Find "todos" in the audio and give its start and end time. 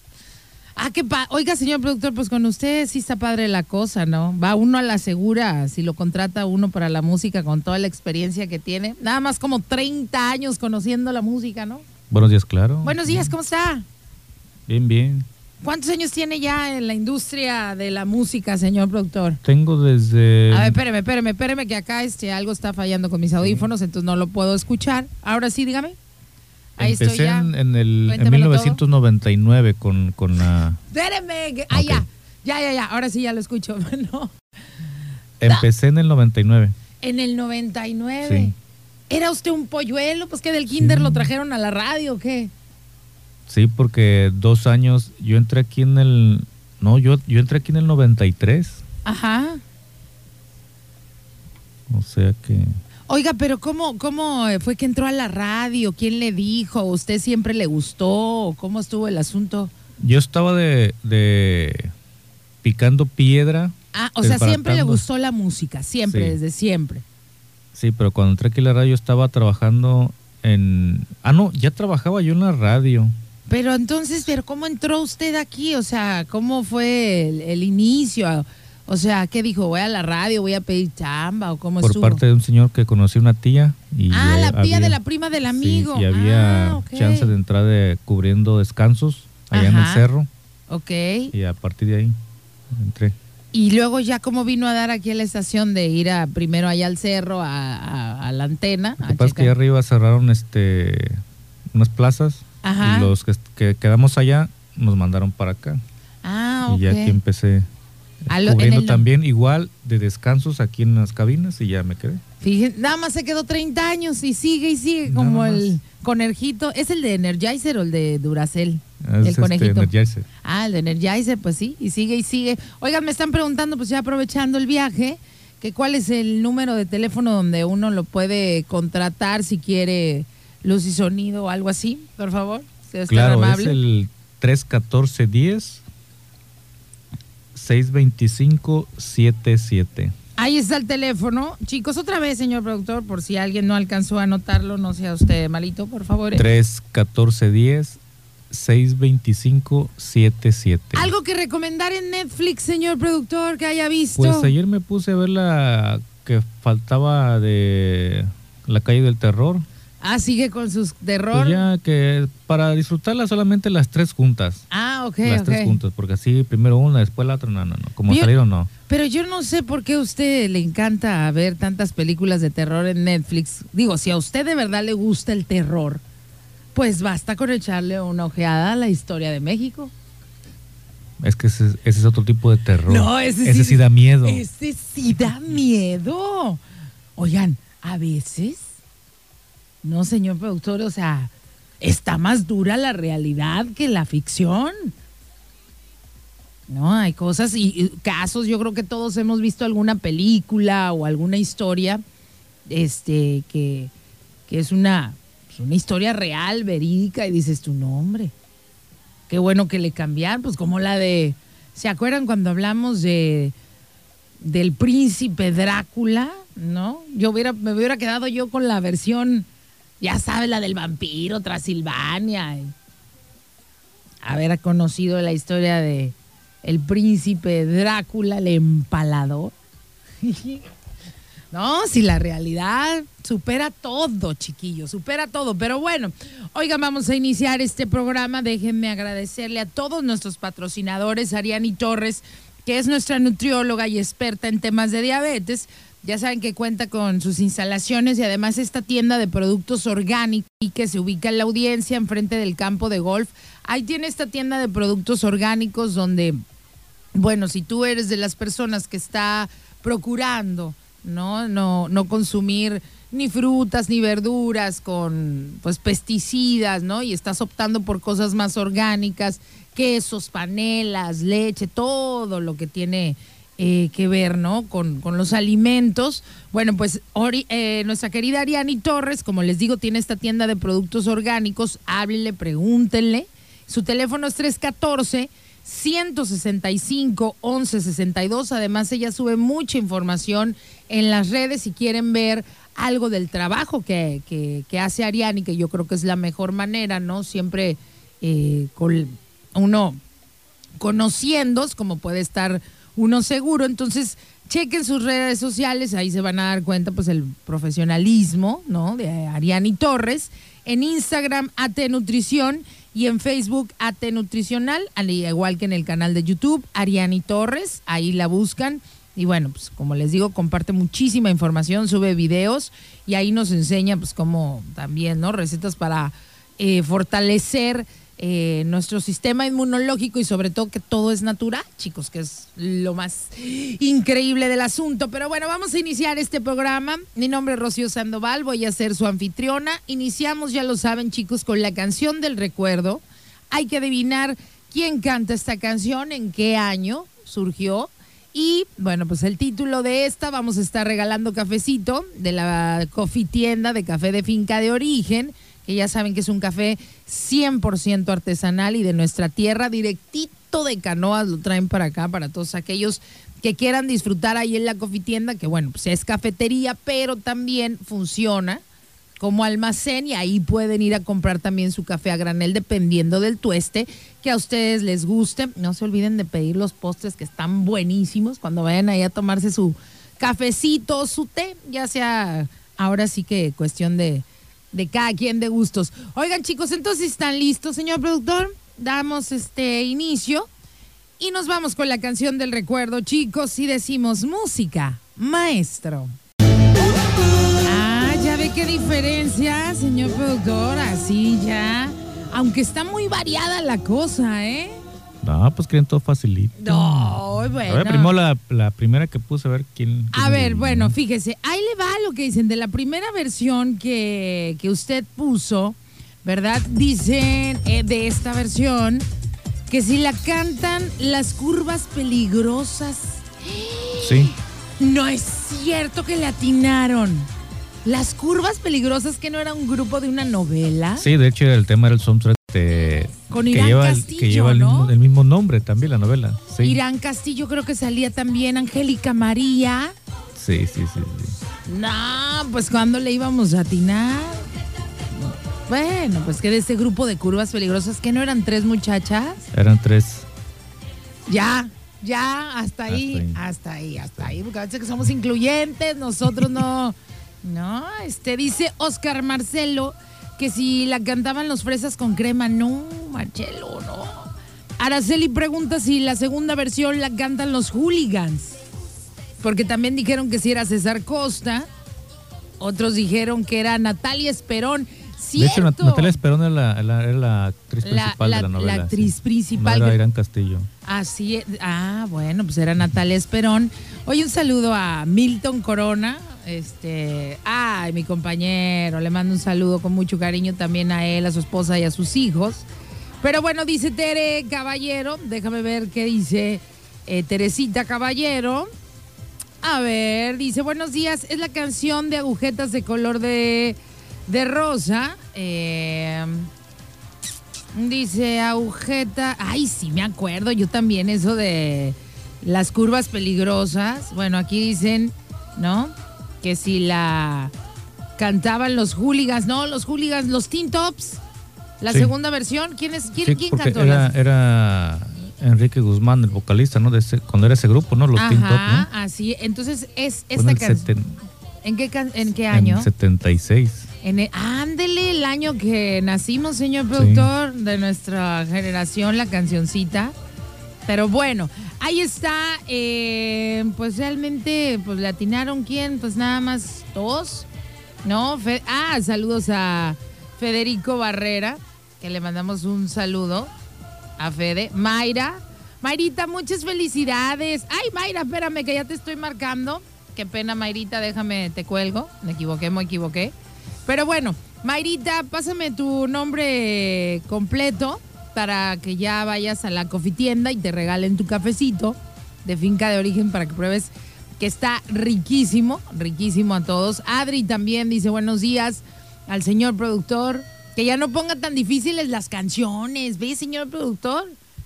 198.82-199.17, 239.67-240.03, 362.29-362.55, 576.64-577.02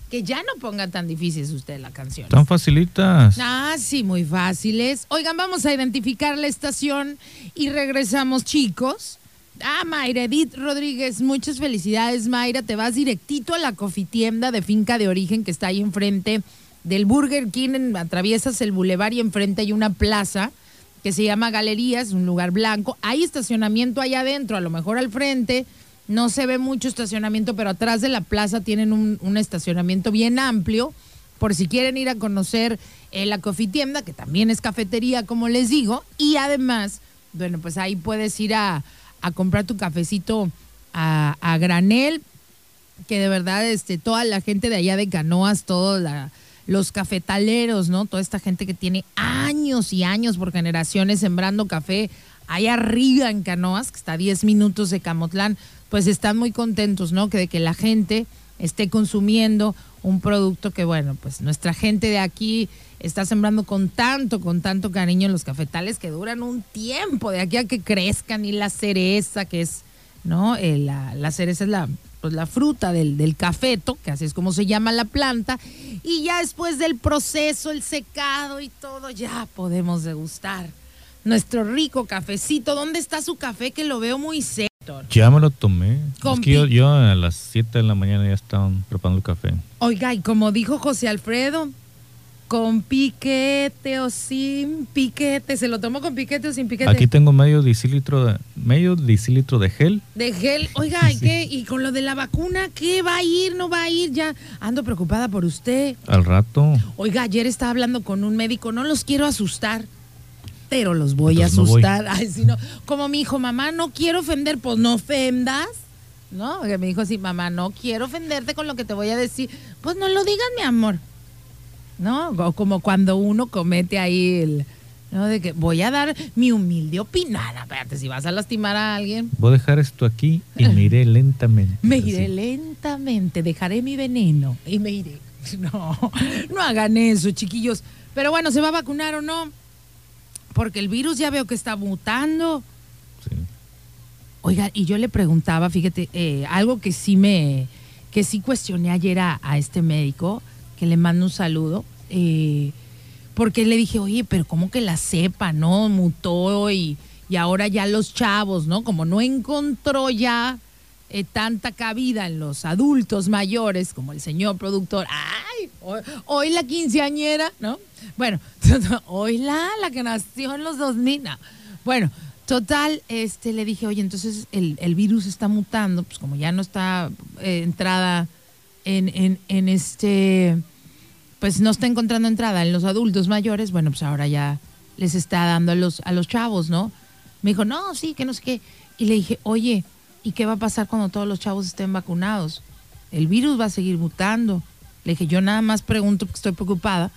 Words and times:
Que 0.08 0.22
ya 0.22 0.36
no 0.36 0.60
ponga 0.60 0.86
tan 0.86 1.08
difíciles 1.08 1.50
usted 1.50 1.80
la 1.80 1.90
canción. 1.90 2.28
Tan 2.28 2.46
facilitas. 2.46 3.36
Ah, 3.40 3.74
sí, 3.76 4.04
muy 4.04 4.24
fáciles. 4.24 5.06
Oigan, 5.08 5.36
vamos 5.36 5.66
a 5.66 5.74
identificar 5.74 6.38
la 6.38 6.46
estación 6.46 7.18
y 7.56 7.70
regresamos, 7.70 8.44
chicos. 8.44 9.18
Ah, 9.62 9.84
Mayra 9.86 10.24
Edith 10.24 10.54
Rodríguez, 10.54 11.20
muchas 11.22 11.58
felicidades, 11.58 12.28
Mayra. 12.28 12.62
Te 12.62 12.76
vas 12.76 12.94
directito 12.94 13.54
a 13.54 13.58
la 13.58 13.72
cofitienda 13.72 14.52
de 14.52 14.62
finca 14.62 14.98
de 14.98 15.08
origen 15.08 15.44
que 15.44 15.50
está 15.50 15.68
ahí 15.68 15.80
enfrente 15.80 16.42
del 16.84 17.06
Burger 17.06 17.48
King. 17.48 17.94
atraviesas 17.96 18.60
el 18.60 18.72
bulevar 18.72 19.14
y 19.14 19.20
enfrente 19.20 19.62
hay 19.62 19.72
una 19.72 19.90
plaza 19.90 20.52
que 21.02 21.12
se 21.12 21.24
llama 21.24 21.50
Galerías, 21.50 22.12
un 22.12 22.26
lugar 22.26 22.50
blanco. 22.50 22.98
Hay 23.00 23.22
estacionamiento 23.22 24.00
allá 24.00 24.20
adentro, 24.20 24.56
a 24.56 24.60
lo 24.60 24.70
mejor 24.70 24.98
al 24.98 25.10
frente 25.10 25.64
no 26.08 26.28
se 26.28 26.46
ve 26.46 26.58
mucho 26.58 26.88
estacionamiento, 26.88 27.56
pero 27.56 27.70
atrás 27.70 28.00
de 28.00 28.08
la 28.08 28.20
plaza 28.20 28.60
tienen 28.60 28.92
un, 28.92 29.36
estacionamiento 29.36 30.12
bien 30.12 30.38
amplio. 30.38 30.92
Por 31.38 31.54
si 31.54 31.68
quieren 31.68 31.98
ir 31.98 32.08
a 32.08 32.14
conocer 32.14 32.78
eh, 33.10 33.26
la 33.26 33.38
cofitienda, 33.38 34.02
que 34.02 34.14
también 34.14 34.48
es 34.48 34.60
cafetería, 34.60 35.26
como 35.26 35.48
les 35.48 35.68
digo. 35.68 36.02
Y 36.16 36.36
además, 36.36 37.00
bueno, 37.32 37.58
pues 37.58 37.76
ahí 37.76 37.94
puedes 37.94 38.38
ir 38.40 38.54
a, 38.54 38.84
comprar 39.34 39.64
tu 39.64 39.76
cafecito 39.76 40.50
a, 40.92 41.58
granel, 41.60 42.22
que 43.06 43.18
de 43.18 43.28
verdad 43.28 43.66
este, 43.68 43.98
toda 43.98 44.24
la 44.24 44.40
gente 44.40 44.70
de 44.70 44.76
allá 44.76 44.96
de 44.96 45.08
Canoas, 45.08 45.64
todos 45.64 46.02
los 46.66 46.92
cafetaleros, 46.92 47.88
¿no? 47.88 48.06
Toda 48.06 48.22
esta 48.22 48.38
gente 48.38 48.66
que 48.66 48.74
tiene 48.74 49.04
años 49.14 49.92
y 49.92 50.04
años 50.04 50.38
por 50.38 50.52
generaciones 50.52 51.20
sembrando 51.20 51.66
café 51.66 52.10
allá 52.46 52.74
arriba 52.74 53.30
en 53.30 53.42
Canoas, 53.42 53.90
que 53.90 53.98
está 53.98 54.12
a 54.12 54.16
10 54.16 54.44
minutos 54.44 54.90
de 54.90 55.00
Camotlán, 55.00 55.58
pues 55.88 56.06
están 56.06 56.36
muy 56.36 56.52
contentos, 56.52 57.12
¿no? 57.12 57.28
Que 57.28 57.38
de 57.38 57.48
que 57.48 57.60
la 57.60 57.74
gente 57.74 58.26
esté 58.58 58.88
consumiendo 58.88 59.74
un 60.02 60.20
producto 60.20 60.70
que, 60.70 60.84
bueno, 60.84 61.16
pues 61.20 61.40
nuestra 61.40 61.74
gente 61.74 62.08
de 62.08 62.18
aquí 62.18 62.68
está 63.00 63.24
sembrando 63.24 63.64
con 63.64 63.88
tanto, 63.88 64.40
con 64.40 64.60
tanto 64.60 64.90
cariño 64.90 65.28
los 65.28 65.44
cafetales 65.44 65.98
que 65.98 66.10
duran 66.10 66.42
un 66.42 66.62
tiempo 66.62 67.30
de 67.30 67.40
aquí 67.40 67.56
a 67.56 67.66
que 67.66 67.80
crezcan 67.80 68.44
y 68.44 68.52
la 68.52 68.70
cereza, 68.70 69.44
que 69.44 69.60
es, 69.60 69.82
¿no? 70.24 70.56
Eh, 70.56 70.78
la, 70.78 71.30
cereza 71.30 71.64
es 71.64 71.70
la, 71.70 71.88
pues 72.20 72.32
la 72.32 72.46
fruta 72.46 72.92
del, 72.92 73.16
del 73.16 73.36
cafeto, 73.36 73.98
que 74.04 74.10
así 74.10 74.24
es 74.24 74.34
como 74.34 74.52
se 74.52 74.66
llama 74.66 74.92
la 74.92 75.04
planta, 75.04 75.58
y 76.02 76.22
ya 76.24 76.38
después 76.40 76.78
del 76.78 76.96
proceso, 76.96 77.70
el 77.70 77.82
secado 77.82 78.60
y 78.60 78.68
todo, 78.68 79.10
ya 79.10 79.46
podemos 79.54 80.04
degustar 80.04 80.66
nuestro 81.26 81.64
rico 81.64 82.06
cafecito. 82.06 82.74
¿Dónde 82.74 82.98
está 82.98 83.20
su 83.20 83.36
café 83.36 83.72
que 83.72 83.84
lo 83.84 84.00
veo 84.00 84.18
muy 84.18 84.40
seco? 84.42 84.70
Ya 85.10 85.30
me 85.30 85.40
lo 85.40 85.50
tomé. 85.50 85.98
Es 86.24 86.40
que 86.40 86.68
yo, 86.68 86.88
a 86.88 87.14
las 87.16 87.34
7 87.34 87.78
de 87.78 87.82
la 87.82 87.94
mañana 87.94 88.24
ya 88.26 88.34
estaban 88.34 88.84
preparando 88.88 89.18
el 89.18 89.24
café. 89.24 89.54
Oiga, 89.80 90.14
y 90.14 90.20
como 90.20 90.52
dijo 90.52 90.78
José 90.78 91.08
Alfredo, 91.08 91.68
con 92.48 92.82
piquete 92.82 94.00
o 94.00 94.10
sin 94.10 94.86
piquete, 94.86 95.56
¿se 95.56 95.68
lo 95.68 95.80
tomó 95.80 96.00
con 96.00 96.14
piquete 96.14 96.48
o 96.48 96.52
sin 96.52 96.68
piquete? 96.68 96.90
Aquí 96.90 97.06
tengo 97.06 97.32
medio 97.32 97.62
decilitro 97.62 98.24
de, 98.24 98.38
medio 98.54 98.96
decilitro 98.96 99.58
de 99.58 99.70
gel. 99.70 100.02
De 100.14 100.32
gel. 100.32 100.68
Oiga, 100.74 101.10
¿y 101.10 101.18
qué? 101.18 101.44
¿Y 101.44 101.64
con 101.64 101.82
lo 101.82 101.92
de 101.92 102.02
la 102.02 102.14
vacuna 102.14 102.68
qué? 102.74 103.02
¿Va 103.02 103.16
a 103.16 103.22
ir? 103.22 103.56
¿No 103.56 103.68
va 103.68 103.82
a 103.82 103.90
ir? 103.90 104.12
Ya 104.12 104.34
ando 104.60 104.84
preocupada 104.84 105.28
por 105.28 105.44
usted. 105.44 105.96
Al 106.06 106.24
rato. 106.24 106.76
Oiga, 106.96 107.22
ayer 107.22 107.46
estaba 107.46 107.70
hablando 107.70 108.02
con 108.02 108.22
un 108.24 108.36
médico, 108.36 108.72
no 108.72 108.84
los 108.84 109.04
quiero 109.04 109.26
asustar 109.26 109.84
pero 110.68 110.94
los 110.94 111.14
voy 111.14 111.42
a 111.42 111.46
asustar. 111.46 112.06
Ay, 112.10 112.28
si 112.28 112.44
no, 112.44 112.56
como 112.86 113.08
mi 113.08 113.20
hijo, 113.20 113.38
mamá, 113.38 113.70
no 113.70 113.90
quiero 113.90 114.20
ofender, 114.20 114.58
pues 114.58 114.78
no 114.78 114.94
ofendas. 114.94 115.68
¿No? 116.32 116.62
Que 116.62 116.76
me 116.76 116.86
dijo 116.86 117.02
así, 117.02 117.18
mamá, 117.18 117.50
no 117.50 117.70
quiero 117.70 118.06
ofenderte 118.06 118.54
con 118.54 118.66
lo 118.66 118.74
que 118.74 118.84
te 118.84 118.94
voy 118.94 119.10
a 119.10 119.16
decir. 119.16 119.48
Pues 119.80 119.96
no 119.96 120.08
lo 120.08 120.24
digas, 120.24 120.46
mi 120.56 120.62
amor. 120.64 120.98
¿No? 121.98 122.52
como 122.54 122.80
cuando 122.80 123.16
uno 123.16 123.46
comete 123.46 123.98
ahí 123.98 124.40
el. 124.42 124.66
¿no? 125.10 125.26
De 125.26 125.40
que 125.40 125.52
voy 125.52 125.82
a 125.82 125.90
dar 125.90 126.14
mi 126.34 126.52
humilde 126.52 127.00
opinión. 127.00 127.40
Espérate, 127.60 127.96
si 127.96 128.08
vas 128.08 128.26
a 128.26 128.32
lastimar 128.32 128.76
a 128.76 128.96
alguien. 128.96 129.30
Voy 129.38 129.50
a 129.50 129.58
dejar 129.58 129.78
esto 129.78 130.04
aquí 130.04 130.42
y 130.56 130.66
me 130.68 130.82
iré 130.82 131.04
lentamente. 131.06 131.78
Me 131.82 131.98
iré 131.98 132.28
lentamente, 132.28 133.42
dejaré 133.42 133.82
mi 133.82 133.96
veneno 133.96 134.56
y 134.66 134.78
me 134.78 134.90
iré. 134.90 135.18
No, 135.60 135.96
no 136.52 136.60
hagan 136.60 136.96
eso, 136.96 137.30
chiquillos. 137.30 137.84
Pero 138.14 138.32
bueno, 138.32 138.50
¿se 138.50 138.60
va 138.60 138.68
a 138.68 138.72
vacunar 138.72 139.14
o 139.14 139.22
no? 139.22 139.52
porque 140.56 140.78
el 140.78 140.88
virus 140.88 141.18
ya 141.18 141.28
veo 141.28 141.44
que 141.44 141.54
está 141.54 141.76
mutando. 141.76 142.62
Sí. 143.28 143.36
Oiga, 144.40 144.70
y 144.72 144.86
yo 144.86 144.96
le 144.96 145.10
preguntaba, 145.10 145.68
fíjate, 145.68 146.08
eh, 146.14 146.46
algo 146.48 146.80
que 146.80 146.92
sí 146.92 147.14
me, 147.14 147.66
que 148.10 148.24
sí 148.24 148.40
cuestioné 148.40 148.90
ayer 148.90 149.18
a, 149.18 149.38
este 149.58 149.82
médico, 149.82 150.42
que 150.76 150.86
le 150.86 150.96
mando 150.96 151.26
un 151.26 151.30
saludo, 151.30 151.84
eh, 152.10 152.72
porque 153.34 153.64
le 153.64 153.76
dije, 153.76 153.98
oye, 153.98 154.24
pero 154.24 154.44
¿cómo 154.44 154.70
que 154.70 154.80
la 154.80 154.96
cepa, 154.96 155.52
no? 155.52 155.88
Mutó 155.88 156.70
y, 156.70 156.96
y 157.28 157.36
ahora 157.36 157.68
ya 157.68 157.86
los 157.86 158.14
chavos, 158.14 158.66
¿no? 158.66 158.84
Como 158.84 159.04
no 159.04 159.20
encontró 159.20 160.10
ya 160.10 160.58
eh, 161.08 161.24
tanta 161.24 161.70
cabida 161.70 162.26
en 162.26 162.40
los 162.40 162.64
adultos 162.64 163.28
mayores 163.28 163.94
como 163.94 164.12
el 164.12 164.20
señor 164.20 164.56
productor. 164.56 165.06
¡Ay! 165.08 165.70
Hoy, 166.26 166.50
la 166.50 166.64
quinceañera, 166.64 167.52
¿no? 167.60 167.78
Bueno, 168.16 168.40
hoy 169.06 169.38
la, 169.38 169.68
la 169.80 169.90
que 169.90 170.02
nació 170.02 170.54
en 170.54 170.64
los 170.64 170.78
2000. 170.78 171.22
No. 171.22 171.38
Bueno, 171.84 172.10
total, 172.46 173.02
este, 173.08 173.52
le 173.52 173.64
dije, 173.64 173.86
oye, 173.86 174.00
entonces 174.00 174.48
el, 174.50 174.94
virus 174.96 175.26
está 175.26 175.46
mutando, 175.46 176.02
pues 176.02 176.18
como 176.18 176.34
ya 176.34 176.50
no 176.50 176.60
está 176.60 177.10
eh, 177.40 177.62
entrada 177.62 178.26
en, 178.86 179.38
en, 179.48 179.68
este, 179.68 180.62
pues 181.38 181.60
no 181.60 181.70
está 181.70 181.86
encontrando 181.86 182.28
entrada 182.28 182.62
en 182.62 182.72
los 182.72 182.84
adultos 182.84 183.28
mayores, 183.28 183.72
bueno, 183.72 183.90
pues 183.90 184.02
ahora 184.02 184.26
ya 184.26 184.58
les 184.96 185.14
está 185.14 185.44
dando 185.44 185.72
a 185.72 185.74
los, 185.74 186.00
a 186.00 186.12
los 186.12 186.28
chavos, 186.28 186.70
¿no? 186.70 186.90
Me 187.42 187.50
dijo, 187.50 187.64
no, 187.64 187.94
sí, 187.94 188.14
que 188.14 188.24
no 188.24 188.32
sé 188.32 188.42
qué. 188.42 188.60
Y 188.96 189.04
le 189.04 189.14
dije, 189.14 189.38
oye, 189.42 189.84
¿Y 190.26 190.32
qué 190.32 190.44
va 190.44 190.54
a 190.54 190.56
pasar 190.56 190.88
cuando 190.88 191.08
todos 191.08 191.28
los 191.28 191.38
chavos 191.38 191.66
estén 191.66 191.92
vacunados? 191.92 192.60
El 193.12 193.28
virus 193.28 193.60
va 193.60 193.66
a 193.66 193.70
seguir 193.70 193.96
mutando. 193.96 194.60
Le 195.04 195.12
dije, 195.12 195.28
yo 195.28 195.40
nada 195.40 195.62
más 195.62 195.82
pregunto 195.82 196.26
porque 196.26 196.38
estoy 196.38 196.50
preocupada. 196.50 197.12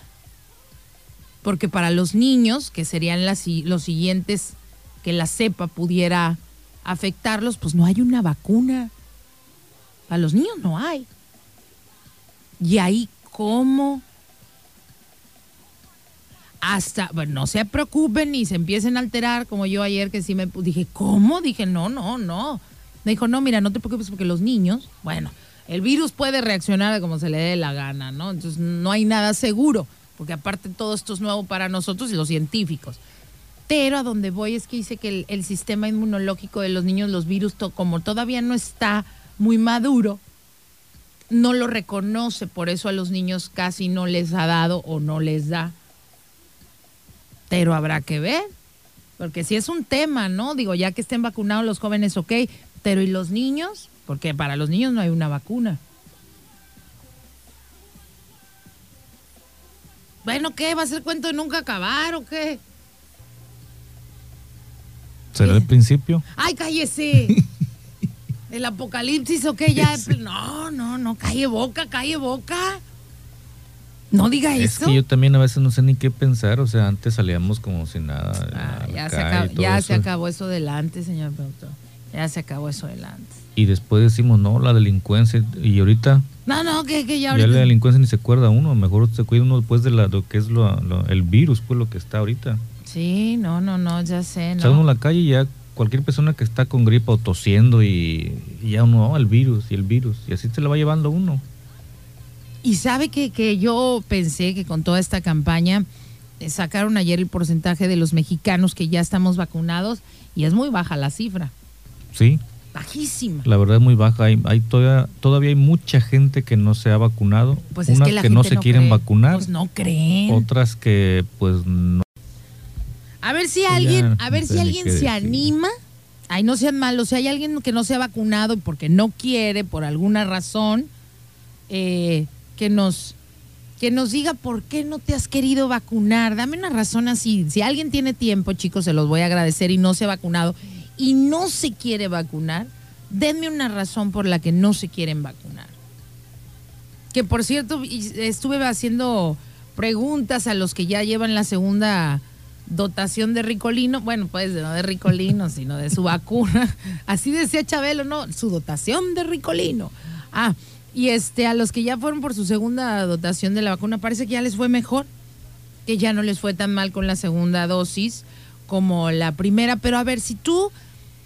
Porque 1.42 1.68
para 1.68 1.90
los 1.90 2.14
niños, 2.14 2.70
que 2.70 2.86
serían 2.86 3.26
las, 3.26 3.48
los 3.48 3.82
siguientes 3.82 4.54
que 5.02 5.12
la 5.12 5.26
cepa 5.26 5.66
pudiera 5.66 6.38
afectarlos, 6.84 7.58
pues 7.58 7.74
no 7.74 7.86
hay 7.86 8.00
una 8.00 8.22
vacuna. 8.22 8.92
Para 10.08 10.20
los 10.20 10.36
niños 10.36 10.60
no 10.62 10.78
hay. 10.78 11.08
Y 12.60 12.78
ahí, 12.78 13.10
¿cómo? 13.32 14.01
Hasta, 16.62 17.10
bueno, 17.13 17.34
no 17.34 17.48
se 17.48 17.63
preocupen 17.66 18.32
ni 18.32 18.46
se 18.46 18.56
empiecen 18.56 18.98
a 18.98 19.00
alterar, 19.00 19.48
como 19.48 19.66
yo 19.66 19.82
ayer 19.82 20.12
que 20.12 20.22
sí 20.22 20.36
me 20.36 20.48
dije, 20.56 20.86
¿cómo? 20.92 21.42
Dije, 21.42 21.66
no, 21.66 21.88
no, 21.88 22.18
no. 22.18 22.60
Me 23.06 23.12
dijo, 23.12 23.28
no, 23.28 23.39
mira, 23.39 23.62
no 23.62 23.72
te 23.72 23.80
preocupes 23.80 24.10
porque 24.10 24.25
los 24.25 24.42
niños, 24.42 24.89
bueno, 25.04 25.32
el 25.70 25.82
virus 25.82 26.12
puede 26.12 26.42
reaccionar 26.42 27.00
como 27.00 27.20
se 27.20 27.30
le 27.30 27.38
dé 27.38 27.56
la 27.56 27.74
gana, 27.74 28.12
¿no? 28.12 28.32
Entonces 28.32 28.60
no 28.60 28.92
hay 28.92 29.06
nada 29.06 29.34
seguro, 29.34 29.88
porque 30.18 30.34
aparte 30.34 30.68
todo 30.68 30.94
esto 30.94 31.13
es 31.13 31.22
nuevo 31.22 31.44
para 31.46 31.70
nosotros 31.70 32.12
y 32.12 32.16
los 32.16 32.28
científicos. 32.28 32.98
Pero 33.68 34.00
a 34.00 34.04
donde 34.04 34.32
voy 34.32 34.56
es 34.56 34.68
que 34.68 34.78
dice 34.78 34.98
que 34.98 35.25
el, 35.28 35.44
sistema 35.44 35.88
inmunológico 35.88 36.60
de 36.62 36.70
los 36.70 36.84
niños, 36.84 37.12
los 37.12 37.28
virus, 37.28 37.54
como 37.75 38.00
todavía 38.00 38.42
no 38.42 38.56
está 38.56 39.06
muy 39.38 39.60
maduro, 39.60 40.20
no 41.30 41.54
lo 41.54 41.68
reconoce, 41.68 42.48
por 42.48 42.70
eso 42.70 42.90
a 42.90 42.92
los 42.92 43.12
niños 43.12 43.50
casi 43.54 43.88
no 43.88 44.08
les 44.08 44.34
ha 44.34 44.48
dado 44.48 44.80
o 44.80 45.00
no 45.00 45.20
les 45.20 45.50
da. 45.50 45.72
Pero 47.50 47.74
habrá 47.74 48.02
que 48.02 48.20
ver, 48.20 48.44
porque 49.18 49.44
si 49.44 49.56
es 49.56 49.70
un 49.70 49.84
tema, 49.84 50.30
¿no? 50.30 50.56
Digo, 50.56 50.76
ya 50.76 50.92
que 50.92 51.02
estén 51.02 51.22
vacunados 51.22 51.66
los 51.66 51.80
jóvenes, 51.80 52.18
ok, 52.18 52.34
pero 52.82 53.02
¿y 53.02 53.08
los 53.08 53.30
niños? 53.30 53.90
Porque 54.06 54.34
para 54.34 54.56
los 54.56 54.70
niños 54.70 54.94
no 54.94 55.02
hay 55.02 55.10
una 55.10 55.28
vacuna. 55.28 55.78
Bueno, 60.24 60.54
¿qué? 60.56 60.76
¿Va 60.76 60.84
a 60.84 60.88
ser 60.88 61.02
cuento 61.02 61.28
de 61.28 61.34
nunca 61.34 61.60
acabar 61.60 62.16
o 62.16 62.26
qué? 62.26 62.60
¿Será 65.34 65.56
el 65.56 65.66
principio? 65.66 66.24
¡Ay, 66.36 66.54
cállese! 66.54 67.28
¿El 68.51 68.65
apocalipsis 68.65 69.46
o 69.46 69.56
qué? 69.56 69.74
Ya. 69.74 69.96
No, 70.18 70.72
no, 70.72 70.98
no, 70.98 71.15
calle 71.15 71.48
boca, 71.48 71.88
calle 71.88 72.18
boca. 72.18 72.79
No 74.12 74.29
diga 74.29 74.56
eso. 74.56 74.82
Es 74.82 74.88
que 74.88 74.96
yo 74.96 75.03
también 75.03 75.36
a 75.36 75.39
veces 75.39 75.58
no 75.62 75.70
sé 75.70 75.82
ni 75.84 75.94
qué 75.96 76.10
pensar. 76.10 76.60
O 76.60 76.68
sea, 76.68 76.88
antes 76.88 77.13
salíamos 77.13 77.60
como 77.60 77.86
si 77.86 78.00
nada. 78.00 78.32
Ah, 78.53 78.88
ya, 78.91 79.10
se 79.10 79.18
acabó, 79.18 79.53
ya 79.53 79.82
se 79.82 79.94
acabó, 79.94 80.27
eso 80.27 80.48
delante, 80.48 81.03
señor 81.03 81.32
productor. 81.32 81.70
Ya 82.12 82.27
se 82.27 82.39
acabó 82.39 82.70
eso 82.70 82.88
delante. 82.88 83.24
Y 83.56 83.65
después 83.65 84.01
decimos, 84.01 84.39
no, 84.39 84.60
la 84.60 84.74
delincuencia. 84.74 85.44
Y 85.62 85.79
ahorita. 85.79 86.22
No, 86.48 86.63
no, 86.63 86.84
que, 86.86 87.06
que 87.06 87.20
ya 87.20 87.32
ahorita. 87.32 87.48
Ya 87.48 87.53
la 87.53 87.60
delincuencia 87.60 88.00
ni 88.00 88.08
se 88.08 88.15
acuerda 88.15 88.50
uno. 88.50 88.74
Mejor 88.74 89.08
se 89.13 89.24
cuida 89.25 89.44
uno 89.44 89.60
después 89.60 89.84
de 89.84 89.91
la, 89.91 90.08
lo 90.08 90.27
que 90.27 90.39
es 90.39 90.50
lo, 90.50 91.06
el 91.08 91.22
virus, 91.22 91.62
pues 91.62 91.77
lo 91.77 91.88
que 91.88 92.00
está 92.00 92.18
ahorita. 92.18 92.58
Sí, 92.86 93.38
no, 93.38 93.62
no, 93.62 93.77
no, 93.77 94.01
ya 94.01 94.24
sé. 94.24 94.56
No. 94.56 94.72
Uno 94.72 94.82
a 94.82 94.94
la 94.94 94.96
calle 94.96 95.20
y 95.20 95.27
ya 95.29 95.46
cualquier 95.80 96.04
persona 96.04 96.34
que 96.34 96.44
está 96.44 96.66
con 96.66 96.84
gripa 96.84 97.14
o 97.14 97.18
tosiendo 97.18 97.82
y, 97.82 98.34
ya 98.62 98.84
uno, 98.84 99.12
oh, 99.12 99.16
el 99.16 99.28
virus 99.28 99.72
y 99.72 99.76
el 99.76 99.84
virus. 99.84 100.18
Y 100.28 100.34
así 100.34 100.50
se 100.50 100.60
lo 100.60 100.70
va 100.70 100.76
llevando 100.76 101.10
uno. 101.10 101.40
Y 102.64 102.76
sabe 102.76 103.08
que, 103.08 103.30
que 103.30 103.58
yo 103.60 104.04
pensé 104.10 104.54
que 104.54 104.66
con 104.66 104.84
toda 104.84 105.00
esta 105.00 105.22
campaña 105.22 105.86
eh, 106.42 106.50
sacaron 106.50 106.98
ayer 106.98 107.20
el 107.20 107.28
porcentaje 107.28 107.88
de 107.88 107.96
los 107.96 108.12
mexicanos 108.12 108.76
que 108.76 108.90
ya 108.90 109.00
estamos 109.00 109.38
vacunados 109.38 110.00
y 110.36 110.44
es 110.44 110.54
muy 110.54 110.68
baja 110.68 110.98
la 110.98 111.12
cifra. 111.12 111.50
Sí. 112.12 112.40
Bajísima. 112.74 113.44
La 113.46 113.56
verdad 113.56 113.78
es 113.78 113.82
muy 113.82 113.96
baja. 113.96 114.26
Hay, 114.26 114.38
hay 114.44 114.60
todavía, 114.60 115.08
todavía 115.22 115.52
hay 115.52 115.56
mucha 115.56 116.02
gente 116.02 116.44
que 116.44 116.58
no 116.58 116.76
se 116.76 116.92
ha 116.92 116.98
vacunado. 116.98 117.58
Pues 117.74 117.88
Unas 117.88 118.22
que, 118.22 118.30
no 118.30 118.44
se 118.44 118.58
quieren 118.58 118.90
vacunar. 118.90 119.36
Pues 119.36 119.48
no 119.48 119.70
creen. 119.74 120.34
Otras 120.34 120.76
que 120.76 121.24
pues 121.38 121.66
no 121.66 122.04
a 123.22 123.34
ver 123.34 123.50
si 123.50 123.66
alguien, 123.66 124.16
a 124.20 124.30
ver 124.30 124.48
si 124.48 124.60
alguien 124.60 124.92
se 124.92 125.08
anima. 125.08 125.70
Ay, 126.28 126.44
no 126.44 126.56
sean 126.58 126.78
malos. 126.78 127.10
Si 127.10 127.16
hay 127.16 127.28
alguien 127.28 127.62
que 127.62 127.72
no 127.72 127.84
se 127.84 127.96
ha 127.96 127.98
vacunado 127.98 128.58
porque 128.58 128.88
no 128.88 129.10
quiere, 129.10 129.64
por 129.64 129.84
alguna 129.84 130.26
razón, 130.26 130.86
eh, 131.70 132.28
que 132.56 132.70
nos 132.70 133.16
que 133.80 133.92
nos 133.92 134.12
diga 134.12 134.34
por 134.34 134.62
qué 134.64 134.84
no 134.84 135.00
te 135.00 135.16
has 135.16 135.28
querido 135.28 135.70
vacunar. 135.70 136.36
Dame 136.36 136.58
una 136.58 136.70
razón 136.70 137.08
así. 137.08 137.46
Si 137.50 137.62
alguien 137.62 137.92
tiene 137.92 138.13
tiempo, 138.13 138.52
chicos, 138.54 138.86
se 138.86 138.93
los 138.93 139.08
voy 139.08 139.22
a 139.22 139.28
agradecer 139.28 139.72
y 139.72 139.78
no 139.78 139.93
se 139.93 140.04
ha 140.04 140.08
vacunado 140.08 140.54
y 140.98 141.13
no 141.13 141.48
se 141.50 141.72
quiere 141.72 142.10
vacunar, 142.10 142.67
denme 143.10 143.48
una 143.50 143.70
razón 143.70 144.12
por 144.12 144.26
la 144.26 144.39
que 144.39 144.52
no 144.52 144.74
se 144.74 144.89
quieren 144.89 145.24
vacunar. 145.24 145.67
Que 147.13 147.24
por 147.24 147.46
cierto, 147.46 147.82
estuve 147.84 148.63
haciendo 148.65 149.38
preguntas 149.76 150.46
a 150.48 150.54
los 150.54 150.74
que 150.74 150.86
ya 150.86 151.04
llevan 151.04 151.34
la 151.34 151.46
segunda 151.46 152.22
dotación 152.69 153.34
de 153.34 153.41
Ricolino, 153.41 154.01
bueno, 154.01 154.27
pues 154.27 154.51
no 154.51 154.71
de 154.71 154.82
Ricolino, 154.82 155.49
sino 155.49 155.77
de 155.77 155.89
su 155.89 156.03
vacuna. 156.03 156.75
Así 157.05 157.32
decía 157.32 157.63
Chabelo, 157.63 158.03
¿no? 158.03 158.32
Su 158.32 158.49
dotación 158.49 159.15
de 159.15 159.23
Ricolino. 159.23 159.91
Ah, 160.32 160.53
y 160.93 161.10
este, 161.10 161.47
a 161.47 161.53
los 161.53 161.71
que 161.71 161.84
ya 161.84 161.97
fueron 161.97 162.21
por 162.21 162.34
su 162.34 162.45
segunda 162.45 163.05
dotación 163.05 163.53
de 163.53 163.62
la 163.62 163.71
vacuna, 163.71 163.97
parece 163.97 164.25
que 164.25 164.34
ya 164.34 164.41
les 164.41 164.55
fue 164.55 164.69
mejor, 164.69 165.05
que 165.86 165.97
ya 165.97 166.13
no 166.13 166.23
les 166.23 166.39
fue 166.39 166.53
tan 166.53 166.73
mal 166.73 166.91
con 166.91 167.08
la 167.08 167.15
segunda 167.15 167.67
dosis 167.67 168.23
como 168.67 169.12
la 169.12 169.34
primera. 169.34 169.75
Pero 169.75 169.97
a 169.97 170.03
ver, 170.03 170.19
si 170.19 170.36
tú 170.36 170.71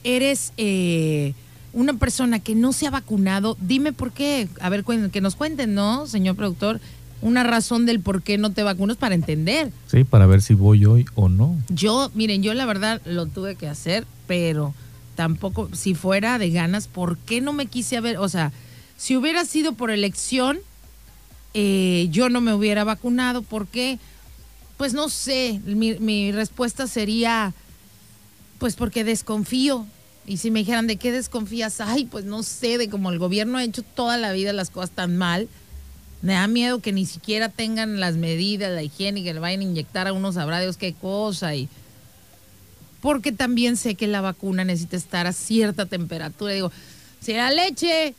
eres 0.04 0.54
eh, 0.58 1.34
una 1.74 1.94
persona 1.94 2.40
que 2.40 2.56
no 2.56 2.74
se 2.74 2.88
ha 2.88 2.92
vacunado, 2.92 3.58
dime 3.60 3.94
por 3.94 4.12
qué. 4.12 4.48
A 4.62 4.70
ver, 4.70 4.84
que 5.12 5.22
nos 5.22 5.36
cuenten, 5.36 5.74
¿no, 5.74 6.08
señor 6.08 6.36
productor? 6.36 6.80
Una 7.24 7.44
razón 7.44 7.86
del 7.86 8.02
por 8.02 8.22
qué 8.22 8.38
no 8.38 8.52
te 8.52 8.64
vacunas 8.64 8.98
para 8.98 9.16
entender. 9.16 9.72
Sí, 9.88 10.04
para 10.04 10.26
ver 10.26 10.42
si 10.42 10.54
voy 10.54 10.86
hoy 10.86 11.06
o 11.16 11.30
no. 11.30 11.58
Yo, 11.70 12.12
miren, 12.14 12.44
yo 12.44 12.54
la 12.54 12.66
verdad 12.66 13.02
lo 13.06 13.26
tuve 13.28 13.56
que 13.56 13.68
hacer, 13.68 14.06
pero 14.28 14.74
tampoco, 15.16 15.70
si 15.74 15.96
fuera 15.96 16.38
de 16.38 16.50
ganas, 16.50 16.88
¿por 16.88 17.18
qué 17.18 17.40
no 17.40 17.54
me 17.54 17.68
quise 17.68 18.02
ver? 18.02 18.18
O 18.18 18.28
sea, 18.28 18.52
si 18.98 19.16
hubiera 19.16 19.46
sido 19.46 19.74
por 19.74 19.90
elección, 19.90 20.60
eh, 21.54 22.10
yo 22.12 22.28
no 22.30 22.42
me 22.42 22.54
hubiera 22.54 22.84
vacunado. 22.84 23.42
¿Por 23.42 23.68
qué? 23.68 24.00
Pues 24.76 24.94
no 24.94 25.08
sé, 25.08 25.62
mi, 25.66 25.94
mi 26.00 26.34
respuesta 26.34 26.88
sería, 26.88 27.54
pues 28.60 28.76
porque 28.76 29.06
desconfío. 29.06 29.88
Y 30.26 30.38
si 30.38 30.52
me 30.52 30.60
dijeran, 30.60 30.88
¿de 30.88 30.98
qué 30.98 31.14
desconfías? 31.14 31.80
Ay, 31.80 32.04
pues 32.06 32.26
no 32.26 32.44
sé, 32.44 32.78
de 32.78 32.90
cómo 32.90 33.12
el 33.12 33.20
gobierno 33.20 33.58
ha 33.58 33.64
hecho 33.64 33.82
toda 33.82 34.18
la 34.18 34.34
vida 34.34 34.52
las 34.52 34.70
cosas 34.70 34.92
tan 34.92 35.16
mal 35.16 35.48
me 36.24 36.34
da 36.34 36.48
miedo 36.48 36.80
que 36.80 36.94
ni 36.94 37.06
siquiera 37.06 37.50
tengan 37.50 38.00
las 38.00 38.16
medidas, 38.16 38.72
la 38.72 38.82
higiene, 38.82 39.24
que 39.24 39.34
le 39.34 39.42
vayan 39.42 39.60
a 39.60 39.64
inyectar 39.64 40.08
a 40.08 40.14
unos 40.14 40.36
sabrá 40.36 40.62
Dios 40.62 40.78
qué 40.78 40.94
cosa. 40.94 41.54
Y... 41.54 41.68
Porque 43.02 43.34
también 43.34 43.76
sé 43.76 43.96
que 43.96 44.08
la 44.08 44.22
vacuna 44.22 44.64
necesita 44.64 44.96
estar 44.96 45.28
a 45.28 45.34
cierta 45.34 45.86
temperatura. 45.86 46.54
Digo, 46.54 46.72
si 47.20 47.34
la 47.34 47.52
leche 47.52 48.16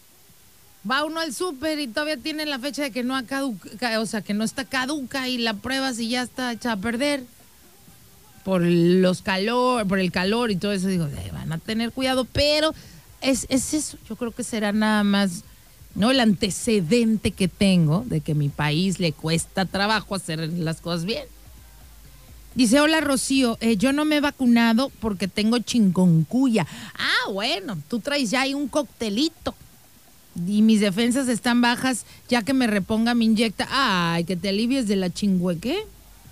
va 0.88 1.02
uno 1.04 1.18
al 1.18 1.32
súper 1.32 1.80
y 1.80 1.88
todavía 1.88 2.18
tiene 2.18 2.44
la 2.44 2.58
fecha 2.58 2.82
de 2.82 2.90
que 2.90 3.02
no 3.02 3.16
ha 3.16 3.22
caduca, 3.22 3.98
o 3.98 4.04
sea, 4.04 4.20
que 4.20 4.34
no 4.34 4.44
está 4.44 4.66
caduca 4.66 5.26
y 5.26 5.38
la 5.38 5.54
prueba 5.54 5.94
si 5.94 6.10
ya 6.10 6.20
está 6.20 6.52
hecha 6.52 6.72
a 6.72 6.76
perder 6.76 7.24
por 8.44 8.60
los 8.60 9.22
calor, 9.22 9.88
por 9.88 9.98
el 9.98 10.12
calor 10.12 10.50
y 10.50 10.56
todo 10.56 10.72
eso, 10.72 10.88
digo, 10.88 11.08
van 11.32 11.52
a 11.54 11.56
tener 11.56 11.90
cuidado, 11.90 12.26
pero 12.26 12.74
es, 13.22 13.46
es 13.48 13.72
eso, 13.72 13.96
yo 14.06 14.16
creo 14.16 14.32
que 14.32 14.44
será 14.44 14.72
nada 14.72 15.04
más 15.04 15.42
¿no? 15.94 16.10
El 16.10 16.20
antecedente 16.20 17.30
que 17.30 17.48
tengo 17.48 18.04
de 18.06 18.20
que 18.20 18.34
mi 18.34 18.48
país 18.48 18.98
le 18.98 19.12
cuesta 19.12 19.64
trabajo 19.64 20.14
hacer 20.14 20.38
las 20.52 20.80
cosas 20.80 21.04
bien. 21.04 21.24
Dice, 22.54 22.80
hola 22.80 23.00
Rocío, 23.00 23.58
eh, 23.60 23.76
yo 23.76 23.92
no 23.92 24.04
me 24.04 24.16
he 24.16 24.20
vacunado 24.20 24.92
porque 25.00 25.26
tengo 25.26 25.58
chingoncuya. 25.58 26.66
Ah, 26.96 27.30
bueno, 27.32 27.78
tú 27.88 27.98
traes 27.98 28.30
ya 28.30 28.42
ahí 28.42 28.54
un 28.54 28.68
coctelito. 28.68 29.54
Y 30.46 30.62
mis 30.62 30.80
defensas 30.80 31.28
están 31.28 31.60
bajas, 31.60 32.06
ya 32.28 32.42
que 32.42 32.54
me 32.54 32.66
reponga, 32.66 33.14
me 33.14 33.24
inyecta. 33.24 33.68
Ay, 33.70 34.24
que 34.24 34.36
te 34.36 34.48
alivies 34.48 34.86
de 34.88 34.96
la 34.96 35.10
chingüe, 35.10 35.58
¿qué? 35.58 35.84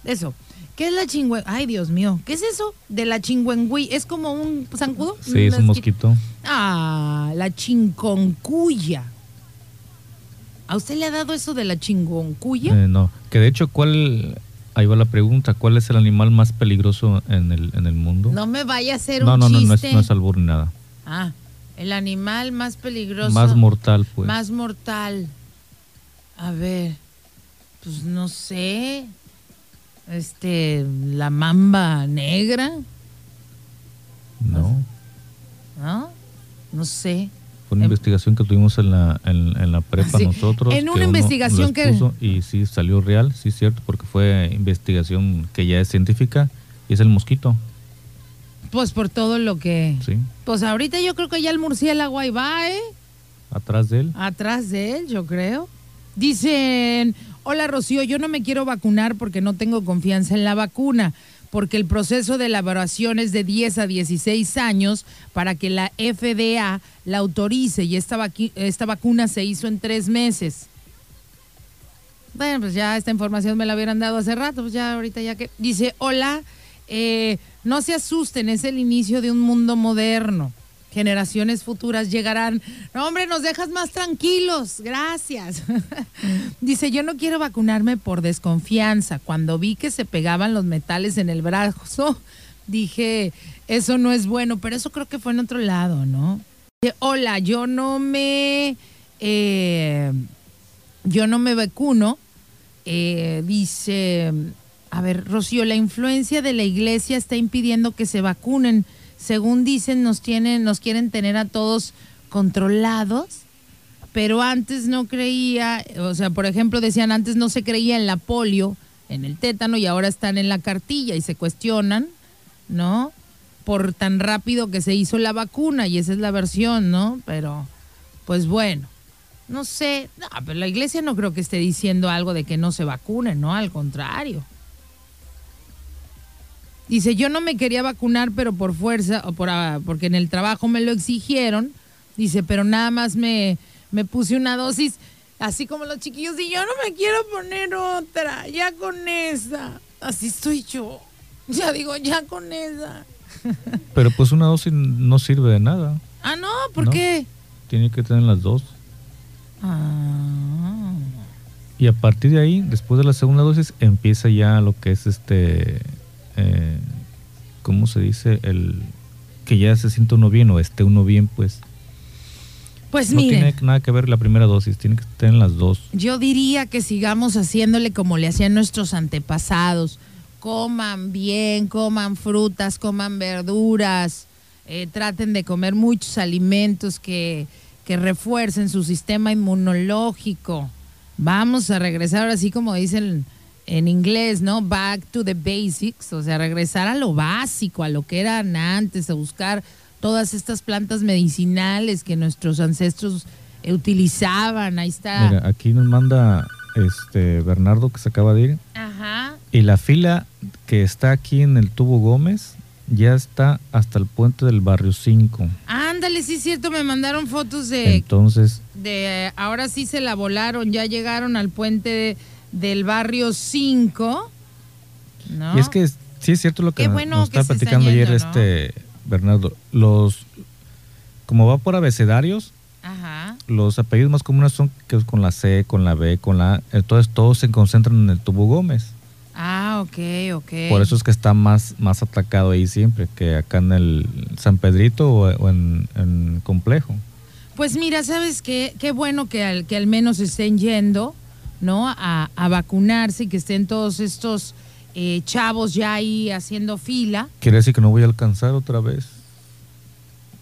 Eso. 0.05 0.35
¿Qué 0.77 0.89
es 0.89 0.93
la 0.93 1.07
chingüe? 1.07 1.43
Ay, 1.45 1.67
Dios 1.67 1.91
mío, 1.91 2.21
¿qué 2.25 2.33
es 2.33 2.43
eso? 2.43 2.75
De 2.89 3.05
la 3.05 3.21
chingüengüi. 3.21 3.89
¿Es 3.93 4.07
como 4.07 4.33
un 4.33 4.67
zancudo? 4.77 5.17
Sí, 5.21 5.47
es 5.47 5.55
un 5.55 5.67
mosquito. 5.67 6.17
Ah, 6.45 7.33
la 7.37 7.51
chingoncuya. 7.55 9.12
¿A 10.73 10.77
usted 10.77 10.97
le 10.97 11.05
ha 11.05 11.11
dado 11.11 11.35
eso 11.35 11.53
de 11.53 11.67
la 11.67 11.79
chingoncuya? 11.79 12.73
Eh, 12.73 12.89
no, 12.89 13.11
que 13.29 13.39
de 13.39 13.47
hecho, 13.47 13.69
¿cuál... 13.69 14.41
Ahí 14.73 14.87
va 14.87 14.97
la 14.97 15.05
pregunta, 15.05 15.53
¿cuál 15.53 15.77
es 15.77 15.91
el 15.91 15.97
animal 15.97 16.31
más 16.31 16.55
peligroso 16.55 17.23
en 17.29 17.53
el, 17.53 17.73
en 17.75 17.87
el 17.87 17.93
mundo? 17.93 18.33
No 18.33 18.47
me 18.47 18.65
vaya 18.65 18.95
a 18.95 18.97
hacer 18.97 19.23
un 19.23 19.29
chiste. 19.29 19.39
No, 19.39 19.49
no, 19.51 19.67
no, 19.67 19.75
es, 19.75 19.93
no 19.93 20.01
es 20.01 20.11
albur 20.11 20.39
ni 20.39 20.47
nada. 20.47 20.73
Ah, 21.05 21.33
el 21.77 21.93
animal 21.93 22.53
más 22.53 22.79
peligroso. 22.79 23.33
Más 23.33 23.55
mortal, 23.55 24.07
pues. 24.15 24.27
Más 24.27 24.51
mortal. 24.51 25.27
A 26.39 26.53
ver, 26.53 26.97
pues 27.85 28.05
no 28.05 28.29
sé. 28.29 29.05
Este, 30.11 30.87
la 31.05 31.29
mamba 31.29 32.07
negra. 32.07 32.73
No. 34.41 34.83
¿No? 35.79 36.09
No 36.73 36.85
sé 36.87 37.29
una 37.75 37.85
em, 37.85 37.91
investigación 37.91 38.37
que 38.37 38.45
tuvimos 38.45 38.79
en 38.79 38.91
la, 38.91 39.21
en, 39.25 39.73
la 39.73 39.81
prepa 39.81 40.19
nosotros. 40.19 40.75
En 40.75 40.89
una 40.89 41.05
investigación 41.05 41.73
que... 41.73 41.99
y 42.21 42.43
sí, 42.43 42.67
salió 42.67 43.01
real, 43.01 43.33
sí, 43.33 43.51
cierto, 43.51 43.83
porque 43.87 44.07
fue 44.07 44.51
investigación 44.53 45.49
que 45.53 45.67
ya 45.67 45.81
es 45.81 45.89
científica 45.89 46.51
y 46.89 46.95
es 46.95 47.01
el 47.01 47.09
mosquito. 47.09 47.57
Pues 48.71 48.93
por 48.93 49.09
todo 49.09 49.39
lo 49.39 49.59
que... 49.59 49.97
Sí. 50.05 50.17
Pues 50.45 50.63
ahorita 50.63 51.01
yo 51.01 51.15
creo 51.15 51.29
que 51.29 51.43
ya 51.43 51.51
el 51.51 51.59
murciélago 51.59 52.19
ahí 52.19 52.31
va, 52.31 52.71
¿eh? 52.71 52.81
¿Atrás 53.51 53.91
de 53.91 54.01
él? 54.01 54.13
Atrás 54.15 54.71
de 54.71 54.97
él, 54.97 55.09
yo 55.09 55.27
creo. 55.27 55.69
Dicen, 56.17 57.15
hola 57.43 57.67
Rocío, 57.67 58.03
yo 58.03 58.19
no 58.19 58.29
me 58.29 58.43
quiero 58.43 58.65
vacunar 58.65 59.15
porque 59.17 59.41
no 59.41 59.55
tengo 59.55 59.85
confianza 59.85 60.35
en 60.35 60.45
la 60.45 60.55
vacuna, 60.55 61.13
porque 61.53 61.77
el 61.77 61.85
proceso 61.85 62.39
de 62.39 62.47
elaboración 62.47 63.19
es 63.19 63.31
de 63.31 63.45
10 63.45 63.77
a 63.77 63.87
16 63.87 64.57
años 64.57 65.05
para 65.35 65.55
que 65.55 65.69
la 65.69 65.93
FDA 65.99 66.81
la 67.05 67.19
autorice 67.19 67.85
y 67.85 67.97
esta, 67.97 68.33
esta 68.55 68.87
vacuna 68.87 69.29
se 69.29 69.45
hizo 69.45 69.67
en 69.67 69.79
tres 69.79 70.09
meses. 70.09 70.69
Bueno, 72.33 72.61
pues 72.61 72.73
ya 72.73 72.97
esta 72.97 73.11
información 73.11 73.59
me 73.59 73.67
la 73.67 73.75
hubieran 73.75 73.99
dado 73.99 74.17
hace 74.17 74.35
rato, 74.35 74.63
pues 74.63 74.73
ya 74.73 74.95
ahorita 74.95 75.21
ya 75.21 75.35
que... 75.35 75.51
Dice, 75.59 75.95
hola, 75.99 76.41
eh, 76.89 77.37
no 77.65 77.83
se 77.83 77.93
asusten, 77.93 78.49
es 78.49 78.65
el 78.65 78.79
inicio 78.79 79.21
de 79.21 79.31
un 79.31 79.41
mundo 79.41 79.77
moderno. 79.77 80.55
Generaciones 80.93 81.65
futuras 81.65 82.11
llegarán. 82.11 82.61
No, 82.95 83.07
hombre, 83.09 83.27
nos 83.27 83.43
dejas 83.43 83.71
más 83.71 83.91
tranquilos. 83.91 84.81
Gracias. 84.81 85.63
Dice, 86.61 86.91
yo 86.91 87.03
no 87.03 87.17
quiero 87.17 87.39
vacunarme 87.39 87.97
por 87.97 88.21
desconfianza. 88.21 89.19
Cuando 89.19 89.59
vi 89.59 89.75
que 89.75 89.91
se 89.91 90.05
pegaban 90.05 90.53
los 90.53 90.65
metales 90.65 91.17
en 91.17 91.31
el 91.31 91.41
brazo, 91.41 92.21
dije, 92.67 93.33
eso 93.69 93.97
no 93.97 94.13
es 94.13 94.27
bueno, 94.27 94.59
pero 94.59 94.77
eso 94.77 94.91
creo 94.91 95.07
que 95.07 95.19
fue 95.19 95.33
en 95.33 95.41
otro 95.41 95.59
lado, 95.59 96.05
¿no? 96.05 96.41
Hola, 96.99 97.39
yo 97.39 97.67
no 97.67 97.99
me... 97.99 98.77
Eh, 99.21 100.13
yo 101.05 101.27
no 101.27 101.39
me 101.39 101.55
vacuno. 101.55 102.19
Eh, 102.85 103.43
dice, 103.47 104.33
a 104.91 105.01
ver, 105.01 105.25
Rocío, 105.25 105.65
la 105.65 105.75
influencia 105.75 106.43
de 106.43 106.53
la 106.53 106.65
iglesia 106.65 107.17
está 107.17 107.37
impidiendo 107.37 107.93
que 107.93 108.07
se 108.07 108.21
vacunen 108.21 108.85
según 109.23 109.65
dicen, 109.65 110.03
nos 110.03 110.21
tienen, 110.21 110.65
nos 110.65 110.81
quieren 110.81 111.11
tener 111.11 111.37
a 111.37 111.45
todos 111.45 111.95
controlados, 112.29 113.43
pero 114.13 114.43
antes 114.43 114.87
no 114.89 115.07
creía, 115.07 115.85
o 115.99 116.15
sea, 116.15 116.31
por 116.31 116.45
ejemplo, 116.45 116.81
decían 116.81 117.13
antes 117.13 117.37
no 117.37 117.49
se 117.49 117.63
creía 117.63 117.97
en 117.97 118.07
la 118.07 118.17
polio, 118.17 118.77
en 119.09 119.25
el 119.25 119.39
tétano, 119.39 119.77
y 119.77 119.87
ahora 119.87 120.09
están 120.09 120.39
en 120.39 120.49
la 120.49 120.59
cartilla 120.59 121.15
y 121.15 121.21
se 121.21 121.35
cuestionan, 121.35 122.09
¿no? 122.69 123.13
Por 123.65 123.95
tan 123.95 124.19
rápido 124.19 124.71
que 124.71 124.83
se 124.83 124.95
hizo 124.95 125.19
la 125.19 125.33
vacuna, 125.33 125.87
y 125.87 125.99
esa 125.99 126.13
es 126.13 126.19
la 126.19 126.31
versión, 126.31 126.91
¿no? 126.91 127.21
Pero, 127.25 127.67
pues 128.27 128.47
bueno, 128.47 128.89
no 129.49 129.65
sé, 129.65 130.11
no, 130.19 130.27
pero 130.45 130.59
la 130.59 130.67
iglesia 130.67 131.01
no 131.01 131.15
creo 131.15 131.33
que 131.33 131.41
esté 131.41 131.59
diciendo 131.59 132.11
algo 132.11 132.35
de 132.35 132.45
que 132.45 132.57
no 132.57 132.73
se 132.73 132.85
vacunen, 132.85 133.41
¿no? 133.41 133.55
Al 133.55 133.71
contrario. 133.71 134.45
Dice, 136.93 137.17
yo 137.17 137.31
no 137.31 137.41
me 137.41 137.57
quería 137.57 137.83
vacunar, 137.83 138.33
pero 138.33 138.53
por 138.53 138.75
fuerza, 138.75 139.23
o 139.25 139.33
por, 139.33 139.49
ah, 139.49 139.81
porque 139.87 140.05
en 140.05 140.15
el 140.15 140.29
trabajo 140.29 140.69
me 140.69 140.83
lo 140.83 140.93
exigieron. 140.93 141.73
Dice, 142.19 142.43
pero 142.43 142.65
nada 142.65 142.91
más 142.91 143.17
me, 143.17 143.57
me 143.91 144.05
puse 144.05 144.37
una 144.37 144.59
dosis, 144.59 144.97
así 145.39 145.67
como 145.67 145.87
los 145.87 146.01
chiquillos, 146.01 146.39
y 146.39 146.51
yo 146.53 146.61
no 146.61 146.73
me 146.85 146.93
quiero 146.93 147.17
poner 147.33 147.75
otra, 147.75 148.47
ya 148.49 148.73
con 148.73 149.09
esa. 149.09 149.81
Así 150.03 150.27
estoy 150.27 150.65
yo. 150.65 151.01
Ya 151.49 151.73
digo, 151.73 151.97
ya 151.97 152.25
con 152.27 152.53
esa. 152.53 153.07
Pero 153.95 154.11
pues 154.11 154.31
una 154.31 154.45
dosis 154.45 154.75
no 154.75 155.19
sirve 155.19 155.51
de 155.51 155.61
nada. 155.61 155.99
Ah, 156.23 156.37
no, 156.37 156.51
¿por 156.75 156.91
qué? 156.91 157.25
Tiene 157.69 157.91
que 157.91 158.03
tener 158.03 158.23
las 158.23 158.43
dos. 158.43 158.65
Ah. 159.63 160.93
Y 161.79 161.87
a 161.87 161.95
partir 161.95 162.33
de 162.33 162.41
ahí, 162.41 162.61
después 162.61 162.99
de 162.99 163.05
la 163.05 163.15
segunda 163.15 163.45
dosis, 163.45 163.73
empieza 163.81 164.29
ya 164.29 164.61
lo 164.61 164.79
que 164.79 164.91
es 164.91 165.07
este 165.07 165.81
eh, 166.37 166.79
¿cómo 167.63 167.87
se 167.87 168.01
dice? 168.01 168.41
El 168.43 168.83
que 169.45 169.59
ya 169.59 169.75
se 169.77 169.91
siente 169.91 170.15
uno 170.15 170.31
bien 170.31 170.51
o 170.51 170.59
esté 170.59 170.85
uno 170.85 171.05
bien, 171.05 171.29
pues. 171.29 171.61
Pues 172.91 173.11
no 173.11 173.21
tiene 173.21 173.55
nada 173.63 173.81
que 173.81 173.91
ver 173.91 174.09
la 174.09 174.19
primera 174.19 174.45
dosis, 174.45 174.77
tiene 174.77 174.97
que 174.97 175.05
tener 175.17 175.35
las 175.37 175.57
dos. 175.57 175.81
Yo 175.93 176.19
diría 176.19 176.67
que 176.67 176.83
sigamos 176.83 177.37
haciéndole 177.37 177.93
como 177.93 178.19
le 178.19 178.29
hacían 178.29 178.53
nuestros 178.53 178.93
antepasados. 178.93 179.99
Coman 180.41 181.11
bien, 181.11 181.69
coman 181.69 182.17
frutas, 182.17 182.79
coman 182.79 183.19
verduras, 183.19 184.27
eh, 184.67 184.89
traten 184.93 185.33
de 185.33 185.43
comer 185.43 185.75
muchos 185.75 186.19
alimentos 186.19 186.99
que, 186.99 187.47
que 187.87 187.97
refuercen 187.97 188.69
su 188.69 188.85
sistema 188.85 189.33
inmunológico. 189.33 190.69
Vamos 191.17 191.71
a 191.71 191.79
regresar 191.79 192.29
así 192.29 192.51
como 192.51 192.75
dicen 192.75 193.25
en 193.73 193.89
inglés, 193.89 194.43
¿no? 194.43 194.61
Back 194.61 195.07
to 195.11 195.25
the 195.25 195.33
basics, 195.33 196.13
o 196.13 196.23
sea, 196.23 196.37
regresar 196.37 196.89
a 196.89 196.95
lo 196.95 197.15
básico, 197.15 197.83
a 197.83 197.89
lo 197.89 198.03
que 198.03 198.21
eran 198.21 198.55
antes, 198.55 199.09
a 199.09 199.15
buscar 199.15 199.65
todas 199.99 200.35
estas 200.35 200.61
plantas 200.61 201.03
medicinales 201.03 202.05
que 202.05 202.15
nuestros 202.15 202.61
ancestros 202.61 203.27
utilizaban. 203.67 204.79
Ahí 204.79 204.91
está. 204.91 205.31
Mira, 205.31 205.49
aquí 205.49 205.73
nos 205.73 205.87
manda 205.87 206.47
este 206.77 207.41
Bernardo 207.41 207.89
que 207.89 207.99
se 207.99 208.11
acaba 208.11 208.35
de 208.35 208.43
ir. 208.43 208.59
Ajá. 208.75 209.37
Y 209.53 209.63
la 209.63 209.79
fila 209.79 210.27
que 210.67 210.83
está 210.83 211.11
aquí 211.11 211.41
en 211.41 211.57
el 211.57 211.71
tubo 211.71 211.99
Gómez 211.99 212.57
ya 212.89 213.15
está 213.15 213.59
hasta 213.71 213.99
el 213.99 214.05
puente 214.05 214.45
del 214.45 214.61
barrio 214.61 214.93
5. 214.93 215.49
Ándale, 215.67 216.23
sí 216.23 216.35
es 216.35 216.43
cierto, 216.43 216.71
me 216.71 216.85
mandaron 216.85 217.27
fotos 217.27 217.71
de 217.71 217.97
Entonces 217.97 218.61
de 218.75 219.33
ahora 219.37 219.69
sí 219.71 219.87
se 219.87 220.03
la 220.03 220.15
volaron, 220.15 220.73
ya 220.73 220.85
llegaron 220.85 221.37
al 221.37 221.49
puente 221.49 221.89
de 221.89 222.17
del 222.53 222.85
barrio 222.85 223.33
5. 223.33 224.31
Y 225.57 225.59
es 225.59 225.69
que 225.69 225.89
sí 226.21 226.33
es 226.33 226.41
cierto 226.41 226.63
lo 226.63 226.73
que 226.73 226.89
nos 226.89 227.25
está 227.25 227.45
platicando 227.45 227.91
ayer 227.91 228.11
este 228.13 228.75
Bernardo. 229.05 229.53
Los 229.73 230.27
como 231.27 231.47
va 231.47 231.59
por 231.59 231.77
abecedarios, 231.77 232.53
los 233.47 233.79
apellidos 233.79 234.11
más 234.11 234.23
comunes 234.23 234.53
son 234.53 234.71
que 234.87 234.99
con 235.05 235.23
la 235.23 235.33
C, 235.33 235.65
con 235.67 235.85
la 235.85 235.95
B, 235.95 236.19
con 236.19 236.39
la 236.39 236.63
entonces 236.73 237.13
todos 237.13 237.39
se 237.39 237.51
concentran 237.51 237.97
en 237.97 238.11
el 238.11 238.21
tubo 238.21 238.47
Gómez. 238.47 238.93
Ah, 239.35 239.83
ok, 239.83 240.35
ok. 240.35 240.69
Por 240.69 240.83
eso 240.83 240.95
es 240.95 241.03
que 241.03 241.11
está 241.11 241.33
más, 241.33 241.77
más 241.79 242.03
atacado 242.03 242.51
ahí 242.51 242.67
siempre 242.67 243.09
que 243.17 243.37
acá 243.37 243.59
en 243.59 243.73
el 243.73 244.07
San 244.37 244.59
Pedrito 244.59 245.11
o, 245.11 245.49
en, 245.49 245.89
en, 245.95 246.41
Complejo. 246.45 246.95
Pues 247.57 247.77
mira, 247.77 248.03
¿sabes 248.03 248.43
qué? 248.43 248.75
Qué 248.79 248.93
bueno 248.93 249.27
que 249.27 249.43
al, 249.45 249.65
que 249.65 249.77
al 249.77 249.87
menos 249.87 250.21
estén 250.21 250.59
yendo 250.59 251.15
¿no? 251.63 251.89
A, 251.89 252.29
vacunarse 252.51 253.25
y 253.25 253.27
que 253.29 253.39
estén 253.39 253.67
todos 253.67 254.01
estos 254.01 254.55
eh, 254.95 255.23
chavos 255.25 255.73
ya 255.73 255.95
ahí 255.95 256.31
haciendo 256.31 256.77
fila. 256.77 257.29
Quiere 257.41 257.57
decir 257.57 257.73
que 257.73 257.81
no 257.81 257.89
voy 257.89 258.03
a 258.03 258.07
alcanzar 258.07 258.53
otra 258.53 258.81
vez. 258.81 259.07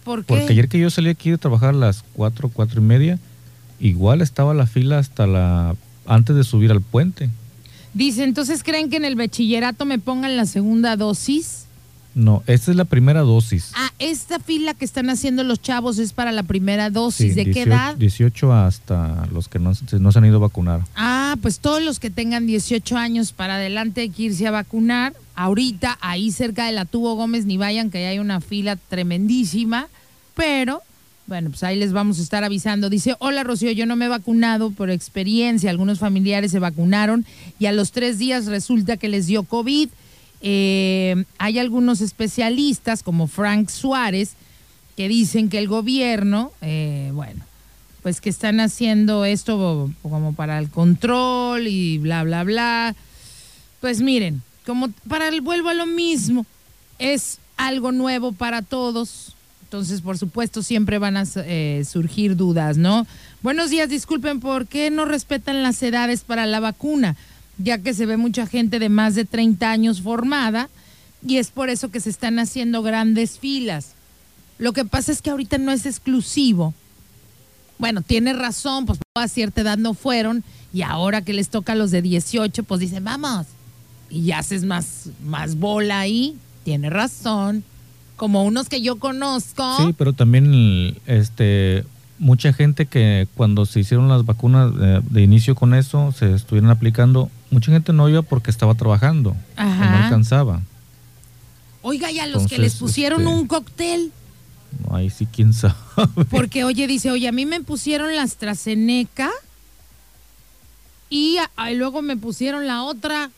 ¿Por 0.03 0.25
qué? 0.25 0.33
Porque 0.33 0.51
ayer 0.51 0.67
que 0.67 0.79
yo 0.79 0.89
salí 0.89 1.09
aquí 1.09 1.29
de 1.29 1.37
trabajar 1.37 1.69
a 1.69 1.77
las 1.77 2.03
cuatro, 2.13 2.49
cuatro 2.49 2.81
y 2.81 2.83
media, 2.83 3.19
igual 3.79 4.21
estaba 4.21 4.53
la 4.53 4.65
fila 4.65 4.97
hasta 4.97 5.27
la 5.27 5.75
antes 6.05 6.35
de 6.35 6.43
subir 6.43 6.71
al 6.71 6.81
puente. 6.81 7.29
Dice, 7.93 8.23
entonces 8.23 8.63
creen 8.63 8.89
que 8.89 8.97
en 8.97 9.05
el 9.05 9.15
bachillerato 9.15 9.85
me 9.85 9.99
pongan 9.99 10.35
la 10.35 10.45
segunda 10.45 10.95
dosis. 10.95 11.65
No, 12.13 12.43
esta 12.45 12.71
es 12.71 12.77
la 12.77 12.85
primera 12.85 13.21
dosis. 13.21 13.71
Ah, 13.73 13.89
esta 13.97 14.39
fila 14.39 14.73
que 14.73 14.83
están 14.83 15.09
haciendo 15.09 15.43
los 15.43 15.61
chavos 15.61 15.97
es 15.97 16.11
para 16.11 16.31
la 16.31 16.43
primera 16.43 16.89
dosis. 16.89 17.35
¿De 17.35 17.49
qué 17.51 17.63
edad? 17.63 17.95
18 17.95 18.53
hasta 18.53 19.27
los 19.31 19.47
que 19.47 19.59
no, 19.59 19.71
no, 19.99 20.11
se 20.11 20.19
han 20.19 20.25
ido 20.25 20.37
a 20.37 20.39
vacunar. 20.39 20.81
Ah, 20.95 21.35
pues 21.41 21.59
todos 21.59 21.81
los 21.81 21.99
que 21.99 22.09
tengan 22.09 22.45
18 22.45 22.97
años 22.97 23.31
para 23.31 23.55
adelante 23.55 24.01
hay 24.01 24.09
que 24.09 24.23
irse 24.23 24.45
a 24.45 24.51
vacunar. 24.51 25.13
Ahorita, 25.35 25.97
ahí 26.01 26.31
cerca 26.31 26.65
de 26.65 26.73
la 26.73 26.83
Tubo 26.83 27.15
Gómez, 27.15 27.45
ni 27.45 27.55
vayan, 27.55 27.89
que 27.89 28.05
hay 28.05 28.19
una 28.19 28.41
fila 28.41 28.75
tremendísima. 28.75 29.87
Pero, 30.35 30.81
bueno, 31.27 31.49
pues 31.49 31.63
ahí 31.63 31.79
les 31.79 31.93
vamos 31.93 32.19
a 32.19 32.23
estar 32.23 32.43
avisando. 32.43 32.89
Dice, 32.89 33.15
hola 33.19 33.43
Rocío, 33.45 33.71
yo 33.71 33.85
no 33.85 33.95
me 33.95 34.05
he 34.05 34.09
vacunado 34.09 34.71
por 34.71 34.89
experiencia. 34.89 35.69
Algunos 35.69 35.99
familiares 35.99 36.51
se 36.51 36.59
vacunaron 36.59 37.25
y 37.57 37.67
a 37.67 37.71
los 37.71 37.93
tres 37.93 38.17
días 38.17 38.47
resulta 38.47 38.97
que 38.97 39.07
les 39.07 39.27
dio 39.27 39.43
COVID 39.43 39.89
eh, 40.41 41.23
hay 41.37 41.59
algunos 41.59 42.01
especialistas 42.01 43.03
como 43.03 43.27
Frank 43.27 43.69
Suárez 43.69 44.33
que 44.97 45.07
dicen 45.07 45.49
que 45.49 45.59
el 45.59 45.67
gobierno, 45.67 46.51
eh, 46.61 47.11
bueno, 47.13 47.43
pues 48.01 48.21
que 48.21 48.29
están 48.29 48.59
haciendo 48.59 49.25
esto 49.25 49.91
como 50.01 50.33
para 50.33 50.57
el 50.57 50.69
control 50.69 51.67
y 51.67 51.99
bla, 51.99 52.23
bla, 52.23 52.43
bla. 52.43 52.95
Pues 53.79 54.01
miren, 54.01 54.41
como 54.65 54.89
para 55.07 55.27
el 55.27 55.41
vuelvo 55.41 55.69
a 55.69 55.73
lo 55.73 55.85
mismo, 55.85 56.45
es 56.97 57.39
algo 57.57 57.91
nuevo 57.91 58.31
para 58.31 58.61
todos. 58.61 59.35
Entonces, 59.63 60.01
por 60.01 60.17
supuesto, 60.17 60.63
siempre 60.63 60.97
van 60.97 61.15
a 61.15 61.23
eh, 61.35 61.83
surgir 61.89 62.35
dudas, 62.35 62.77
¿no? 62.77 63.07
Buenos 63.41 63.69
días, 63.69 63.87
disculpen, 63.87 64.39
¿por 64.39 64.67
qué 64.67 64.89
no 64.89 65.05
respetan 65.05 65.63
las 65.63 65.81
edades 65.81 66.21
para 66.21 66.45
la 66.45 66.59
vacuna? 66.59 67.15
Ya 67.63 67.77
que 67.79 67.93
se 67.93 68.05
ve 68.05 68.17
mucha 68.17 68.45
gente 68.45 68.79
de 68.79 68.89
más 68.89 69.15
de 69.15 69.25
30 69.25 69.69
años 69.69 70.01
formada 70.01 70.69
y 71.25 71.37
es 71.37 71.51
por 71.51 71.69
eso 71.69 71.89
que 71.91 71.99
se 71.99 72.09
están 72.09 72.39
haciendo 72.39 72.81
grandes 72.81 73.39
filas. 73.39 73.93
Lo 74.57 74.73
que 74.73 74.85
pasa 74.85 75.11
es 75.11 75.21
que 75.21 75.29
ahorita 75.29 75.57
no 75.57 75.71
es 75.71 75.85
exclusivo. 75.85 76.73
Bueno, 77.77 78.01
tiene 78.01 78.33
razón, 78.33 78.85
pues 78.85 78.99
a 79.15 79.27
cierta 79.27 79.61
edad 79.61 79.77
no 79.77 79.93
fueron 79.93 80.43
y 80.73 80.83
ahora 80.83 81.21
que 81.21 81.33
les 81.33 81.49
toca 81.49 81.73
a 81.73 81.75
los 81.75 81.91
de 81.91 82.01
18, 82.01 82.63
pues 82.63 82.79
dicen, 82.79 83.03
vamos. 83.03 83.47
Y 84.09 84.31
haces 84.31 84.63
más, 84.63 85.09
más 85.23 85.55
bola 85.55 85.99
ahí. 85.99 86.37
Tiene 86.63 86.89
razón. 86.89 87.63
Como 88.17 88.43
unos 88.43 88.69
que 88.69 88.81
yo 88.81 88.97
conozco. 88.99 89.77
Sí, 89.77 89.95
pero 89.97 90.13
también 90.13 90.95
este 91.07 91.83
mucha 92.21 92.53
gente 92.53 92.85
que 92.85 93.27
cuando 93.35 93.65
se 93.65 93.79
hicieron 93.79 94.07
las 94.07 94.25
vacunas 94.25 94.71
de, 95.09 95.21
inicio 95.23 95.55
con 95.55 95.73
eso, 95.73 96.11
se 96.11 96.35
estuvieron 96.35 96.69
aplicando, 96.69 97.31
mucha 97.51 97.71
gente 97.71 97.93
no 97.93 98.09
iba 98.09 98.21
porque 98.23 98.49
estaba 98.49 98.73
trabajando, 98.73 99.35
no 99.57 100.03
alcanzaba. 100.03 100.61
Oiga, 101.83 102.11
y 102.11 102.19
a 102.19 102.27
los 102.27 102.47
que 102.47 102.57
les 102.57 102.75
pusieron 102.75 103.21
este, 103.21 103.33
un 103.33 103.47
cóctel. 103.47 104.11
Ahí 104.89 105.09
sí, 105.09 105.27
quién 105.31 105.53
sabe. 105.53 105.75
Porque, 106.29 106.63
oye, 106.63 106.87
dice, 106.87 107.11
oye, 107.11 107.27
a 107.27 107.31
mí 107.31 107.45
me 107.45 107.61
pusieron 107.61 108.15
la 108.15 108.23
AstraZeneca 108.23 109.29
y 111.09 111.37
luego 111.73 112.01
me 112.01 112.15
pusieron 112.17 112.65
la 112.67 112.83
otra 112.83 113.29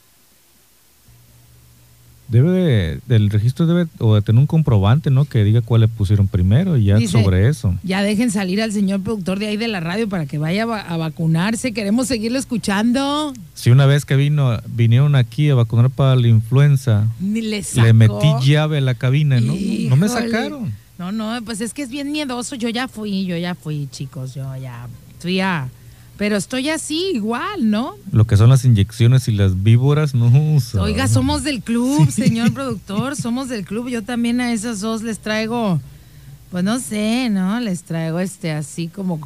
debe 2.33 2.99
del 3.07 3.29
registro 3.29 3.65
debe 3.67 3.87
o 3.99 4.15
de 4.15 4.21
tener 4.21 4.39
un 4.39 4.47
comprobante, 4.47 5.11
¿no? 5.11 5.25
Que 5.25 5.43
diga 5.43 5.61
cuál 5.61 5.81
le 5.81 5.87
pusieron 5.87 6.27
primero 6.27 6.75
y 6.77 6.85
ya 6.85 7.07
sobre 7.07 7.47
eso. 7.47 7.75
Ya 7.83 8.01
dejen 8.01 8.31
salir 8.31 8.61
al 8.61 8.71
señor 8.71 9.01
productor 9.01 9.39
de 9.39 9.47
ahí 9.47 9.57
de 9.57 9.67
la 9.67 9.79
radio 9.79 10.09
para 10.09 10.25
que 10.25 10.37
vaya 10.37 10.63
a, 10.63 10.97
vacunarse. 10.97 11.73
Queremos 11.73 12.07
seguirlo 12.07 12.39
escuchando. 12.39 13.33
Si 13.53 13.69
una 13.69 13.85
vez 13.85 14.05
que 14.05 14.15
vino 14.15 14.59
vinieron 14.67 15.15
aquí 15.15 15.49
a 15.49 15.55
vacunar 15.55 15.89
para 15.91 16.15
la 16.15 16.27
influenza, 16.27 17.07
le, 17.21 17.93
metí 17.93 18.27
llave 18.43 18.79
a 18.79 18.81
la 18.81 18.95
cabina, 18.95 19.39
¿no? 19.39 19.53
No 19.89 19.95
me 19.95 20.09
sacaron. 20.09 20.73
No, 20.97 21.11
no, 21.11 21.39
pues 21.43 21.61
es 21.61 21.73
que 21.73 21.83
es 21.83 21.89
bien 21.89 22.11
miedoso. 22.11 22.55
Yo 22.55 22.69
ya 22.69 22.87
fui, 22.87 23.25
yo 23.25 23.37
ya 23.37 23.55
fui, 23.55 23.87
chicos. 23.91 24.33
Yo 24.33 24.55
ya 24.57 24.87
fui 25.19 25.39
a 25.39 25.69
pero 26.17 26.37
estoy 26.37 26.69
así 26.69 27.11
igual, 27.13 27.69
¿no? 27.69 27.95
Lo 28.11 28.25
que 28.25 28.37
son 28.37 28.49
las 28.49 28.65
inyecciones 28.65 29.27
y 29.27 29.31
las 29.31 29.63
víboras, 29.63 30.13
no. 30.13 30.31
Oiga, 30.79 31.07
somos 31.07 31.43
del 31.43 31.61
club, 31.61 32.09
señor 32.11 32.53
productor, 32.53 33.15
somos 33.15 33.49
del 33.49 33.65
club. 33.65 33.89
Yo 33.89 34.03
también 34.03 34.39
a 34.39 34.53
esas 34.53 34.79
dos 34.79 35.01
les 35.01 35.19
traigo, 35.19 35.81
pues 36.51 36.63
no 36.63 36.79
sé, 36.79 37.29
¿no? 37.29 37.59
Les 37.59 37.83
traigo 37.83 38.19
este 38.19 38.51
así 38.51 38.87
como, 38.87 39.19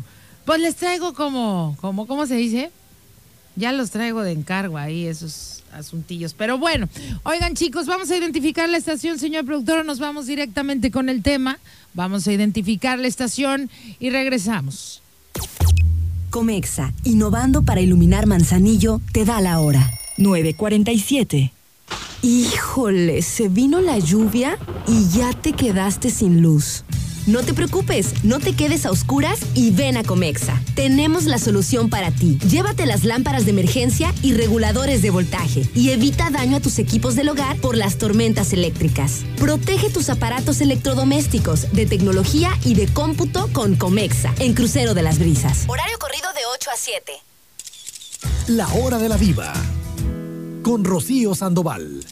pues 0.45 0.61
les 0.61 0.75
traigo 0.75 1.13
como, 1.13 1.75
como, 1.81 2.07
¿cómo 2.07 2.25
se 2.25 2.35
dice? 2.35 2.71
Ya 3.57 3.71
los 3.73 3.89
traigo 3.89 4.21
de 4.21 4.31
encargo 4.31 4.77
ahí, 4.77 5.07
esos 5.07 5.63
asuntillos. 5.73 6.33
Pero 6.33 6.57
bueno, 6.57 6.87
oigan 7.23 7.55
chicos, 7.55 7.85
vamos 7.85 8.11
a 8.11 8.17
identificar 8.17 8.69
la 8.69 8.77
estación, 8.77 9.19
señor 9.19 9.45
productor, 9.45 9.83
nos 9.83 9.99
vamos 9.99 10.27
directamente 10.27 10.89
con 10.89 11.09
el 11.09 11.21
tema. 11.21 11.59
Vamos 11.93 12.27
a 12.27 12.31
identificar 12.31 12.99
la 12.99 13.07
estación 13.07 13.69
y 13.99 14.09
regresamos. 14.11 15.01
Comexa, 16.29 16.93
innovando 17.03 17.63
para 17.63 17.81
iluminar 17.81 18.27
Manzanillo, 18.27 19.01
te 19.11 19.25
da 19.25 19.41
la 19.41 19.59
hora. 19.59 19.91
9.47. 20.17 21.51
Híjole, 22.21 23.21
se 23.21 23.47
vino 23.47 23.79
la 23.79 23.99
lluvia 23.99 24.57
y 24.87 25.07
ya 25.09 25.33
te 25.33 25.53
quedaste 25.53 26.09
sin 26.09 26.41
luz. 26.41 26.83
No 27.27 27.43
te 27.43 27.53
preocupes, 27.53 28.23
no 28.23 28.39
te 28.39 28.55
quedes 28.55 28.85
a 28.85 28.91
oscuras 28.91 29.41
y 29.53 29.71
ven 29.71 29.97
a 29.97 30.03
Comexa. 30.03 30.61
Tenemos 30.75 31.25
la 31.25 31.37
solución 31.37 31.89
para 31.89 32.09
ti. 32.09 32.39
Llévate 32.49 32.85
las 32.85 33.03
lámparas 33.03 33.43
de 33.43 33.51
emergencia 33.51 34.13
y 34.21 34.33
reguladores 34.33 35.01
de 35.01 35.09
voltaje 35.09 35.69
y 35.75 35.89
evita 35.89 36.29
daño 36.29 36.55
a 36.55 36.59
tus 36.61 36.79
equipos 36.79 37.15
del 37.15 37.27
hogar 37.27 37.57
por 37.57 37.75
las 37.75 37.97
tormentas 37.97 38.53
eléctricas. 38.53 39.25
Protege 39.37 39.89
tus 39.89 40.09
aparatos 40.09 40.61
electrodomésticos 40.61 41.73
de 41.73 41.85
tecnología 41.85 42.49
y 42.63 42.75
de 42.75 42.87
cómputo 42.87 43.49
con 43.51 43.75
Comexa 43.75 44.33
en 44.39 44.53
Crucero 44.53 44.93
de 44.93 45.01
las 45.01 45.19
Brisas. 45.19 45.65
Horario 45.67 45.99
corrido 45.99 46.29
de 46.31 46.39
8 46.55 46.69
a 46.73 46.77
7. 46.77 47.11
La 48.47 48.69
hora 48.69 48.99
de 48.99 49.09
la 49.09 49.17
diva 49.17 49.51
con 50.63 50.85
Rocío 50.85 51.35
Sandoval. 51.35 52.05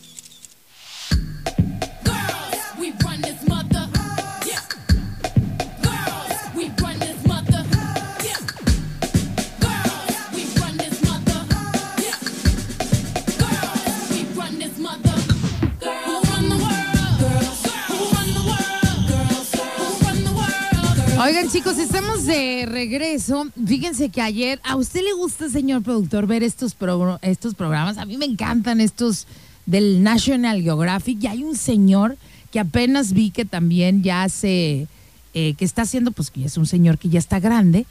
Oigan, 21.26 21.50
chicos, 21.50 21.80
estamos 21.80 22.28
de 22.28 22.68
regreso. 22.68 23.48
Fíjense 23.66 24.10
que 24.10 24.22
ayer, 24.22 24.62
¿a 24.64 24.76
usted 24.76 25.02
le 25.02 25.14
gusta, 25.14 25.50
señor 25.50 25.82
productor, 25.82 26.28
ver 26.28 26.44
estos, 26.44 26.78
estos 27.24 27.56
programas? 27.56 27.98
A 27.98 28.06
mí 28.06 28.16
me 28.16 28.26
encantan 28.26 28.80
estos 28.80 29.26
del 29.66 30.04
National 30.04 30.62
Geographic. 30.62 31.24
Y 31.24 31.26
hay 31.26 31.44
un 31.44 31.56
señor 31.56 32.16
que 32.52 32.60
apenas 32.60 33.12
vi 33.12 33.32
que 33.32 33.44
también 33.44 34.04
ya 34.04 34.30
se, 34.30 34.88
eh, 35.34 35.56
que 35.58 35.66
está 35.66 35.82
haciendo, 35.82 36.12
pues 36.12 36.30
que 36.30 36.46
es 36.46 36.58
un 36.58 36.68
señor 36.68 37.00
que 37.00 37.10
ya 37.10 37.18
está 37.18 37.40
grande 37.40 37.88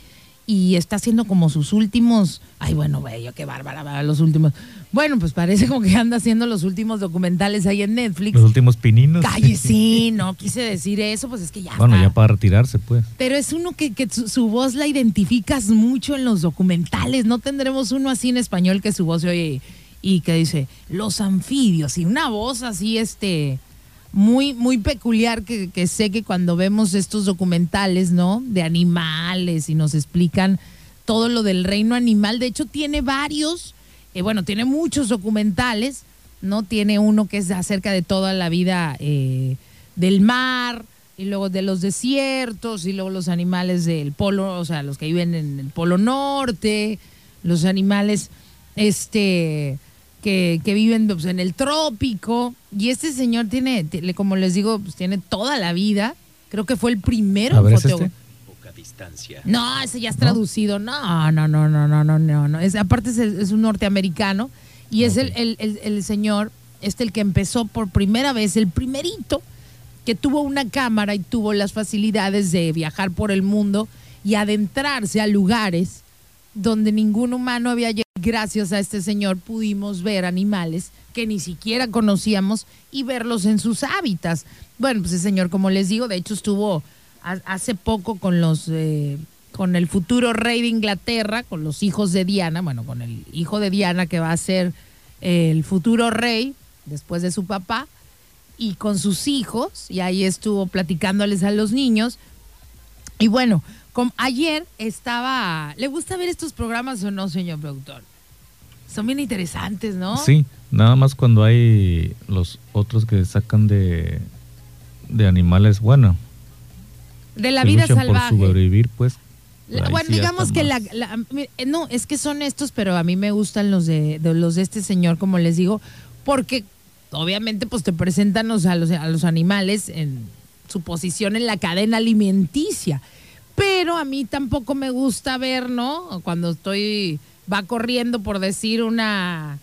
y 0.47 0.77
está 0.77 0.97
haciendo 0.97 1.25
como 1.25 1.49
sus 1.49 1.73
últimos, 1.73 2.43
ay 2.59 2.75
bueno, 2.75 3.01
bello, 3.01 3.33
qué 3.35 3.47
bárbara, 3.47 4.03
los 4.03 4.21
últimos. 4.21 4.53
Bueno, 4.93 5.19
pues 5.19 5.33
parece 5.33 5.67
como 5.67 5.81
que 5.81 5.97
anda 5.97 6.19
haciendo 6.19 6.47
los 6.47 6.65
últimos 6.65 7.01
documentales 7.01 7.67
ahí 7.67 7.83
en 7.83 7.95
Netflix. 7.95 8.35
Los 8.35 8.45
últimos 8.45 8.77
pininos. 8.77 9.25
Calle, 9.25 9.57
sí, 9.57 10.11
no 10.13 10.35
quise 10.35 10.61
decir 10.61 11.01
eso, 11.01 11.29
pues 11.29 11.41
es 11.41 11.51
que 11.51 11.63
ya. 11.63 11.77
Bueno, 11.79 12.01
ya 12.01 12.11
para 12.13 12.29
retirarse, 12.29 12.79
pues. 12.79 13.05
Pero 13.17 13.37
es 13.37 13.53
uno 13.53 13.73
que, 13.73 13.95
que 13.95 14.09
su, 14.09 14.49
voz 14.49 14.75
la 14.75 14.87
identificas 14.87 15.69
mucho 15.69 16.15
en 16.15 16.25
los 16.25 16.43
documentales. 16.43 17.25
No 17.25 17.39
tendremos 17.39 17.91
uno 17.93 18.11
así 18.11 18.29
en 18.29 18.37
español 18.37 18.83
que 18.83 18.93
su 18.93 19.07
voz 19.07 19.23
se 19.23 19.31
oye 19.31 19.63
y 20.03 20.21
que 20.21 20.35
dice 20.35 20.69
los 20.91 21.23
anfibios 21.23 21.97
y 21.97 22.05
una 22.05 22.29
voz 22.29 22.63
así, 22.63 22.99
este 22.99 23.59
muy, 24.15 24.55
muy 24.55 24.79
peculiar 24.79 25.43
que, 25.43 25.87
sé 25.89 26.11
que 26.11 26.23
cuando 26.23 26.55
vemos 26.55 26.95
estos 26.95 27.25
documentales, 27.25 28.13
¿no? 28.13 28.41
De 28.47 28.63
animales 28.63 29.69
y 29.69 29.75
nos 29.75 29.93
explican 29.93 30.61
todo 31.05 31.29
lo 31.29 31.43
del 31.43 31.65
reino 31.65 31.97
animal. 31.97 32.39
De 32.39 32.47
hecho, 32.47 32.65
tiene 32.65 33.01
varios, 33.01 33.75
eh, 34.15 34.23
bueno, 34.23 34.45
tiene 34.45 34.65
muchos 34.65 35.09
documentales, 35.09 36.05
¿no? 36.43 36.63
Tiene 36.63 37.01
uno 37.01 37.27
que 37.27 37.39
es 37.39 37.51
acerca 37.51 37.91
de 37.91 38.03
toda 38.03 38.33
la 38.35 38.49
vida 38.49 38.97
eh, 39.01 39.57
del 39.97 40.21
mar, 40.21 40.85
y 41.17 41.25
luego 41.25 41.49
de 41.49 41.63
los 41.63 41.81
desiertos, 41.81 42.87
y 42.87 42.93
luego 42.93 43.11
los 43.11 43.27
animales 43.27 43.85
del 43.85 44.13
polo, 44.13 44.59
o 44.61 44.65
sea, 44.65 44.85
los 44.85 44.97
que 44.97 45.07
viven 45.07 45.35
en 45.35 45.59
el 45.59 45.71
polo 45.71 45.99
norte, 45.99 47.01
los 47.43 47.65
animales, 47.65 48.31
este, 48.77 49.79
que, 50.25 50.75
viven 50.75 51.07
pues, 51.07 51.27
en 51.27 51.39
el 51.39 51.55
trópico. 51.55 52.55
Y 52.77 52.89
este 52.89 53.13
señor 53.13 53.47
tiene, 53.47 53.87
como 54.15 54.37
les 54.37 54.55
digo, 54.55 54.79
pues, 54.79 54.97
tiene 54.97 55.19
toda 55.19 55.59
la 55.59 55.73
vida. 55.73 56.15
Creo 56.49 56.65
que 56.65 56.77
fue 56.77 56.93
el 56.93 57.01
primero 57.01 57.69
en 57.69 57.79
fotógrafo. 57.79 58.13
Distancia. 58.75 59.41
No, 59.45 59.81
ese 59.83 60.01
ya 60.01 60.11
es 60.11 60.17
traducido. 60.17 60.79
No, 60.79 61.31
no, 61.33 61.49
no, 61.49 61.69
no, 61.69 61.89
no, 61.89 62.05
no, 62.05 62.19
no. 62.19 62.49
no. 62.49 62.61
Es, 62.61 62.75
aparte 62.75 63.11
es, 63.11 63.51
un 63.53 63.63
norteamericano 63.63 64.51
y 64.91 65.05
es 65.05 65.17
el, 65.17 65.33
el, 65.37 65.57
el, 65.83 66.03
señor, 66.03 66.51
este 66.83 67.05
el 67.05 67.13
que 67.13 67.21
empezó 67.21 67.67
por 67.67 67.89
primera 67.89 68.33
vez, 68.33 68.57
el 68.57 68.69
primerito 68.69 69.43
que 70.05 70.15
tuvo 70.15 70.43
una 70.43 70.69
cámara 70.69 71.15
y 71.15 71.21
tuvo 71.21 71.55
las 71.55 71.73
facilidades 71.73 72.51
de 72.53 72.73
viajar 72.73 73.11
por 73.11 73.31
el 73.31 73.43
mundo 73.43 73.89
y 74.23 74.35
adentrarse 74.35 75.21
a 75.21 75.29
lugares 75.29 76.03
donde 76.55 76.93
ningún 76.93 77.33
humano 77.33 77.71
había 77.71 77.91
llegado. 77.91 78.04
Gracias 78.25 78.73
a 78.73 78.79
este 78.79 79.03
señor 79.03 79.37
pudimos 79.37 80.03
ver 80.03 80.25
animales 80.25 80.93
que 81.13 81.27
ni 81.27 81.39
siquiera 81.39 81.89
conocíamos 81.89 82.67
y 82.91 83.03
verlos 83.03 83.45
en 83.45 83.59
sus 83.59 83.83
hábitats. 83.83 84.47
Bueno, 84.79 85.03
pues 85.03 85.13
ese 85.13 85.25
señor, 85.25 85.51
como 85.51 85.69
les 85.69 85.91
digo, 85.91 86.09
de 86.09 86.17
hecho 86.17 86.33
estuvo 86.33 86.83
hace 87.23 87.75
poco 87.75 88.15
con 88.15 88.41
los 88.41 88.65
eh, 88.69 89.19
con 89.53 89.77
el 89.77 89.89
futuro 89.89 90.33
rey 90.33 90.63
de 90.63 90.69
Inglaterra, 90.69 91.43
con 91.43 91.65
los 91.65 91.83
hijos 91.83 92.13
de 92.13 92.25
Diana, 92.25 92.63
bueno, 92.63 92.85
con 92.85 93.03
el 93.03 93.27
hijo 93.31 93.61
de 93.61 93.69
Diana 93.69 94.07
que 94.07 94.21
va 94.21 94.33
a 94.33 94.37
ser 94.39 94.73
el 95.21 95.63
futuro 95.63 96.11
rey 96.11 96.55
después 96.87 97.21
de 97.21 97.31
su 97.31 97.45
papá 97.45 97.89
y 98.57 98.77
con 98.77 98.99
sus 98.99 99.29
hijos 99.29 99.91
y 99.91 100.01
ahí 100.01 100.25
estuvo 100.25 100.65
platicándoles 100.65 101.43
a 101.43 101.51
los 101.51 101.73
niños. 101.73 102.19
Y 103.19 103.29
bueno, 103.29 103.63
ayer 104.17 104.67
estaba. 104.79 105.75
¿Le 105.77 105.89
gusta 105.89 106.17
ver 106.17 106.31
estos 106.31 106.55
programas 106.55 107.05
o 107.05 107.11
no, 107.11 107.29
señor 107.29 107.61
productor? 107.61 108.03
Son 108.95 109.07
bien 109.07 109.19
interesantes, 109.19 109.95
¿no? 109.95 110.17
Sí, 110.17 110.45
nada 110.71 110.95
más 110.97 111.15
cuando 111.15 111.43
hay 111.43 112.15
los 112.29 112.59
otros 112.73 113.07
que 113.07 113.25
sacan 113.25 113.67
de, 113.67 114.21
de 115.09 115.27
animales, 115.27 115.81
bueno. 115.81 116.17
De 117.35 117.51
la 117.51 117.65
vida 117.65 117.87
salvaje. 117.87 118.37
Por 118.37 118.49
sobrevivir, 118.49 118.89
pues. 118.97 119.15
bueno, 119.91 120.09
digamos 120.11 120.53
que 120.53 120.63
la, 120.63 120.81
no, 121.67 121.89
es 121.89 122.07
que 122.07 122.19
son 122.19 122.43
estos, 122.43 122.71
pero 122.71 122.97
a 122.97 123.03
mí 123.03 123.17
me 123.17 123.33
gustan 123.33 123.71
los 123.71 123.87
de, 123.87 124.21
los 124.23 124.55
de 124.55 124.63
este 124.63 124.83
señor, 124.83 125.19
como 125.19 125.39
les 125.39 125.57
digo, 125.57 125.81
porque 126.25 126.65
obviamente 127.11 127.67
pues 127.67 127.83
te 127.83 127.93
presentan 127.93 128.51
a, 128.51 128.55
los, 128.55 128.67
a 128.67 129.09
los 129.09 129.25
animales 129.25 129.89
en 129.89 130.21
su 130.69 130.81
posición 130.81 131.37
en 131.37 131.47
la 131.47 131.57
cadena 131.57 131.97
alimenticia 131.97 133.01
pero 133.55 133.97
a 133.97 134.05
mí 134.05 134.25
tampoco 134.25 134.75
me 134.75 134.91
gusta 134.91 135.39
ver, 135.39 135.71
¿no? 135.71 136.21
Cuando 136.25 136.51
estoy, 136.51 137.21
va 137.53 137.63
corriendo 137.63 138.21
por 138.21 138.39
decir 138.39 138.83
una, 138.83 139.59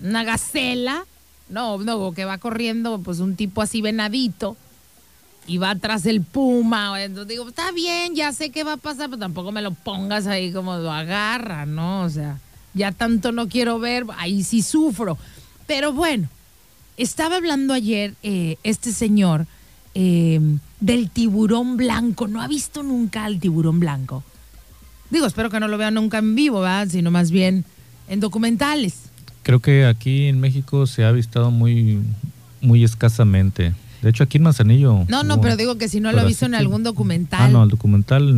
una 0.00 0.24
gacela, 0.24 1.04
no, 1.48 1.78
no, 1.78 2.12
que 2.12 2.24
va 2.24 2.38
corriendo 2.38 3.00
pues 3.00 3.18
un 3.18 3.36
tipo 3.36 3.62
así 3.62 3.82
venadito 3.82 4.56
y 5.46 5.58
va 5.58 5.70
atrás 5.70 6.06
el 6.06 6.22
puma. 6.22 7.02
Entonces 7.02 7.28
digo, 7.28 7.48
está 7.48 7.72
bien, 7.72 8.14
ya 8.14 8.32
sé 8.32 8.50
qué 8.50 8.64
va 8.64 8.74
a 8.74 8.76
pasar, 8.76 9.08
pero 9.08 9.18
tampoco 9.18 9.52
me 9.52 9.62
lo 9.62 9.72
pongas 9.72 10.26
ahí 10.26 10.52
como 10.52 10.76
lo 10.76 10.92
agarra, 10.92 11.66
¿no? 11.66 12.02
O 12.02 12.10
sea, 12.10 12.38
ya 12.74 12.92
tanto 12.92 13.32
no 13.32 13.48
quiero 13.48 13.78
ver, 13.78 14.04
ahí 14.16 14.44
sí 14.44 14.62
sufro. 14.62 15.18
Pero 15.66 15.92
bueno, 15.92 16.28
estaba 16.96 17.36
hablando 17.36 17.74
ayer 17.74 18.14
eh, 18.22 18.58
este 18.62 18.92
señor 18.92 19.46
eh, 19.94 20.40
del 20.78 21.10
tiburón 21.10 21.76
blanco. 21.76 22.28
No 22.28 22.40
ha 22.40 22.48
visto 22.48 22.82
nunca 22.82 23.24
al 23.24 23.40
tiburón 23.40 23.80
blanco. 23.80 24.22
Digo, 25.10 25.26
espero 25.26 25.50
que 25.50 25.60
no 25.60 25.68
lo 25.68 25.76
vea 25.78 25.90
nunca 25.90 26.18
en 26.18 26.34
vivo, 26.34 26.60
¿verdad? 26.60 26.88
Sino 26.88 27.10
más 27.10 27.30
bien 27.30 27.64
en 28.08 28.20
documentales. 28.20 28.94
Creo 29.42 29.60
que 29.60 29.86
aquí 29.86 30.26
en 30.26 30.40
México 30.40 30.86
se 30.86 31.04
ha 31.04 31.08
avistado 31.08 31.50
muy, 31.50 32.00
muy 32.60 32.84
escasamente. 32.84 33.72
De 34.02 34.08
hecho, 34.08 34.24
aquí 34.24 34.38
en 34.38 34.44
Manzanillo. 34.44 35.04
No, 35.08 35.24
no, 35.24 35.40
pero 35.40 35.56
digo 35.56 35.76
que 35.76 35.88
si 35.88 36.00
no 36.00 36.10
lo 36.12 36.20
ha 36.20 36.24
visto 36.24 36.46
en 36.46 36.54
algún 36.54 36.82
documental. 36.82 37.40
Ah, 37.42 37.48
no, 37.48 37.62
el 37.62 37.68
documental 37.68 38.32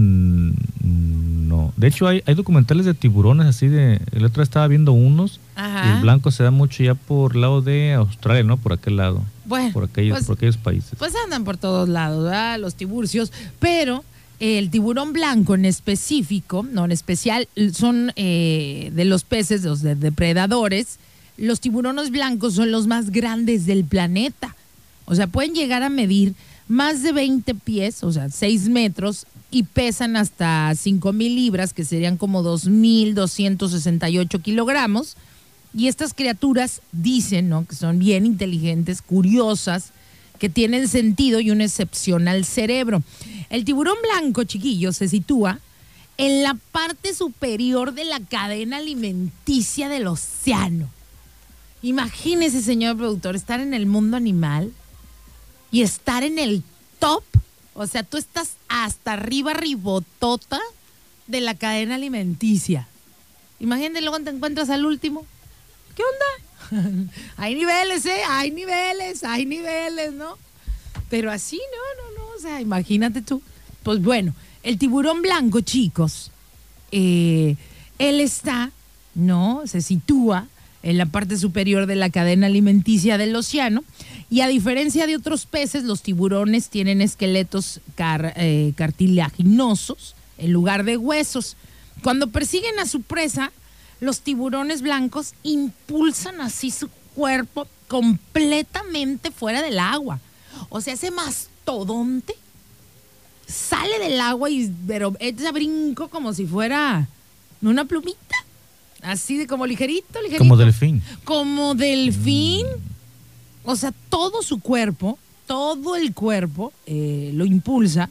no. 0.82 1.72
De 1.76 1.86
hecho, 1.86 2.08
hay, 2.08 2.22
hay 2.26 2.34
documentales 2.34 2.84
de 2.84 2.94
tiburones 2.94 3.46
así 3.46 3.68
de. 3.68 4.00
El 4.10 4.24
otro 4.24 4.42
estaba 4.42 4.66
viendo 4.66 4.92
unos. 4.92 5.38
Y 5.56 5.88
el 5.88 6.00
blanco 6.00 6.30
se 6.30 6.42
da 6.42 6.50
mucho 6.50 6.82
ya 6.82 6.94
por 6.94 7.36
lado 7.36 7.62
de 7.62 7.92
Australia, 7.92 8.42
¿no? 8.42 8.56
Por 8.56 8.72
aquel 8.72 8.96
lado. 8.96 9.22
Bueno. 9.44 9.72
Por 9.72 9.84
aquellos, 9.84 10.16
pues, 10.16 10.26
por 10.26 10.36
aquellos 10.36 10.56
países. 10.56 10.94
Pues 10.98 11.14
andan 11.24 11.44
por 11.44 11.56
todos 11.56 11.88
lados, 11.88 12.24
¿verdad? 12.24 12.58
Los 12.58 12.74
tiburcios. 12.74 13.32
Pero 13.60 14.02
el 14.42 14.70
tiburón 14.70 15.12
blanco 15.12 15.54
en 15.54 15.64
específico, 15.64 16.66
no 16.68 16.84
en 16.84 16.90
especial, 16.90 17.46
son 17.72 18.12
eh, 18.16 18.90
de 18.92 19.04
los 19.04 19.22
peces, 19.22 19.62
los 19.62 19.82
depredadores. 19.82 20.98
Los 21.36 21.60
tiburones 21.60 22.10
blancos 22.10 22.54
son 22.54 22.72
los 22.72 22.88
más 22.88 23.10
grandes 23.10 23.66
del 23.66 23.84
planeta. 23.84 24.56
O 25.04 25.14
sea, 25.14 25.28
pueden 25.28 25.54
llegar 25.54 25.84
a 25.84 25.90
medir 25.90 26.34
más 26.66 27.04
de 27.04 27.12
20 27.12 27.54
pies, 27.54 28.02
o 28.02 28.10
sea, 28.10 28.30
6 28.30 28.68
metros, 28.68 29.26
y 29.52 29.62
pesan 29.62 30.16
hasta 30.16 30.74
5 30.74 31.12
mil 31.12 31.36
libras, 31.36 31.72
que 31.72 31.84
serían 31.84 32.16
como 32.16 32.42
2.268 32.42 34.42
kilogramos. 34.42 35.16
Y 35.72 35.86
estas 35.86 36.14
criaturas 36.14 36.80
dicen, 36.90 37.48
¿no? 37.48 37.64
Que 37.64 37.76
son 37.76 38.00
bien 38.00 38.26
inteligentes, 38.26 39.02
curiosas, 39.02 39.92
que 40.42 40.48
tienen 40.48 40.88
sentido 40.88 41.38
y 41.38 41.52
un 41.52 41.60
excepcional 41.60 42.44
cerebro. 42.44 43.04
El 43.48 43.64
tiburón 43.64 43.94
blanco, 44.02 44.42
chiquillo, 44.42 44.92
se 44.92 45.08
sitúa 45.08 45.60
en 46.16 46.42
la 46.42 46.54
parte 46.72 47.14
superior 47.14 47.94
de 47.94 48.04
la 48.04 48.18
cadena 48.18 48.78
alimenticia 48.78 49.88
del 49.88 50.08
océano. 50.08 50.88
Imagínese, 51.80 52.60
señor 52.60 52.96
productor, 52.96 53.36
estar 53.36 53.60
en 53.60 53.72
el 53.72 53.86
mundo 53.86 54.16
animal 54.16 54.72
y 55.70 55.82
estar 55.82 56.24
en 56.24 56.40
el 56.40 56.64
top. 56.98 57.22
O 57.74 57.86
sea, 57.86 58.02
tú 58.02 58.16
estás 58.16 58.54
hasta 58.66 59.12
arriba, 59.12 59.54
ribotota 59.54 60.58
de 61.28 61.40
la 61.40 61.54
cadena 61.54 61.94
alimenticia. 61.94 62.88
Imagínate 63.60 64.00
luego 64.00 64.18
te 64.18 64.30
encuentras 64.30 64.70
al 64.70 64.86
último. 64.86 65.24
¿Qué 65.94 66.02
onda? 66.02 66.48
hay 67.36 67.54
niveles, 67.54 68.06
¿eh? 68.06 68.22
Hay 68.28 68.50
niveles, 68.50 69.24
hay 69.24 69.46
niveles, 69.46 70.12
¿no? 70.12 70.38
Pero 71.08 71.30
así, 71.30 71.56
no, 71.58 72.02
no, 72.02 72.18
no. 72.18 72.36
O 72.36 72.40
sea, 72.40 72.60
imagínate 72.60 73.22
tú. 73.22 73.42
Pues 73.82 74.00
bueno, 74.00 74.34
el 74.62 74.78
tiburón 74.78 75.22
blanco, 75.22 75.60
chicos, 75.60 76.30
eh, 76.92 77.56
él 77.98 78.20
está, 78.20 78.70
¿no? 79.14 79.62
Se 79.66 79.80
sitúa 79.80 80.46
en 80.82 80.98
la 80.98 81.06
parte 81.06 81.36
superior 81.36 81.86
de 81.86 81.96
la 81.96 82.10
cadena 82.10 82.46
alimenticia 82.46 83.18
del 83.18 83.34
océano. 83.36 83.84
Y 84.30 84.40
a 84.40 84.48
diferencia 84.48 85.06
de 85.06 85.16
otros 85.16 85.46
peces, 85.46 85.84
los 85.84 86.02
tiburones 86.02 86.68
tienen 86.68 87.00
esqueletos 87.00 87.80
eh, 87.96 88.72
cartilaginosos 88.76 90.14
en 90.38 90.52
lugar 90.52 90.84
de 90.84 90.96
huesos. 90.96 91.56
Cuando 92.02 92.28
persiguen 92.28 92.78
a 92.78 92.86
su 92.86 93.02
presa, 93.02 93.52
los 94.02 94.20
tiburones 94.20 94.82
blancos 94.82 95.32
impulsan 95.44 96.40
así 96.40 96.72
su 96.72 96.88
cuerpo 97.14 97.68
completamente 97.86 99.30
fuera 99.30 99.62
del 99.62 99.78
agua. 99.78 100.18
O 100.70 100.80
sea, 100.80 100.94
ese 100.94 101.12
mastodonte 101.12 102.34
sale 103.46 104.00
del 104.00 104.20
agua 104.20 104.50
y 104.50 104.74
pero 104.88 105.14
echa 105.20 105.52
brinco 105.52 106.08
como 106.08 106.34
si 106.34 106.46
fuera 106.46 107.06
una 107.60 107.84
plumita. 107.84 108.34
Así 109.02 109.36
de 109.36 109.46
como 109.46 109.66
ligerito, 109.66 110.20
ligerito. 110.20 110.38
Como 110.38 110.56
delfín. 110.56 111.00
Como 111.22 111.76
delfín. 111.76 112.66
O 113.62 113.76
sea, 113.76 113.92
todo 114.08 114.42
su 114.42 114.58
cuerpo, 114.58 115.16
todo 115.46 115.94
el 115.94 116.12
cuerpo 116.12 116.72
eh, 116.86 117.30
lo 117.34 117.44
impulsa 117.44 118.10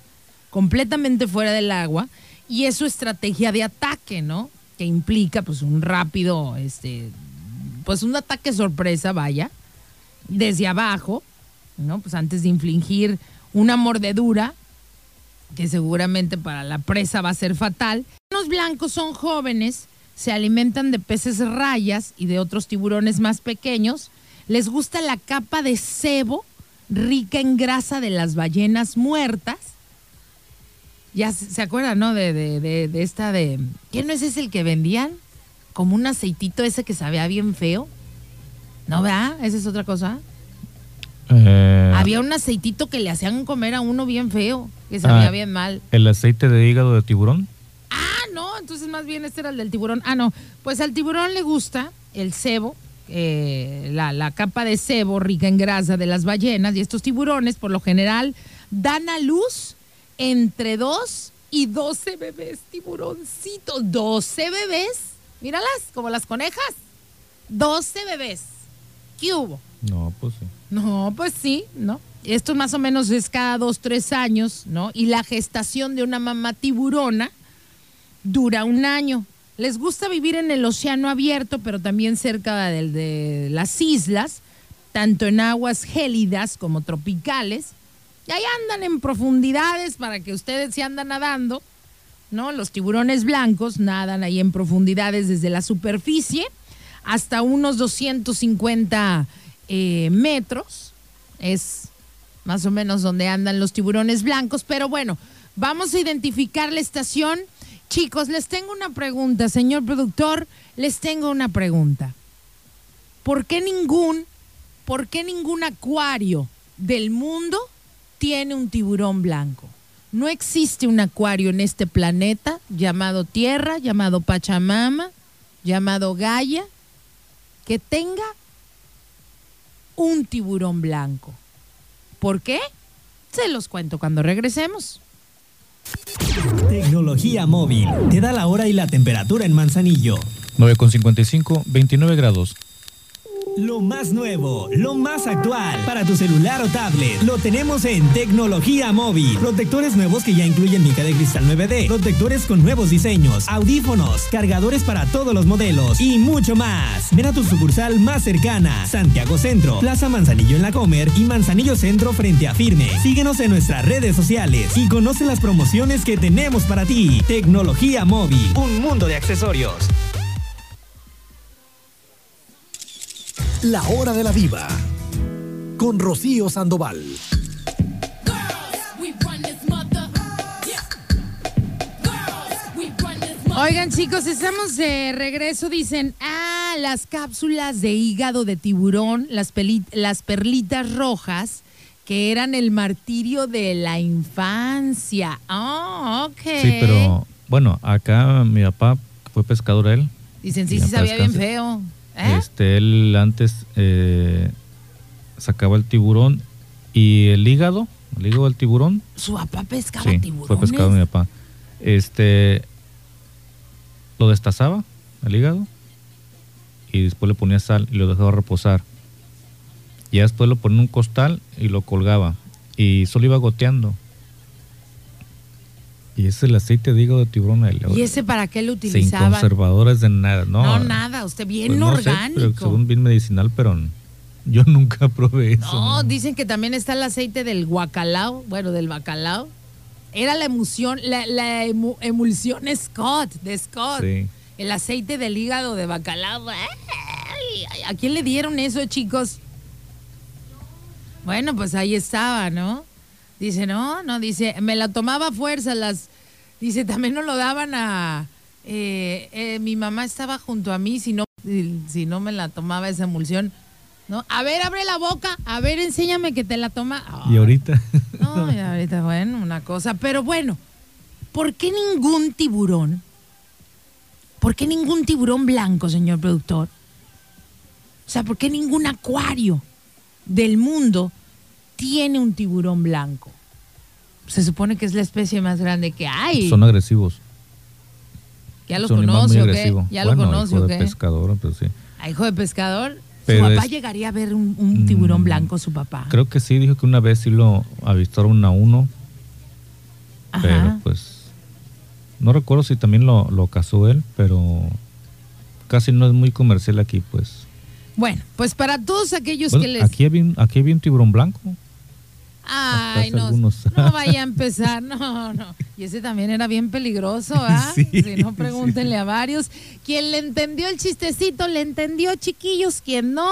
completamente 0.52 1.28
fuera 1.28 1.52
del 1.52 1.70
agua 1.70 2.08
y 2.48 2.64
es 2.64 2.78
su 2.78 2.86
estrategia 2.86 3.52
de 3.52 3.64
ataque, 3.64 4.22
¿no? 4.22 4.50
Que 4.82 4.86
implica 4.86 5.44
pues 5.44 5.62
un 5.62 5.84
rápido, 5.84 6.56
este, 6.58 7.12
pues 7.86 8.02
un 8.02 8.16
ataque 8.16 8.52
sorpresa, 8.52 9.14
vaya, 9.14 9.52
desde 10.28 10.66
abajo, 10.66 11.22
¿no? 11.78 12.00
Pues 12.00 12.16
antes 12.16 12.42
de 12.42 12.50
infligir 12.50 13.20
una 13.54 13.78
mordedura 13.78 14.56
que 15.56 15.68
seguramente 15.68 16.36
para 16.36 16.64
la 16.64 16.80
presa 16.80 17.22
va 17.22 17.30
a 17.30 17.36
ser 17.36 17.54
fatal. 17.54 18.06
Los 18.32 18.48
blancos 18.48 18.92
son 18.94 19.14
jóvenes 19.14 19.88
se 20.16 20.32
alimentan 20.32 20.90
de 20.90 20.98
peces 20.98 21.38
rayas 21.40 22.16
y 22.18 22.26
de 22.26 22.40
otros 22.40 22.68
tiburones 22.68 23.20
más 23.20 23.40
pequeños. 23.40 24.10
Les 24.48 24.68
gusta 24.68 25.00
la 25.02 25.18
capa 25.18 25.62
de 25.62 25.78
cebo 25.78 26.44
rica 26.90 27.40
en 27.40 27.56
grasa 27.56 28.02
de 28.02 28.10
las 28.10 28.34
ballenas 28.34 28.98
muertas. 28.98 29.58
Ya 31.14 31.32
se 31.34 31.62
acuerdan, 31.62 32.00
¿no? 32.00 32.14
De, 32.14 32.34
de, 32.34 33.02
esta 33.02 33.32
de... 33.32 33.60
¿Quién 33.92 34.08
no 34.08 34.14
es 34.14 34.22
ese 34.22 34.40
el 34.40 34.50
que 34.50 34.64
vendían? 34.64 35.12
Como 35.74 35.96
un 35.96 36.08
aceitito 36.08 36.64
ese 36.64 36.84
que 36.84 36.94
sabía 36.94 37.28
bien 37.28 37.54
feo. 37.54 37.88
¿No, 38.88 39.02
vea? 39.02 39.38
Esa 39.42 39.58
es 39.58 39.66
otra 39.66 39.84
cosa. 39.84 40.20
Eh, 41.30 41.94
Había 41.96 42.20
un 42.20 42.32
aceitito 42.32 42.88
que 42.88 43.00
le 43.00 43.10
hacían 43.10 43.46
comer 43.46 43.76
a 43.76 43.82
uno 43.82 44.06
bien 44.06 44.32
feo, 44.32 44.70
que 44.90 45.00
sabía 45.00 45.28
ah, 45.28 45.32
bien 45.32 45.52
mal. 45.52 45.82
¿El 45.92 46.08
aceite 46.08 46.50
de 46.50 46.68
hígado 46.68 46.94
de 46.96 47.02
tiburón? 47.02 47.48
no, 48.34 48.58
entonces 48.58 48.88
más 48.88 49.06
bien 49.06 49.26
este 49.26 49.42
era 49.42 49.50
el 49.50 49.58
del 49.58 49.72
tiburón. 49.72 50.02
Ah, 50.06 50.16
no, 50.16 50.34
pues 50.64 50.80
al 50.82 50.94
tiburón 50.94 51.34
le 51.34 51.42
gusta 51.42 51.92
el 52.14 52.34
cebo, 52.34 52.76
eh, 53.08 53.90
la, 53.92 54.32
capa 54.32 54.66
de 54.66 54.78
cebo 54.78 55.20
rica 55.20 55.48
en 55.48 55.58
grasa 55.58 55.98
de 55.98 56.06
las 56.06 56.24
ballenas 56.24 56.76
y 56.76 56.82
estos 56.82 57.02
tiburones 57.02 57.56
por 57.56 57.72
lo 57.72 57.80
general 57.80 58.36
dan 58.70 59.10
a 59.10 59.20
luz 59.20 59.76
entre 60.22 60.78
2 60.78 61.32
y 61.50 61.66
12 61.66 62.16
bebés 62.18 62.60
tiburoncitos. 62.70 63.92
12 63.92 64.50
bebés, 64.52 65.00
míralas, 65.42 65.90
como 65.94 66.10
las 66.10 66.26
conejas. 66.26 66.76
12 67.50 68.06
bebés. 68.06 68.42
¿Qué 69.20 69.34
hubo? 69.34 69.60
No, 69.82 70.14
pues 70.20 70.34
sí. 70.40 70.46
No, 70.70 71.14
pues 71.18 71.34
sí, 71.40 71.66
¿no? 71.76 72.00
Esto 72.24 72.54
más 72.54 72.74
o 72.76 72.80
menos 72.80 73.10
es 73.10 73.30
cada 73.30 73.58
dos, 73.58 73.80
tres 73.80 74.14
años, 74.14 74.64
¿no? 74.68 74.92
Y 74.94 75.08
la 75.08 75.24
gestación 75.24 75.96
de 75.96 76.04
una 76.04 76.20
mamá 76.20 76.54
tiburona 76.54 77.32
dura 78.24 78.64
un 78.64 78.86
año. 78.86 79.26
Les 79.58 79.78
gusta 79.78 80.08
vivir 80.08 80.36
en 80.36 80.52
el 80.52 80.64
océano 80.64 81.10
abierto, 81.10 81.60
pero 81.60 81.80
también 81.80 82.18
cerca 82.18 82.68
de, 82.68 83.48
las 83.52 83.82
islas, 83.82 84.42
tanto 84.92 85.26
en 85.26 85.40
aguas 85.40 85.84
gélidas 85.84 86.58
como 86.58 86.82
tropicales. 86.82 87.72
Y 88.32 88.34
ahí 88.34 88.44
andan 88.62 88.84
en 88.84 89.02
profundidades 89.02 89.98
para 89.98 90.22
que 90.22 90.34
ustedes 90.34 90.74
se 90.74 90.84
andan 90.84 91.10
nadando, 91.10 91.62
¿no? 92.30 92.54
Los 92.54 92.72
tiburones 92.72 93.26
blancos 93.26 93.78
nadan 93.78 94.24
ahí 94.24 94.40
en 94.40 94.54
profundidades 94.54 95.28
desde 95.28 95.50
la 95.50 95.62
superficie 95.62 96.46
hasta 97.04 97.42
unos 97.42 97.76
250 97.76 99.28
eh, 99.68 100.08
metros. 100.14 100.94
Es 101.40 101.90
más 102.46 102.66
o 102.66 102.72
menos 102.72 103.02
donde 103.02 103.28
andan 103.28 103.60
los 103.60 103.74
tiburones 103.74 104.24
blancos. 104.24 104.64
Pero 104.64 104.88
bueno, 104.88 105.18
vamos 105.58 105.94
a 105.94 106.00
identificar 106.00 106.72
la 106.72 106.80
estación 106.80 107.38
Chicos, 107.90 108.30
les 108.30 108.48
tengo 108.48 108.72
una 108.72 108.92
pregunta, 108.92 109.50
señor 109.50 109.84
productor, 109.84 110.48
les 110.78 111.00
tengo 111.00 111.30
una 111.30 111.50
pregunta. 111.50 112.14
¿Por 113.24 113.46
qué 113.46 113.60
ningún, 113.60 114.26
por 114.86 115.10
qué 115.10 115.26
ningún 115.26 115.66
acuario 115.66 116.48
del 116.78 117.10
mundo 117.10 117.60
tiene 118.22 118.54
un 118.54 118.70
tiburón 118.70 119.24
blanco? 119.24 119.68
No 120.12 120.28
existe 120.28 120.86
un 120.86 121.00
acuario 121.00 121.50
en 121.50 121.60
este 121.60 121.88
planeta 121.88 122.60
llamado 122.70 123.24
Tierra, 123.24 123.80
llamado 123.80 124.22
Pachamama, 124.22 125.10
llamado 125.64 126.14
Gaia, 126.14 126.64
que 127.66 127.80
tenga 127.80 128.24
un 129.96 130.26
tiburón 130.26 130.82
blanco. 130.82 131.34
¿Por 132.20 132.42
qué? 132.42 132.60
Se 133.32 133.48
los 133.48 133.68
cuento 133.68 133.98
cuando 133.98 134.22
regresemos. 134.22 135.02
Tecnología 136.70 137.48
móvil. 137.48 137.90
Te 138.12 138.22
da 138.22 138.32
la 138.34 138.46
hora 138.46 138.68
y 138.68 138.74
la 138.74 138.86
temperatura 138.86 139.46
en 139.46 139.54
Manzanillo. 139.54 140.18
9,55, 140.60 141.64
29 141.66 142.16
grados. 142.16 142.56
Lo 143.58 143.82
más 143.82 144.14
nuevo, 144.14 144.70
lo 144.72 144.96
más 144.96 145.28
actual 145.28 145.84
para 145.86 146.06
tu 146.06 146.16
celular 146.16 146.62
o 146.62 146.70
tablet. 146.70 147.22
Lo 147.24 147.38
tenemos 147.38 147.84
en 147.84 148.08
Tecnología 148.14 148.94
Móvil. 148.94 149.38
Protectores 149.40 149.98
nuevos 149.98 150.24
que 150.24 150.34
ya 150.34 150.46
incluyen 150.46 150.82
mica 150.82 151.04
de 151.04 151.12
cristal 151.12 151.44
9D. 151.46 151.88
Protectores 151.88 152.46
con 152.46 152.64
nuevos 152.64 152.90
diseños, 152.90 153.50
audífonos, 153.50 154.24
cargadores 154.32 154.86
para 154.86 155.06
todos 155.08 155.34
los 155.34 155.46
modelos 155.46 156.00
y 156.00 156.18
mucho 156.18 156.56
más. 156.56 157.14
Ven 157.14 157.26
a 157.26 157.34
tu 157.34 157.44
sucursal 157.44 158.00
más 158.00 158.24
cercana. 158.24 158.86
Santiago 158.86 159.38
Centro, 159.38 159.80
Plaza 159.80 160.08
Manzanillo 160.08 160.56
en 160.56 160.62
la 160.62 160.72
Comer 160.72 161.10
y 161.18 161.26
Manzanillo 161.26 161.76
Centro 161.76 162.14
frente 162.14 162.48
a 162.48 162.56
Firme. 162.56 162.90
Síguenos 163.04 163.42
en 163.42 163.52
nuestras 163.52 163.84
redes 163.84 164.16
sociales 164.16 164.78
y 164.78 164.88
conoce 164.88 165.26
las 165.26 165.42
promociones 165.42 166.06
que 166.06 166.16
tenemos 166.16 166.64
para 166.64 166.86
ti. 166.86 167.22
Tecnología 167.28 168.06
Móvil, 168.06 168.54
un 168.56 168.80
mundo 168.80 169.08
de 169.08 169.18
accesorios. 169.18 169.90
La 173.64 173.84
Hora 173.84 174.12
de 174.14 174.24
la 174.24 174.32
Diva 174.32 174.68
con 175.78 176.00
Rocío 176.00 176.50
Sandoval. 176.50 177.00
Oigan 183.56 183.92
chicos, 183.92 184.26
estamos 184.26 184.78
de 184.78 185.12
regreso, 185.12 185.70
dicen, 185.70 186.16
ah, 186.20 186.74
las 186.80 187.06
cápsulas 187.06 187.82
de 187.82 187.94
hígado 187.94 188.46
de 188.46 188.56
tiburón, 188.56 189.28
las, 189.30 189.54
las 189.92 190.24
perlitas 190.24 190.96
rojas, 190.96 191.62
que 192.04 192.32
eran 192.32 192.56
el 192.56 192.72
martirio 192.72 193.46
de 193.46 193.76
la 193.76 194.00
infancia. 194.00 195.40
Oh, 195.48 196.30
ok. 196.32 196.62
Sí, 196.64 196.78
pero 196.80 197.28
bueno, 197.48 197.78
acá 197.84 198.44
mi 198.44 198.64
papá 198.64 198.98
fue 199.32 199.44
pescador 199.44 199.88
él. 199.88 200.10
Dicen, 200.42 200.68
sí, 200.68 200.80
sí, 200.80 200.88
sabía 200.88 201.16
bien 201.18 201.34
feo. 201.34 201.84
¿Eh? 202.16 202.36
Este, 202.38 202.78
él 202.78 203.16
antes 203.16 203.66
eh, 203.76 204.52
sacaba 205.38 205.78
el 205.78 205.84
tiburón 205.84 206.42
y 206.94 207.28
el 207.28 207.48
hígado, 207.48 207.88
el 208.18 208.28
hígado 208.28 208.46
del 208.46 208.56
tiburón. 208.56 209.02
Su 209.16 209.34
papá 209.34 209.64
pescaba 209.64 210.10
sí, 210.10 210.34
Fue 210.46 210.60
pescado 210.60 210.90
mi 210.90 211.00
papá. 211.06 211.28
Este, 211.80 212.64
lo 214.20 214.30
destazaba, 214.30 214.84
el 215.26 215.36
hígado, 215.36 215.66
y 216.92 217.04
después 217.04 217.28
le 217.28 217.36
ponía 217.36 217.60
sal 217.60 217.88
y 217.92 217.96
lo 217.96 218.08
dejaba 218.08 218.32
reposar. 218.32 218.84
Y 220.12 220.20
después 220.20 220.50
lo 220.50 220.58
ponía 220.58 220.76
en 220.76 220.82
un 220.82 220.88
costal 220.88 221.42
y 221.58 221.70
lo 221.70 221.82
colgaba. 221.82 222.36
Y 222.76 223.06
solo 223.06 223.26
iba 223.26 223.38
goteando. 223.38 223.94
Y 226.16 226.28
es 226.28 226.44
el 226.44 226.54
aceite 226.56 226.94
de 226.94 227.02
hígado 227.02 227.20
de 227.20 227.26
tiburón. 227.26 227.68
¿Y 227.96 228.02
ese 228.02 228.24
para 228.24 228.48
qué 228.48 228.62
lo 228.62 228.74
utilizaba? 228.74 229.26
Sin 229.26 229.32
conservadores 229.32 230.02
de 230.02 230.10
nada, 230.10 230.46
¿no? 230.46 230.64
No, 230.64 230.80
nada, 230.84 231.24
usted 231.24 231.48
bien 231.48 231.80
pues 231.80 232.00
orgánico. 232.00 232.54
según 232.60 232.86
bien 232.86 233.02
medicinal, 233.02 233.50
pero 233.56 233.80
yo 234.46 234.64
nunca 234.68 235.08
probé 235.08 235.54
eso. 235.54 235.72
No, 235.72 236.04
dicen 236.04 236.36
que 236.36 236.46
también 236.46 236.74
está 236.74 236.94
el 236.94 237.04
aceite 237.04 237.44
del 237.44 237.66
guacalao, 237.66 238.44
bueno, 238.48 238.72
del 238.72 238.88
bacalao. 238.88 239.48
Era 240.14 240.36
la 240.36 240.46
emulsión, 240.46 241.00
la, 241.04 241.66
emulsión 241.66 242.64
Scott, 242.76 243.34
de 243.42 243.58
Scott. 243.58 244.02
Sí. 244.02 244.28
El 244.58 244.72
aceite 244.72 245.18
del 245.18 245.38
hígado 245.38 245.76
de 245.76 245.86
bacalao. 245.86 246.50
¿A 246.50 247.94
quién 247.96 248.14
le 248.14 248.22
dieron 248.22 248.60
eso, 248.60 248.86
chicos? 248.86 249.40
Bueno, 251.26 251.56
pues 251.56 251.76
ahí 251.76 251.96
estaba, 251.96 252.50
¿no? 252.50 252.84
Dice, 253.42 253.66
no, 253.66 254.04
no, 254.04 254.20
dice, 254.20 254.54
me 254.62 254.76
la 254.76 254.90
tomaba 254.90 255.30
a 255.30 255.32
fuerza, 255.32 255.74
las, 255.74 256.10
dice, 256.60 256.86
también 256.86 257.16
no 257.16 257.24
lo 257.24 257.36
daban 257.36 257.74
a, 257.74 258.28
eh, 258.66 259.30
eh, 259.32 259.58
mi 259.58 259.76
mamá 259.76 260.06
estaba 260.06 260.38
junto 260.38 260.72
a 260.72 260.78
mí, 260.78 261.00
si 261.00 261.12
no, 261.12 261.26
si 261.44 262.06
no 262.06 262.20
me 262.20 262.32
la 262.34 262.50
tomaba 262.50 262.88
esa 262.88 263.06
emulsión, 263.06 263.52
¿no? 264.08 264.24
A 264.30 264.44
ver, 264.44 264.62
abre 264.62 264.86
la 264.86 265.00
boca, 265.00 265.40
a 265.46 265.60
ver, 265.60 265.80
enséñame 265.80 266.36
que 266.36 266.44
te 266.44 266.56
la 266.56 266.70
toma. 266.70 267.04
¿Y 267.32 267.38
ahorita? 267.38 267.82
No, 268.20 268.54
y 268.54 268.60
ahorita, 268.60 269.02
bueno, 269.02 269.40
una 269.40 269.62
cosa, 269.62 269.96
pero 269.96 270.22
bueno, 270.22 270.56
¿por 271.32 271.56
qué 271.56 271.72
ningún 271.72 272.34
tiburón? 272.34 273.02
¿Por 274.40 274.54
qué 274.54 274.68
ningún 274.68 275.04
tiburón 275.04 275.48
blanco, 275.48 275.90
señor 275.90 276.20
productor? 276.20 276.68
O 278.06 278.10
sea, 278.12 278.22
¿por 278.22 278.38
qué 278.38 278.52
ningún 278.52 278.86
acuario 278.86 279.64
del 280.28 280.58
mundo 280.58 281.12
tiene 281.82 282.20
un 282.20 282.34
tiburón 282.34 282.84
blanco? 282.84 283.32
Se 284.28 284.44
supone 284.44 284.76
que 284.76 284.86
es 284.86 284.94
la 284.94 285.02
especie 285.02 285.42
más 285.42 285.60
grande 285.60 285.92
que 285.92 286.08
hay. 286.08 286.48
Son 286.48 286.64
agresivos. 286.64 287.20
¿Ya 288.70 288.78
lo 288.78 288.88
conoce 288.88 289.42
o 289.42 289.46
qué? 289.46 289.76
¿Ya 289.90 290.06
lo 290.06 290.16
conoce 290.16 290.56
hijo 290.56 290.68
de 290.68 290.78
pescador, 290.78 291.36
pues 291.38 291.58
sí. 291.58 291.66
¿A 292.00 292.10
hijo 292.10 292.24
de 292.24 292.32
pescador? 292.32 293.00
¿Su 293.26 293.40
papá 293.40 293.66
llegaría 293.66 294.10
a 294.10 294.12
ver 294.12 294.34
un, 294.34 294.56
mm, 294.58 294.86
tiburón 294.86 295.24
blanco, 295.24 295.58
su 295.58 295.74
papá? 295.74 296.06
Creo 296.10 296.30
que 296.30 296.40
sí, 296.40 296.60
dijo 296.60 296.76
que 296.76 296.86
una 296.86 297.00
vez 297.00 297.20
sí 297.20 297.32
lo 297.32 297.66
avistaron 297.84 298.46
a 298.46 298.52
uno. 298.52 298.88
Pero 300.42 300.80
pues. 300.84 301.18
No 302.20 302.32
recuerdo 302.32 302.62
si 302.62 302.76
también 302.76 303.08
lo, 303.08 303.28
lo 303.32 303.48
cazó 303.48 303.90
él, 303.90 304.04
pero 304.16 304.62
casi 305.68 305.92
no 305.92 306.06
es 306.06 306.14
muy 306.14 306.30
comercial 306.30 306.78
aquí, 306.78 307.02
pues. 307.12 307.48
Bueno, 307.96 308.22
pues 308.36 308.54
para 308.54 308.80
todos 308.80 309.14
aquellos 309.14 309.52
que 309.52 309.68
les. 309.68 309.84
Aquí 309.84 310.06
había, 310.06 310.26
aquí 310.38 310.60
había 310.60 310.76
un 310.76 310.80
tiburón 310.80 311.12
blanco. 311.12 311.40
Ay, 312.54 313.12
no, 313.12 313.32
no 313.32 313.92
vaya 313.94 314.20
a 314.20 314.24
empezar, 314.24 314.84
no, 314.84 315.34
no. 315.34 315.56
Y 315.78 315.86
ese 315.86 316.02
también 316.02 316.32
era 316.32 316.48
bien 316.48 316.70
peligroso, 316.70 317.34
¿ah? 317.38 317.72
si 317.76 317.86
no, 318.18 318.34
pregúntenle 318.34 318.98
a 318.98 319.06
varios. 319.06 319.50
Quien 319.86 320.12
le 320.12 320.18
entendió 320.18 320.68
el 320.68 320.78
chistecito, 320.78 321.48
le 321.48 321.62
entendió, 321.62 322.14
chiquillos. 322.16 322.82
Quien 322.82 323.14
no, 323.14 323.32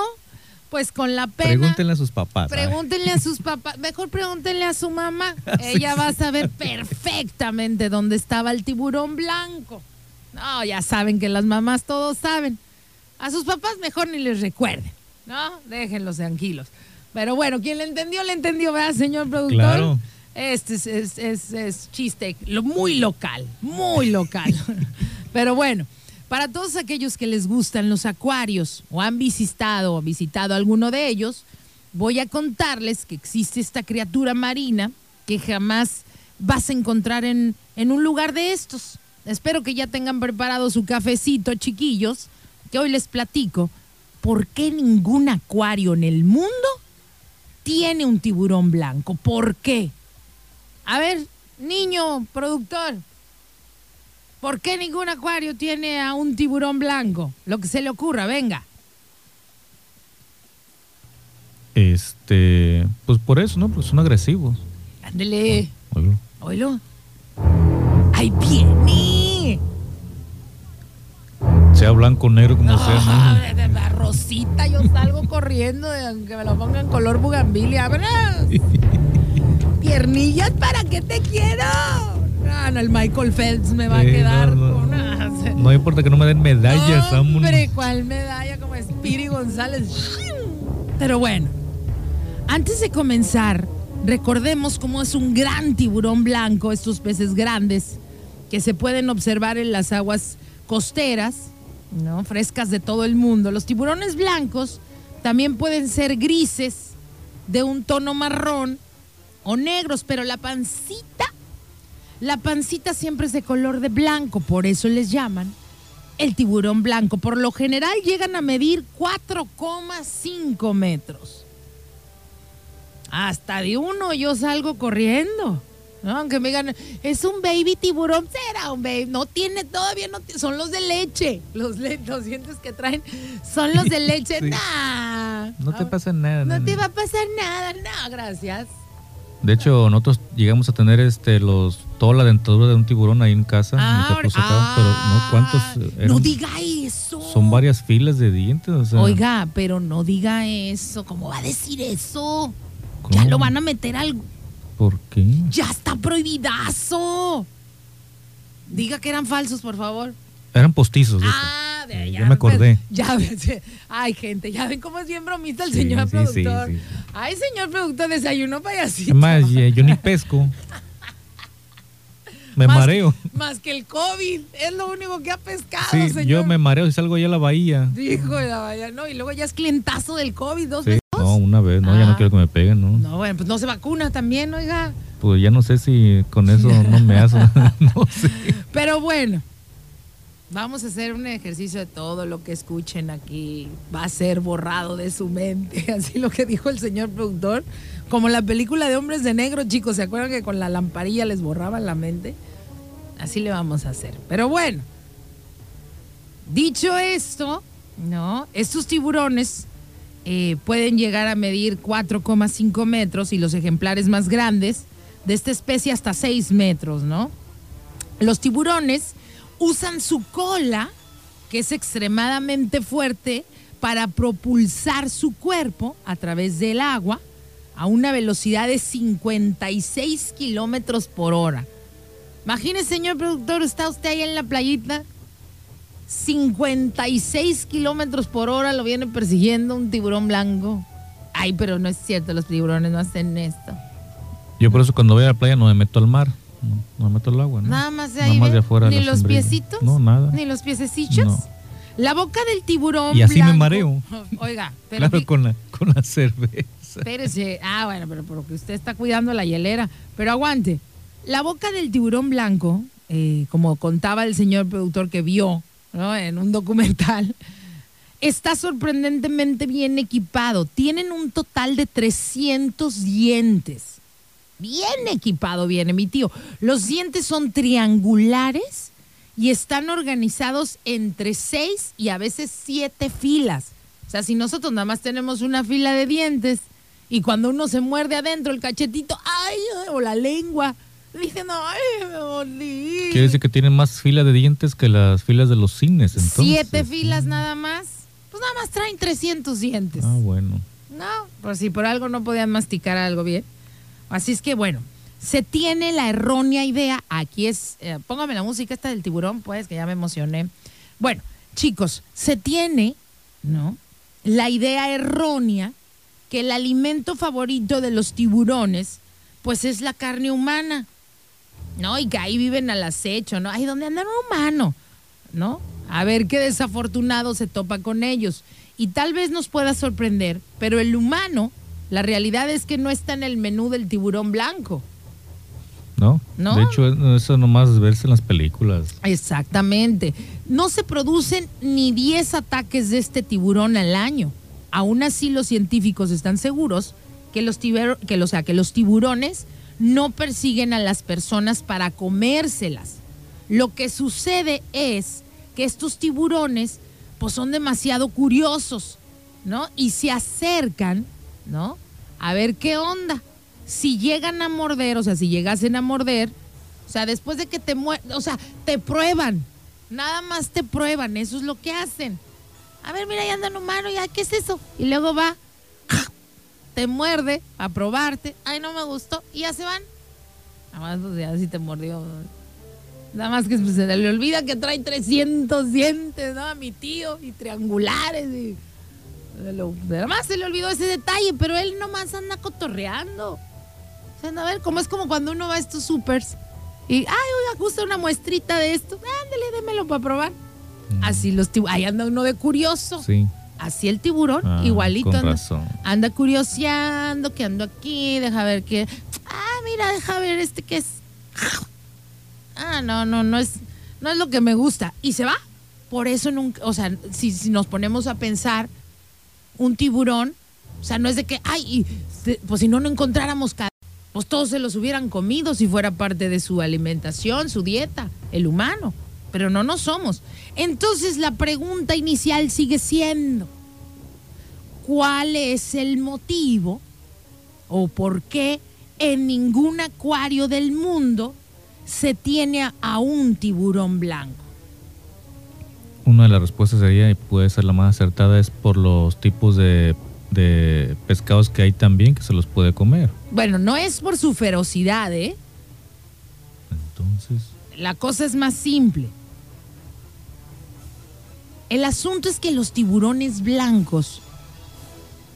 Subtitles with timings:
[0.70, 1.49] pues con la pena.
[1.49, 2.49] Pregúntenle a sus papás.
[2.49, 3.78] Pregúntenle a sus papás.
[3.78, 5.36] Mejor pregúntenle a su mamá.
[5.59, 9.82] Ella va a saber perfectamente dónde estaba el tiburón blanco.
[10.32, 12.57] No, ya saben que las mamás todos saben.
[13.17, 14.93] A sus papás mejor ni les recuerden,
[15.26, 15.59] ¿no?
[15.65, 16.67] Déjenlos tranquilos.
[17.20, 19.57] Pero bueno, quien le entendió, le entendió, ¿verdad, señor productor?
[19.57, 19.99] Claro.
[20.34, 24.55] Este es, es, chiste lo, muy local, muy local.
[25.34, 25.86] Pero bueno,
[26.30, 31.09] para todos aquellos que les gustan los acuarios o han visitado o visitado alguno de
[31.09, 31.43] ellos,
[31.91, 34.89] voy a contarles que existe esta criatura marina
[35.26, 36.03] que jamás
[36.39, 38.97] vas a encontrar en, en un lugar de estos.
[39.26, 42.28] Espero que ya tengan preparado su cafecito, chiquillos,
[42.72, 43.70] que hoy les platico
[44.22, 46.47] por qué ningún acuario en el mundo
[47.64, 49.16] tiene un tiburón blanco.
[49.16, 49.91] ¿Por qué?
[50.86, 51.28] A ver,
[51.60, 52.95] niño productor,
[54.41, 57.34] ¿por qué ningún acuario tiene a un tiburón blanco?
[57.45, 58.64] Lo que se le ocurra, venga.
[61.76, 63.70] Este, pues por eso, ¿no?
[63.70, 64.57] Pues son agresivos.
[65.03, 65.70] Ándele.
[65.93, 66.20] Oilo.
[66.41, 66.80] Oilo.
[68.14, 69.28] ¡Ay, viene!
[71.74, 73.55] Sea blanco o negro como sea.
[73.55, 73.55] ¿no?
[73.55, 77.89] De rosita, yo salgo corriendo, aunque me lo pongan color bugambilia.
[79.82, 81.63] Piernillas, ¿para qué te quiero?
[82.43, 86.17] No, no, el Michael Phelps me va a quedar no, con No importa que no
[86.17, 88.57] me den medallas, Hombre, ¿cuál medalla?
[88.57, 90.17] Como Spiri González.
[90.97, 91.47] Pero bueno,
[92.47, 93.67] antes de comenzar,
[94.05, 97.99] recordemos cómo es un gran tiburón blanco, estos peces grandes
[98.49, 101.51] que se pueden observar en las aguas costeras
[101.92, 102.24] ¿no?
[102.24, 103.52] frescas de todo el mundo.
[103.52, 104.80] Los tiburones blancos
[105.22, 106.90] también pueden ser grises,
[107.48, 108.78] de un tono marrón
[109.44, 111.34] o negros, pero la pancita,
[112.20, 115.52] la pancita siempre es de color de blanco, por eso les llaman
[116.20, 117.18] el tiburón blanco.
[117.18, 121.46] Por lo general llegan a medir 4,5 metros.
[123.10, 125.64] Hasta de uno yo salgo corriendo.
[126.04, 126.18] ¿No?
[126.18, 129.06] Aunque me digan, es un baby tiburón, será un baby.
[129.06, 131.41] No tiene, todavía no son los de leche.
[131.54, 133.04] Los, dientes que traen
[133.43, 134.39] son los de leche.
[135.60, 136.45] No te pasa nada.
[136.45, 138.68] No te va a pasar nada, no, gracias.
[139.41, 143.32] De hecho, nosotros llegamos a tener este los toda la dentadura de un tiburón ahí
[143.32, 145.62] en casa, ah, pero no cuántos
[146.08, 147.22] No diga eso.
[147.22, 152.54] Son varias filas de dientes, Oiga, pero no diga eso, ¿cómo va a decir eso?
[153.12, 154.16] Ya lo van a meter al
[154.80, 155.25] ¿Por qué?
[155.49, 157.45] Ya está prohibidazo.
[158.69, 160.13] Diga que eran falsos, por favor.
[160.53, 161.21] Eran postizos.
[161.25, 162.80] Ah, de, ya, me acordé.
[162.89, 163.17] Ya,
[163.89, 166.71] ay, gente, ya ven cómo es bien bromista el señor productor.
[167.13, 169.13] ay, señor productor, desayuno payasito.
[169.13, 170.47] Más, yo ni pesco.
[172.55, 173.13] Me mareo.
[173.34, 176.23] más que el COVID, es lo único que ha pescado, señor.
[176.23, 177.89] Yo me mareo si salgo allá a la bahía.
[177.93, 181.01] Dijo de la bahía, no, y luego ya es clientazo del COVID dos veces.
[181.30, 182.17] No, una vez, no, ya no ah.
[182.17, 182.97] quiero que me peguen, ¿no?
[182.97, 184.93] No, bueno, pues no se vacuna también, oiga.
[185.21, 187.38] Pues ya no sé si con eso no me hace,
[187.80, 188.32] no sé.
[188.71, 189.41] Pero bueno,
[190.49, 193.67] vamos a hacer un ejercicio de todo lo que escuchen aquí.
[193.93, 197.63] Va a ser borrado de su mente, así lo que dijo el señor productor.
[198.09, 201.41] Como la película de Hombres de Negro, chicos, ¿se acuerdan que con la lamparilla les
[201.41, 202.34] borraban la mente?
[203.19, 204.15] Así le vamos a hacer.
[204.27, 204.82] Pero bueno,
[206.51, 207.61] dicho esto,
[207.97, 208.47] ¿no?
[208.53, 209.67] Estos tiburones
[210.26, 214.84] eh, pueden llegar a medir 4,5 metros y los ejemplares más grandes
[215.26, 217.32] de esta especie hasta 6 metros, ¿no?
[218.20, 219.13] Los tiburones
[219.59, 220.89] usan su cola,
[221.49, 223.45] que es extremadamente fuerte,
[223.80, 227.20] para propulsar su cuerpo a través del agua
[227.76, 231.65] a una velocidad de 56 kilómetros por hora.
[232.43, 235.03] Imagínese, señor productor, está usted ahí en la playita
[236.10, 240.84] 56 kilómetros por hora lo viene persiguiendo un tiburón blanco.
[241.34, 243.78] Ay, pero no es cierto, los tiburones no hacen esto.
[244.60, 246.28] Yo por eso cuando voy a la playa no me meto al mar,
[246.97, 247.62] no, me meto al agua.
[247.62, 248.41] Nada más de ahí.
[248.57, 248.89] afuera.
[248.89, 249.84] Ni los piecitos.
[249.84, 250.32] No, nada.
[250.32, 251.32] Ni los piececillos.
[251.95, 253.16] La boca del tiburón.
[253.16, 254.01] Y así me mareo.
[254.39, 255.10] Oiga, pero.
[255.10, 256.66] Claro, con la, con la cerveza.
[256.82, 257.60] Espérese.
[257.62, 259.89] Ah, bueno, pero porque usted está cuidando la hielera.
[260.18, 260.80] Pero aguante.
[261.28, 265.62] La boca del tiburón blanco, eh, como contaba el señor productor que vio
[265.94, 267.36] en un documental,
[268.22, 270.66] está sorprendentemente bien equipado.
[270.66, 274.00] Tienen un total de 300 dientes.
[274.60, 276.32] Bien equipado viene mi tío.
[276.60, 278.92] Los dientes son triangulares
[279.38, 283.68] y están organizados entre seis y a veces siete filas.
[284.06, 286.60] O sea, si nosotros nada más tenemos una fila de dientes
[287.08, 289.58] y cuando uno se muerde adentro el cachetito, ay,
[289.92, 290.76] o la lengua,
[291.14, 295.55] Dicen, ay, me Quiere decir que tienen más fila de dientes que las filas de
[295.55, 296.45] los cines, entonces.
[296.45, 297.88] Siete filas nada más.
[298.30, 300.03] Pues nada más traen 300 dientes.
[300.05, 300.62] Ah, bueno.
[300.95, 303.43] No, por si por algo no podían masticar algo bien.
[304.10, 304.82] Así es que, bueno,
[305.20, 307.03] se tiene la errónea idea.
[307.10, 310.47] Aquí es, eh, póngame la música esta del tiburón, pues, que ya me emocioné.
[310.99, 311.22] Bueno,
[311.55, 312.95] chicos, se tiene,
[313.41, 313.78] ¿no?
[314.24, 315.74] La idea errónea
[316.30, 318.99] que el alimento favorito de los tiburones,
[319.41, 320.86] pues es la carne humana.
[321.80, 321.97] ¿No?
[321.97, 323.49] Y que ahí viven al acecho, ¿no?
[323.49, 324.75] Ahí donde anda un humano,
[325.34, 325.61] ¿no?
[325.89, 328.43] A ver qué desafortunado se topa con ellos.
[328.77, 331.51] Y tal vez nos pueda sorprender, pero el humano,
[331.89, 334.84] la realidad es que no está en el menú del tiburón blanco.
[335.97, 336.21] ¿No?
[336.38, 336.55] ¿No?
[336.55, 338.95] De hecho, eso nomás es verse en las películas.
[339.03, 340.13] Exactamente.
[340.47, 344.32] No se producen ni 10 ataques de este tiburón al año.
[344.71, 346.95] Aún así, los científicos están seguros
[347.34, 347.97] que los, que,
[348.45, 349.45] que los tiburones
[349.80, 352.95] no persiguen a las personas para comérselas.
[353.47, 355.23] Lo que sucede es
[355.55, 356.80] que estos tiburones
[357.17, 358.97] pues son demasiado curiosos,
[359.43, 359.67] ¿no?
[359.75, 361.05] Y se acercan,
[361.45, 361.77] ¿no?
[362.19, 363.21] A ver qué onda.
[363.65, 366.30] Si llegan a morder, o sea, si llegasen a morder,
[366.88, 369.43] o sea, después de que te muerden, o sea, te prueban.
[369.89, 372.19] Nada más te prueban, eso es lo que hacen.
[372.84, 374.59] A ver, mira, ahí anda un humano, ya, ¿qué es eso?
[374.77, 375.36] Y luego va
[376.80, 379.82] te muerde a probarte, ay, no me gustó, y ya se van.
[380.71, 382.01] Nada más, pues ya si te mordió.
[383.13, 386.45] Nada más que pues, se le olvida que trae 300 dientes, ¿no?
[386.45, 388.55] A mi tío, y triangulares, y.
[389.89, 393.34] Nada más se le olvidó ese detalle, pero él nomás anda cotorreando.
[393.34, 396.38] O sea, a ver, como es como cuando uno va a estos supers
[396.88, 400.32] y, ay, oiga, gusta una muestrita de esto, ándale, démelo para probar.
[400.32, 401.03] Mm.
[401.03, 403.03] Así los ahí anda uno de curioso.
[403.03, 403.27] Sí.
[403.60, 405.12] Así el tiburón, ah, igualito.
[405.84, 408.88] anda, curioseando, que ando aquí, deja ver qué.
[409.26, 410.86] Ah, mira, deja ver este que es.
[412.55, 413.55] Ah, no, no, no es,
[413.99, 414.93] no es lo que me gusta.
[415.01, 415.36] Y se va.
[415.89, 418.70] por eso nunca, o sea, si, nos ponemos a pensar,
[419.57, 420.34] un tiburón,
[420.80, 421.86] o sea, no es de que, ay,
[422.47, 423.55] pues si no, no encontráramos
[424.14, 428.47] pues todos se los hubieran comido si fuera parte de su alimentación, su dieta, el
[428.47, 428.93] humano,
[429.32, 430.21] pero no no somos.
[430.55, 433.47] Entonces la pregunta inicial sigue siendo,
[434.86, 436.82] ¿cuál es el motivo
[437.67, 438.59] o por qué
[438.99, 441.34] en ningún acuario del mundo
[441.86, 444.43] se tiene a un tiburón blanco?
[446.05, 449.55] Una de las respuestas sería, y puede ser la más acertada, es por los tipos
[449.55, 449.95] de
[450.32, 453.09] de pescados que hay también que se los puede comer.
[453.32, 455.36] Bueno, no es por su ferocidad, ¿eh?
[456.71, 457.49] Entonces.
[457.77, 459.09] La cosa es más simple.
[461.70, 464.22] El asunto es que los tiburones blancos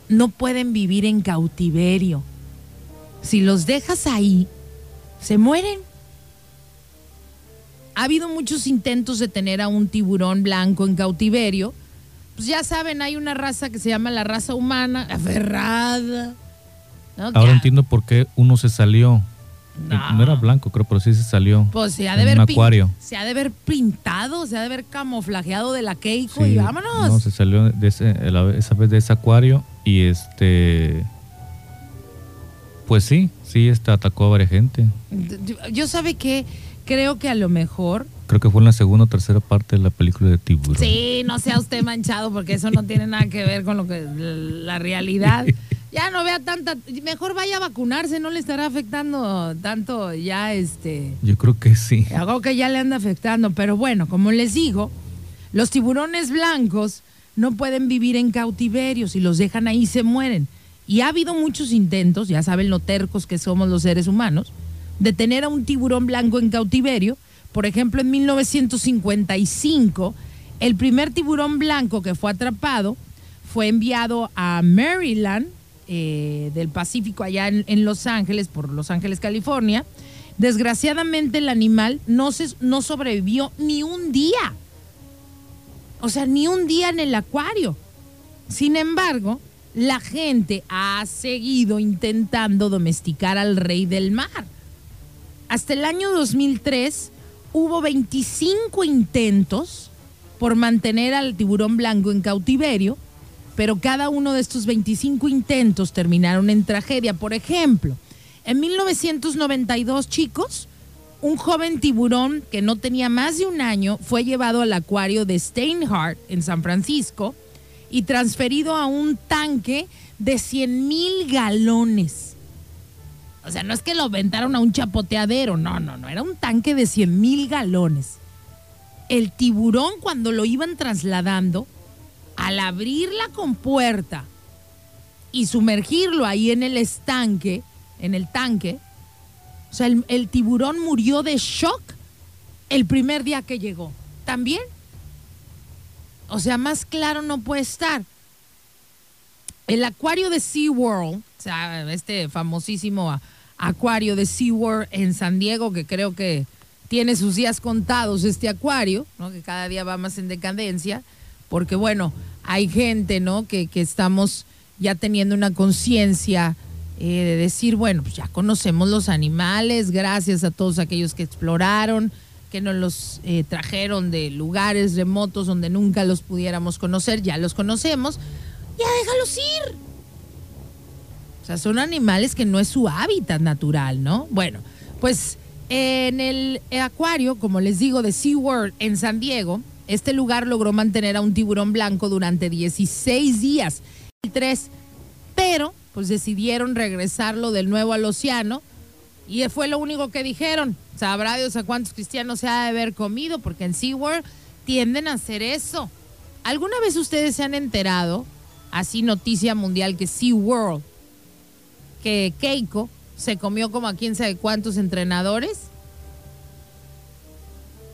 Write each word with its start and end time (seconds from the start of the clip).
no 0.09 0.29
pueden 0.29 0.73
vivir 0.73 1.05
en 1.05 1.21
cautiverio. 1.21 2.23
Si 3.21 3.41
los 3.41 3.65
dejas 3.65 4.07
ahí, 4.07 4.47
se 5.21 5.37
mueren. 5.37 5.79
Ha 7.95 8.05
habido 8.05 8.27
muchos 8.27 8.67
intentos 8.67 9.19
de 9.19 9.27
tener 9.27 9.61
a 9.61 9.67
un 9.67 9.87
tiburón 9.87 10.43
blanco 10.43 10.85
en 10.85 10.95
cautiverio 10.95 11.73
pues 12.35 12.47
ya 12.47 12.63
saben, 12.63 13.01
hay 13.01 13.15
una 13.15 13.33
raza 13.33 13.69
que 13.69 13.79
se 13.79 13.89
llama 13.89 14.09
la 14.09 14.23
raza 14.23 14.55
humana, 14.55 15.07
aferrada. 15.09 16.33
Ahora 17.17 17.51
entiendo 17.51 17.83
por 17.83 18.03
qué 18.03 18.27
uno 18.35 18.57
se 18.57 18.69
salió. 18.69 19.21
No. 19.87 20.21
era 20.21 20.35
blanco, 20.35 20.69
creo, 20.69 20.85
pero 20.85 20.99
sí 20.99 21.13
se 21.13 21.23
salió. 21.23 21.67
Pues 21.71 21.93
se 21.93 22.07
ha 22.07 22.15
de 22.15 22.25
ver 22.25 22.39
acuario. 22.39 22.89
Se 22.99 23.17
ha 23.17 23.23
de 23.23 23.33
ver 23.33 23.51
pintado, 23.51 24.45
se 24.45 24.57
ha 24.57 24.61
de 24.61 24.69
ver 24.69 24.85
camuflajeado 24.85 25.73
de 25.73 25.81
la 25.81 25.95
Keiko 25.95 26.45
y 26.45 26.57
vámonos. 26.57 27.09
No, 27.09 27.19
se 27.19 27.31
salió 27.31 27.69
de 27.69 27.87
ese, 27.87 28.15
esa 28.57 28.75
vez 28.75 28.89
de 28.89 28.97
ese 28.97 29.13
acuario 29.13 29.63
y 29.83 30.01
este. 30.01 31.03
Pues 32.87 33.03
sí, 33.03 33.29
sí, 33.43 33.69
este 33.69 33.91
atacó 33.91 34.25
a 34.25 34.29
varias 34.29 34.49
gente. 34.49 34.87
Yo 35.71 35.87
sabe 35.87 36.15
que 36.15 36.45
creo 36.85 37.17
que 37.17 37.29
a 37.29 37.35
lo 37.35 37.49
mejor 37.49 38.05
Creo 38.27 38.39
que 38.39 38.49
fue 38.49 38.61
en 38.61 38.65
la 38.65 38.71
segunda 38.71 39.03
o 39.03 39.07
tercera 39.07 39.39
parte 39.41 39.75
de 39.75 39.83
la 39.83 39.89
película 39.89 40.29
de 40.29 40.37
Tiburón. 40.37 40.77
Sí, 40.77 41.23
no 41.25 41.39
sea 41.39 41.59
usted 41.59 41.83
manchado 41.83 42.31
porque 42.31 42.53
eso 42.53 42.71
no 42.71 42.83
tiene 42.83 43.05
nada 43.05 43.27
que 43.27 43.43
ver 43.43 43.63
con 43.63 43.77
lo 43.77 43.85
que 43.85 44.01
la 44.01 44.79
realidad. 44.79 45.45
Ya 45.93 46.09
no 46.09 46.23
vea 46.23 46.39
tanta, 46.39 46.75
mejor 47.03 47.35
vaya 47.35 47.57
a 47.57 47.59
vacunarse, 47.59 48.19
no 48.19 48.31
le 48.31 48.39
estará 48.39 48.65
afectando 48.65 49.55
tanto 49.61 50.13
ya 50.13 50.53
este. 50.53 51.13
Yo 51.21 51.37
creo 51.37 51.59
que 51.59 51.75
sí. 51.75 52.07
Algo 52.15 52.41
que 52.41 52.55
ya 52.55 52.69
le 52.69 52.79
anda 52.79 52.95
afectando, 52.95 53.51
pero 53.51 53.77
bueno, 53.77 54.07
como 54.07 54.31
les 54.31 54.55
digo, 54.55 54.89
los 55.51 55.69
tiburones 55.69 56.31
blancos 56.31 57.03
no 57.35 57.51
pueden 57.51 57.87
vivir 57.87 58.15
en 58.15 58.31
cautiverio, 58.31 59.07
si 59.07 59.19
los 59.19 59.37
dejan 59.37 59.67
ahí 59.67 59.85
se 59.85 60.01
mueren. 60.01 60.47
Y 60.87 61.01
ha 61.01 61.09
habido 61.09 61.35
muchos 61.35 61.71
intentos, 61.71 62.27
ya 62.27 62.41
saben 62.41 62.69
lo 62.69 62.79
tercos 62.79 63.27
que 63.27 63.37
somos 63.37 63.69
los 63.69 63.83
seres 63.83 64.07
humanos, 64.07 64.51
de 64.99 65.13
tener 65.13 65.43
a 65.43 65.49
un 65.49 65.63
tiburón 65.63 66.07
blanco 66.07 66.39
en 66.39 66.49
cautiverio 66.49 67.17
por 67.53 67.67
ejemplo, 67.67 68.01
en 68.01 68.09
1955, 68.09 70.15
el 70.59 70.75
primer 70.75 71.11
tiburón 71.11 71.59
blanco 71.59 72.01
que 72.01 72.15
fue 72.15 72.31
atrapado 72.31 72.97
fue 73.53 73.67
enviado 73.67 74.31
a 74.35 74.61
Maryland, 74.63 75.45
eh, 75.87 76.51
del 76.53 76.69
Pacífico, 76.69 77.23
allá 77.23 77.47
en, 77.47 77.85
Los 77.85 78.07
Ángeles, 78.07 78.47
por 78.47 78.69
Los 78.69 78.91
Ángeles, 78.91 79.19
California. 79.19 79.85
Desgraciadamente 80.37 81.37
el 81.37 81.49
animal 81.49 81.99
no, 82.07 82.29
no 82.59 82.81
sobrevivió 82.81 83.51
ni 83.57 83.83
un 83.83 84.11
día. 84.11 84.53
O 86.01 86.09
sea, 86.09 86.25
ni 86.25 86.47
un 86.47 86.67
día 86.67 86.89
en 86.89 86.99
el 86.99 87.13
acuario. 87.15 87.77
Sin 88.49 88.75
embargo, 88.75 89.39
la 89.73 89.99
gente 89.99 90.63
ha 90.69 91.03
seguido 91.05 91.79
intentando 91.79 92.69
domesticar 92.69 93.37
al 93.37 93.57
rey 93.57 93.85
del 93.85 94.11
mar. 94.11 94.45
Hasta 95.49 95.73
el 95.73 95.85
año 95.85 96.11
2003 96.11 97.11
hubo 97.53 97.81
25 97.81 98.83
intentos 98.83 99.91
por 100.39 100.55
mantener 100.55 101.13
al 101.13 101.35
tiburón 101.35 101.77
blanco 101.77 102.11
en 102.11 102.21
cautiverio, 102.21 102.97
pero 103.55 103.77
cada 103.77 104.09
uno 104.09 104.33
de 104.33 104.41
estos 104.41 104.65
25 104.65 105.27
intentos 105.27 105.93
terminaron 105.93 106.49
en 106.49 106.63
tragedia. 106.63 107.13
Por 107.13 107.33
ejemplo, 107.33 107.95
en 108.45 108.59
1992, 108.59 110.09
chicos, 110.09 110.67
un 111.21 111.37
joven 111.37 111.79
tiburón 111.79 112.43
que 112.51 112.61
no 112.61 112.75
tenía 112.75 113.09
más 113.09 113.37
de 113.37 113.45
un 113.45 113.61
año 113.61 113.97
fue 113.97 114.25
llevado 114.25 114.61
al 114.61 114.73
acuario 114.73 115.25
de 115.25 115.39
Steinhardt 115.39 116.17
en 116.29 116.41
San 116.41 116.63
Francisco 116.63 117.35
y 117.89 118.03
transferido 118.03 118.75
a 118.75 118.85
un 118.85 119.17
tanque 119.17 119.87
de 120.19 120.37
100 120.37 120.87
mil 120.87 121.31
galones 121.31 122.33
o 123.45 123.51
sea, 123.51 123.63
no 123.63 123.73
es 123.73 123.81
que 123.81 123.93
lo 123.93 124.03
aventaron 124.03 124.55
a 124.55 124.59
un 124.59 124.71
chapoteadero, 124.71 125.57
no, 125.57 125.79
no, 125.79 125.97
no, 125.97 126.07
era 126.07 126.21
un 126.21 126.35
tanque 126.35 126.75
de 126.75 126.85
100 126.85 127.19
mil 127.19 127.49
galones. 127.49 128.17
El 129.09 129.31
tiburón 129.31 129.93
cuando 129.99 130.31
lo 130.31 130.45
iban 130.45 130.77
trasladando, 130.77 131.67
al 132.35 132.59
abrir 132.59 133.11
la 133.11 133.29
compuerta 133.29 134.25
y 135.31 135.47
sumergirlo 135.47 136.25
ahí 136.25 136.51
en 136.51 136.63
el 136.63 136.77
estanque, 136.77 137.63
en 137.99 138.13
el 138.13 138.31
tanque, 138.31 138.79
o 139.73 139.75
sea, 139.75 139.87
el, 139.87 140.27
tiburón 140.27 140.79
murió 140.79 141.23
de 141.23 141.35
shock 141.37 141.81
el 142.69 142.85
primer 142.85 143.23
día 143.23 143.41
que 143.41 143.57
llegó. 143.57 143.91
¿También? 144.23 144.61
O 146.29 146.37
sea, 146.37 146.59
más 146.59 146.85
claro 146.85 147.23
no 147.23 147.39
puede 147.39 147.63
estar. 147.63 148.03
El 149.65 149.83
acuario 149.83 150.29
de 150.29 150.39
SeaWorld, 150.39 151.15
o 151.17 151.41
sea, 151.41 151.91
este 151.91 152.29
famosísimo 152.29 153.19
acuario 153.57 154.15
de 154.15 154.27
SeaWorld 154.27 154.89
en 154.91 155.15
San 155.15 155.39
Diego, 155.39 155.73
que 155.73 155.87
creo 155.87 156.13
que 156.13 156.45
tiene 156.87 157.15
sus 157.15 157.35
días 157.35 157.59
contados 157.59 158.23
este 158.25 158.49
acuario, 158.49 159.07
¿no? 159.17 159.31
que 159.31 159.41
cada 159.41 159.67
día 159.69 159.83
va 159.83 159.97
más 159.97 160.19
en 160.19 160.27
decadencia, 160.27 161.01
porque 161.53 161.75
bueno, 161.75 162.11
hay 162.43 162.67
gente 162.67 163.19
¿no? 163.19 163.47
que, 163.47 163.69
estamos 163.75 164.47
ya 164.79 164.95
teniendo 164.95 165.35
una 165.35 165.53
conciencia 165.53 166.55
eh, 166.99 167.05
de 167.05 167.35
decir, 167.35 167.75
bueno, 167.75 168.01
pues 168.01 168.15
ya 168.15 168.27
conocemos 168.27 168.89
los 168.89 169.07
animales, 169.07 169.91
gracias 169.91 170.43
a 170.43 170.49
todos 170.49 170.79
aquellos 170.79 171.13
que 171.13 171.21
exploraron, 171.21 172.11
que 172.51 172.59
nos 172.59 172.73
los 172.73 173.21
eh, 173.23 173.43
trajeron 173.47 174.09
de 174.09 174.31
lugares 174.31 174.95
remotos 174.95 175.45
donde 175.45 175.69
nunca 175.69 176.03
los 176.05 176.23
pudiéramos 176.23 176.79
conocer, 176.79 177.21
ya 177.21 177.37
los 177.37 177.53
conocemos, 177.53 178.17
ya 178.79 178.85
déjalos 179.01 179.37
ir. 179.37 179.75
O 181.43 181.45
sea, 181.45 181.59
son 181.59 181.77
animales 181.77 182.33
que 182.33 182.45
no 182.45 182.59
es 182.59 182.67
su 182.67 182.89
hábitat 182.89 183.41
natural, 183.41 184.01
¿no? 184.01 184.25
Bueno, 184.31 184.61
pues 184.99 185.37
en 185.69 186.19
el 186.19 186.61
acuario, 186.81 187.35
como 187.35 187.59
les 187.59 187.77
digo, 187.77 188.01
de 188.01 188.11
SeaWorld 188.11 188.73
en 188.79 188.97
San 188.97 189.19
Diego, 189.19 189.61
este 189.87 190.13
lugar 190.13 190.47
logró 190.47 190.73
mantener 190.73 191.17
a 191.17 191.21
un 191.21 191.33
tiburón 191.33 191.73
blanco 191.73 192.09
durante 192.09 192.49
16 192.49 193.41
días. 193.41 193.81
Tres, 194.31 194.67
pero 195.35 195.73
pues 195.93 196.07
decidieron 196.07 196.75
regresarlo 196.75 197.51
de 197.51 197.63
nuevo 197.63 197.93
al 197.93 198.05
océano 198.05 198.61
y 199.27 199.47
fue 199.49 199.67
lo 199.67 199.77
único 199.77 200.09
que 200.09 200.23
dijeron. 200.23 200.75
Sabrá 200.97 201.37
Dios 201.37 201.55
a 201.55 201.63
cuántos 201.63 201.93
cristianos 201.93 202.39
se 202.39 202.47
ha 202.47 202.63
de 202.63 202.69
haber 202.69 202.93
comido, 202.93 203.39
porque 203.39 203.65
en 203.65 203.73
SeaWorld 203.73 204.25
tienden 204.65 205.07
a 205.07 205.13
hacer 205.13 205.41
eso. 205.41 205.89
¿Alguna 206.43 206.79
vez 206.81 206.95
ustedes 206.97 207.35
se 207.35 207.43
han 207.43 207.53
enterado, 207.53 208.25
así 208.71 209.01
noticia 209.01 209.55
mundial, 209.55 209.97
que 209.97 210.07
SeaWorld 210.07 210.83
que 212.03 212.33
Keiko 212.37 212.89
se 213.15 213.37
comió 213.37 213.71
como 213.71 213.87
a 213.87 213.95
quién 213.95 214.15
sabe 214.15 214.35
cuántos 214.35 214.77
entrenadores. 214.77 215.61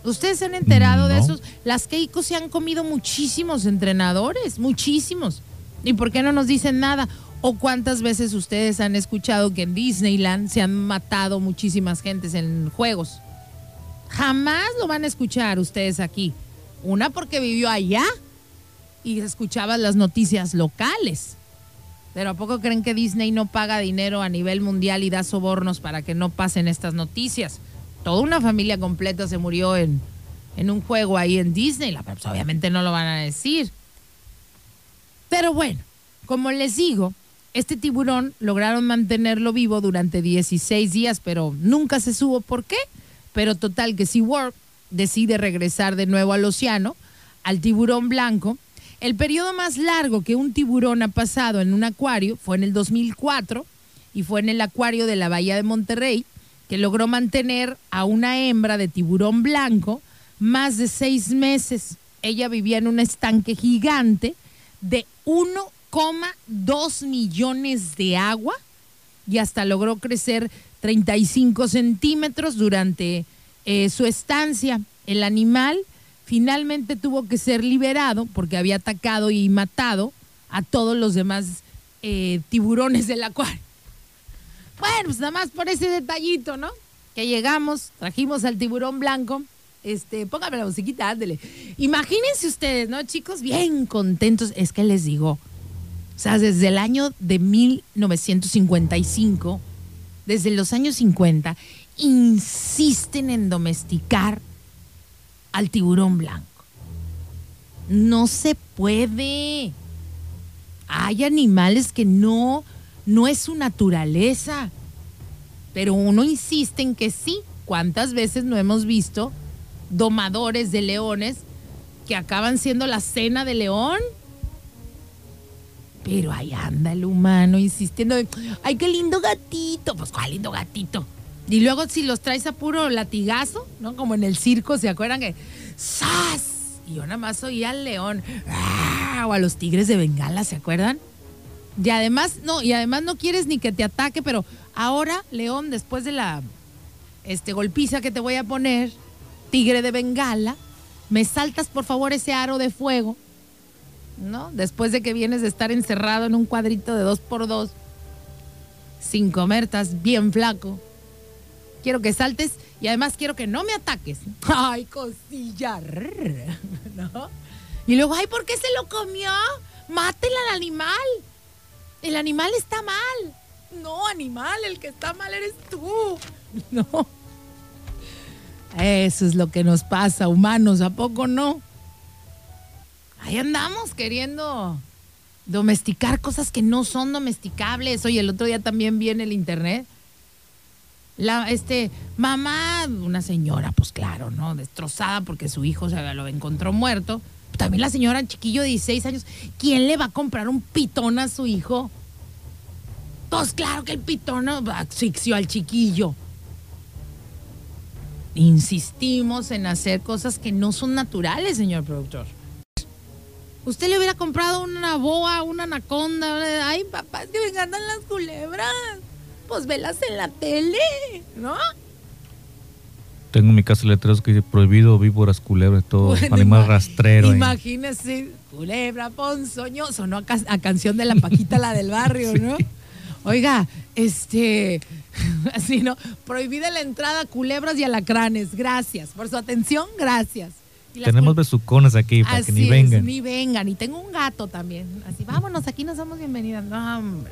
¿Ustedes 0.04 0.40
se 0.40 0.46
han 0.46 0.56
enterado 0.56 1.08
de 1.08 1.18
esos? 1.18 1.44
Las 1.66 1.88
Keiko 1.88 2.24
se 2.24 2.36
han 2.36 2.50
comido 2.50 2.84
muchísimos 2.84 3.66
entrenadores, 3.66 4.58
muchísimos. 4.58 5.42
¿Y 5.84 5.94
por 5.94 6.12
qué 6.12 6.24
no 6.24 6.32
nos 6.32 6.48
dicen 6.48 6.80
nada? 6.80 7.08
¿O 7.42 7.56
cuántas 7.56 8.02
veces 8.02 8.34
ustedes 8.34 8.80
han 8.80 8.96
escuchado 8.96 9.54
que 9.54 9.64
en 9.64 9.74
Disneyland 9.74 10.50
se 10.50 10.62
han 10.62 10.74
matado 10.74 11.40
muchísimas 11.40 12.02
gentes 12.02 12.34
en 12.34 12.70
juegos? 12.70 13.20
Jamás 14.10 14.68
lo 14.80 14.88
van 14.88 15.04
a 15.04 15.08
escuchar 15.08 15.60
ustedes 15.60 16.00
aquí. 16.00 16.34
Una 16.84 17.10
porque 17.10 17.40
vivió 17.40 17.70
allá 17.70 18.04
y 19.04 19.20
escuchaba 19.20 19.78
las 19.78 19.96
noticias 19.96 20.54
locales. 20.54 21.36
Pero 22.14 22.32
¿a 22.32 22.34
poco 22.34 22.60
creen 22.60 22.84
que 22.84 22.94
Disney 22.94 23.32
no 23.32 23.46
paga 23.46 23.80
dinero 23.80 24.22
a 24.22 24.30
nivel 24.30 24.62
mundial 24.62 25.04
y 25.04 25.10
da 25.10 25.24
sobornos 25.24 25.80
para 25.80 26.02
que 26.02 26.16
no 26.16 26.30
pasen 26.30 26.68
estas 26.68 26.94
noticias? 26.94 27.60
Toda 28.04 28.22
una 28.22 28.42
familia 28.42 28.78
completa 28.78 29.28
se 29.28 29.38
murió 29.38 29.76
en, 29.76 30.02
en 30.58 30.70
un 30.70 30.82
juego 30.82 31.18
ahí 31.18 31.38
en 31.38 31.54
Disney. 31.54 31.98
Pues 32.04 32.26
obviamente 32.26 32.70
no 32.70 32.82
lo 32.82 32.92
van 32.92 33.08
a 33.08 33.18
decir. 33.18 33.72
Pero 35.30 35.54
bueno, 35.54 35.80
como 36.26 36.52
les 36.52 36.76
digo, 36.76 37.14
este 37.54 37.78
tiburón 37.78 38.34
lograron 38.40 38.86
mantenerlo 38.86 39.54
vivo 39.54 39.82
durante 39.82 40.22
16 40.22 40.92
días, 40.92 41.20
pero 41.24 41.56
nunca 41.60 42.00
se 42.00 42.14
supo 42.14 42.42
por 42.42 42.64
qué. 42.64 42.78
Pero 43.34 43.56
total 43.56 43.96
que 43.96 44.06
SeaWorld 44.06 44.54
decide 44.90 45.38
regresar 45.38 45.96
de 45.96 46.06
nuevo 46.06 46.34
al 46.34 46.46
océano, 46.46 46.96
al 47.44 47.62
tiburón 47.62 48.10
blanco. 48.10 48.58
El 49.00 49.16
periodo 49.16 49.54
más 49.54 49.78
largo 49.78 50.24
que 50.24 50.36
un 50.36 50.52
tiburón 50.52 51.02
ha 51.04 51.08
pasado 51.08 51.62
en 51.62 51.74
un 51.74 51.84
acuario 51.84 52.36
fue 52.38 52.58
en 52.58 52.64
el 52.64 52.74
2004 52.74 53.66
y 54.14 54.24
fue 54.24 54.42
en 54.42 54.50
el 54.50 54.62
acuario 54.62 55.06
de 55.06 55.16
la 55.16 55.30
Bahía 55.30 55.56
de 55.56 55.64
Monterrey, 55.64 56.26
que 56.70 56.78
logró 56.78 57.08
mantener 57.08 57.78
a 57.90 58.06
una 58.06 58.40
hembra 58.40 58.78
de 58.78 58.88
tiburón 58.88 59.42
blanco 59.44 60.02
más 60.38 60.78
de 60.78 60.88
seis 60.88 61.30
meses. 61.30 61.98
Ella 62.22 62.48
vivía 62.48 62.78
en 62.78 62.88
un 62.88 63.00
estanque 63.00 63.56
gigante 63.56 64.36
de 64.80 65.06
1,2 65.26 67.08
millones 67.08 67.96
de 67.98 68.16
agua 68.18 68.54
y 69.28 69.40
hasta 69.40 69.66
logró 69.66 69.98
crecer 69.98 70.50
35 70.82 71.68
centímetros 71.68 72.56
durante 72.56 73.26
eh, 73.66 73.90
su 73.90 74.06
estancia. 74.06 74.80
El 75.08 75.24
animal 75.24 75.80
finalmente 76.26 76.96
tuvo 76.96 77.28
que 77.28 77.40
ser 77.40 77.64
liberado 77.64 78.28
porque 78.28 78.58
había 78.58 78.76
atacado 78.76 79.32
y 79.32 79.50
matado 79.50 80.14
a 80.50 80.62
todos 80.62 80.96
los 80.96 81.16
demás 81.16 81.64
eh, 82.04 82.42
tiburones 82.50 83.08
del 83.08 83.24
acuario. 83.24 83.69
Bueno, 84.80 85.06
pues 85.06 85.20
nada 85.20 85.32
más 85.32 85.50
por 85.50 85.70
ese 85.70 85.90
detallito, 85.90 86.58
¿no? 86.58 86.70
Que 87.16 87.28
llegamos, 87.28 87.92
trajimos 88.00 88.46
al 88.46 88.58
tiburón 88.58 89.00
blanco. 89.00 89.44
Este, 89.84 90.26
póngame 90.26 90.58
la 90.58 90.66
musiquita, 90.66 91.10
ándele. 91.10 91.40
Imagínense 91.78 92.48
ustedes, 92.48 92.90
¿no, 92.90 93.04
chicos? 93.04 93.42
Bien 93.42 93.86
contentos. 93.86 94.52
Es 94.56 94.74
que 94.74 94.84
les 94.84 95.06
digo, 95.06 95.32
o 95.32 96.22
sea, 96.22 96.38
desde 96.38 96.68
el 96.68 96.78
año 96.78 97.14
de 97.20 97.40
1955, 97.40 99.62
desde 100.26 100.52
los 100.52 100.74
años 100.74 100.98
50, 100.98 101.56
insisten 101.98 103.30
en 103.30 103.50
domesticar 103.50 104.42
al 105.52 105.70
tiburón 105.70 106.18
blanco. 106.18 106.46
No 107.88 108.28
se 108.28 108.56
puede. 108.56 109.72
Hay 110.88 111.24
animales 111.24 111.94
que 111.94 112.06
no 112.06 112.64
no 113.06 113.28
es 113.28 113.40
su 113.40 113.56
naturaleza. 113.56 114.70
Pero 115.74 115.94
uno 115.94 116.24
insiste 116.24 116.82
en 116.82 116.96
que 116.96 117.12
sí. 117.12 117.40
¿Cuántas 117.66 118.14
veces 118.14 118.44
no 118.44 118.58
hemos 118.58 118.86
visto 118.86 119.32
domadores 119.92 120.72
de 120.72 120.82
leones 120.82 121.38
que 122.08 122.16
acaban 122.16 122.58
siendo 122.58 122.88
la 122.88 123.00
cena 123.00 123.46
de 123.46 123.54
león? 123.54 124.00
Pero 126.04 126.32
ahí 126.32 126.54
anda 126.54 126.94
el 126.94 127.06
humano 127.06 127.60
insistiendo, 127.60 128.16
ay, 128.64 128.76
qué 128.76 128.88
lindo 128.88 129.22
gatito. 129.22 129.96
Pues, 129.96 130.12
¿cuál 130.12 130.32
lindo 130.32 130.50
gatito? 130.50 131.06
Y 131.50 131.62
luego 131.62 131.88
si 131.88 132.04
los 132.04 132.22
traes 132.22 132.46
a 132.48 132.52
puro 132.52 132.90
latigazo, 132.90 133.68
¿no? 133.80 133.96
Como 133.96 134.16
en 134.16 134.24
el 134.24 134.38
circo, 134.38 134.78
¿se 134.78 134.90
acuerdan 134.90 135.20
que 135.20 135.36
¡zas! 135.78 136.44
Y 136.88 136.96
yo 136.96 137.04
nada 137.04 137.18
más 137.18 137.44
oía 137.44 137.72
al 137.72 137.84
león, 137.84 138.24
¡ah! 138.48 139.26
o 139.28 139.34
a 139.34 139.40
los 139.40 139.58
tigres 139.58 139.88
de 139.88 139.98
Bengala, 139.98 140.44
¿se 140.44 140.56
acuerdan? 140.56 141.00
Y 141.82 141.90
además, 141.92 142.40
no, 142.44 142.62
y 142.62 142.74
además 142.74 143.04
no 143.04 143.16
quieres 143.16 143.48
ni 143.48 143.58
que 143.58 143.72
te 143.72 143.84
ataque, 143.84 144.22
pero 144.22 144.44
ahora, 144.76 145.24
León, 145.32 145.70
después 145.70 146.04
de 146.04 146.12
la 146.12 146.42
este, 147.24 147.54
golpiza 147.54 148.02
que 148.02 148.12
te 148.12 148.20
voy 148.20 148.36
a 148.36 148.44
poner, 148.44 148.92
tigre 149.50 149.82
de 149.82 149.92
bengala, 149.92 150.56
me 151.10 151.24
saltas 151.26 151.68
por 151.68 151.86
favor 151.86 152.12
ese 152.12 152.34
aro 152.34 152.58
de 152.58 152.70
fuego, 152.70 153.16
¿no? 154.18 154.52
Después 154.52 154.92
de 154.92 155.02
que 155.02 155.14
vienes 155.14 155.42
de 155.42 155.48
estar 155.48 155.72
encerrado 155.72 156.26
en 156.26 156.36
un 156.36 156.46
cuadrito 156.46 156.96
de 156.96 157.04
dos 157.04 157.20
por 157.20 157.48
dos, 157.48 157.72
sin 159.00 159.32
comer, 159.32 159.64
estás 159.64 160.02
bien 160.02 160.34
flaco. 160.34 160.80
Quiero 161.82 162.02
que 162.02 162.12
saltes 162.12 162.52
y 162.82 162.88
además 162.88 163.16
quiero 163.18 163.36
que 163.36 163.48
no 163.48 163.64
me 163.64 163.74
ataques. 163.74 164.20
Ay, 164.48 164.86
cosilla. 164.86 165.80
¿No? 166.96 167.30
Y 167.88 167.96
luego, 167.96 168.14
ay, 168.14 168.28
¿por 168.28 168.46
qué 168.46 168.56
se 168.56 168.68
lo 168.78 168.88
comió? 168.88 169.32
Mátela 169.88 170.36
al 170.50 170.58
animal. 170.58 171.08
El 172.02 172.16
animal 172.16 172.52
está 172.58 172.82
mal. 172.82 173.36
No, 173.82 174.08
animal, 174.08 174.58
el 174.66 174.80
que 174.80 174.88
está 174.88 175.14
mal 175.14 175.34
eres 175.34 175.54
tú. 175.70 176.18
No. 176.72 177.06
Eso 178.78 179.26
es 179.28 179.36
lo 179.36 179.52
que 179.52 179.64
nos 179.64 179.84
pasa, 179.84 180.28
humanos, 180.28 180.82
¿a 180.82 180.90
poco 180.90 181.28
no? 181.28 181.62
Ahí 183.22 183.38
andamos 183.38 183.94
queriendo 183.94 184.80
domesticar 185.46 186.22
cosas 186.22 186.52
que 186.52 186.64
no 186.64 186.84
son 186.86 187.14
domesticables. 187.14 188.06
Oye, 188.06 188.20
el 188.20 188.30
otro 188.30 188.48
día 188.48 188.60
también 188.60 188.98
vi 188.98 189.10
en 189.10 189.22
el 189.22 189.32
internet. 189.32 189.86
La, 191.18 191.52
este, 191.52 191.92
mamá, 192.18 192.88
una 192.88 193.22
señora, 193.22 193.72
pues 193.72 193.92
claro, 193.92 194.32
¿no? 194.32 194.56
Destrozada 194.56 195.22
porque 195.22 195.50
su 195.50 195.66
hijo 195.66 195.90
se 195.90 196.14
lo 196.14 196.28
encontró 196.28 196.74
muerto 196.74 197.22
también 197.60 197.82
la 197.82 197.90
señora, 197.90 198.26
chiquillo 198.26 198.62
de 198.62 198.70
16 198.70 199.06
años, 199.06 199.26
¿quién 199.58 199.86
le 199.86 199.98
va 199.98 200.06
a 200.06 200.10
comprar 200.10 200.48
un 200.48 200.62
pitón 200.62 201.20
a 201.20 201.28
su 201.28 201.46
hijo? 201.46 201.92
Pues 203.30 203.52
claro 203.52 203.84
que 203.84 203.92
el 203.92 204.00
pitón 204.00 204.48
asfixió 204.48 205.36
al 205.36 205.46
chiquillo. 205.46 206.16
Insistimos 208.34 209.52
en 209.52 209.66
hacer 209.66 210.00
cosas 210.00 210.40
que 210.40 210.54
no 210.54 210.72
son 210.72 210.96
naturales, 210.96 211.58
señor 211.58 211.84
productor. 211.84 212.28
Usted 213.66 213.90
le 213.90 213.98
hubiera 213.98 214.14
comprado 214.14 214.64
una 214.64 214.96
boa, 214.96 215.44
una 215.44 215.64
anaconda. 215.64 216.66
Ay, 216.66 216.86
papá, 216.86 217.24
es 217.24 217.30
que 217.30 217.40
me 217.40 217.48
encantan 217.48 217.86
las 217.88 218.00
culebras. 218.08 218.72
Pues 219.50 219.66
velas 219.66 219.98
en 220.10 220.16
la 220.16 220.30
tele, 220.30 220.80
¿no? 221.36 221.56
Tengo 223.32 223.50
en 223.50 223.56
mi 223.56 223.64
casa 223.64 223.86
letreros 223.86 224.22
que 224.22 224.34
dice 224.34 224.42
prohibido 224.42 224.98
víboras, 224.98 225.40
culebras, 225.40 225.84
todo, 225.84 226.16
animal 226.32 226.68
rastrero. 226.68 227.34
Imagínese, 227.34 228.32
culebra, 228.52 229.10
ponzoño, 229.10 229.92
sonó 229.92 230.18
a, 230.18 230.58
canción 230.58 230.98
de 230.98 231.06
la 231.06 231.16
Paquita, 231.16 231.60
la 231.60 231.74
del 231.74 231.92
barrio, 231.92 232.34
¿no? 232.42 232.58
Oiga, 233.24 233.68
este, 233.96 234.80
así, 235.54 235.82
¿no? 235.82 235.98
Prohibida 236.26 236.72
la 236.72 236.82
entrada 236.82 237.22
a 237.22 237.26
culebras 237.26 237.78
y 237.78 237.84
alacranes. 237.84 238.56
Gracias 238.56 239.10
por 239.10 239.30
su 239.30 239.38
atención, 239.38 239.88
gracias. 239.98 240.54
Tenemos 240.94 241.36
besucones 241.36 241.96
aquí 241.96 242.24
para 242.24 242.42
que 242.42 242.52
ni 242.52 242.68
vengan. 242.68 243.06
ni 243.06 243.22
vengan. 243.22 243.68
Y 243.68 243.76
tengo 243.76 244.00
un 244.00 244.12
gato 244.12 244.48
también. 244.48 244.88
Así, 245.08 245.24
vámonos, 245.24 245.68
aquí 245.68 245.84
no 245.84 245.96
somos 245.96 246.18
bienvenidas. 246.18 246.64
No, 246.64 246.98
hombre. 246.98 247.32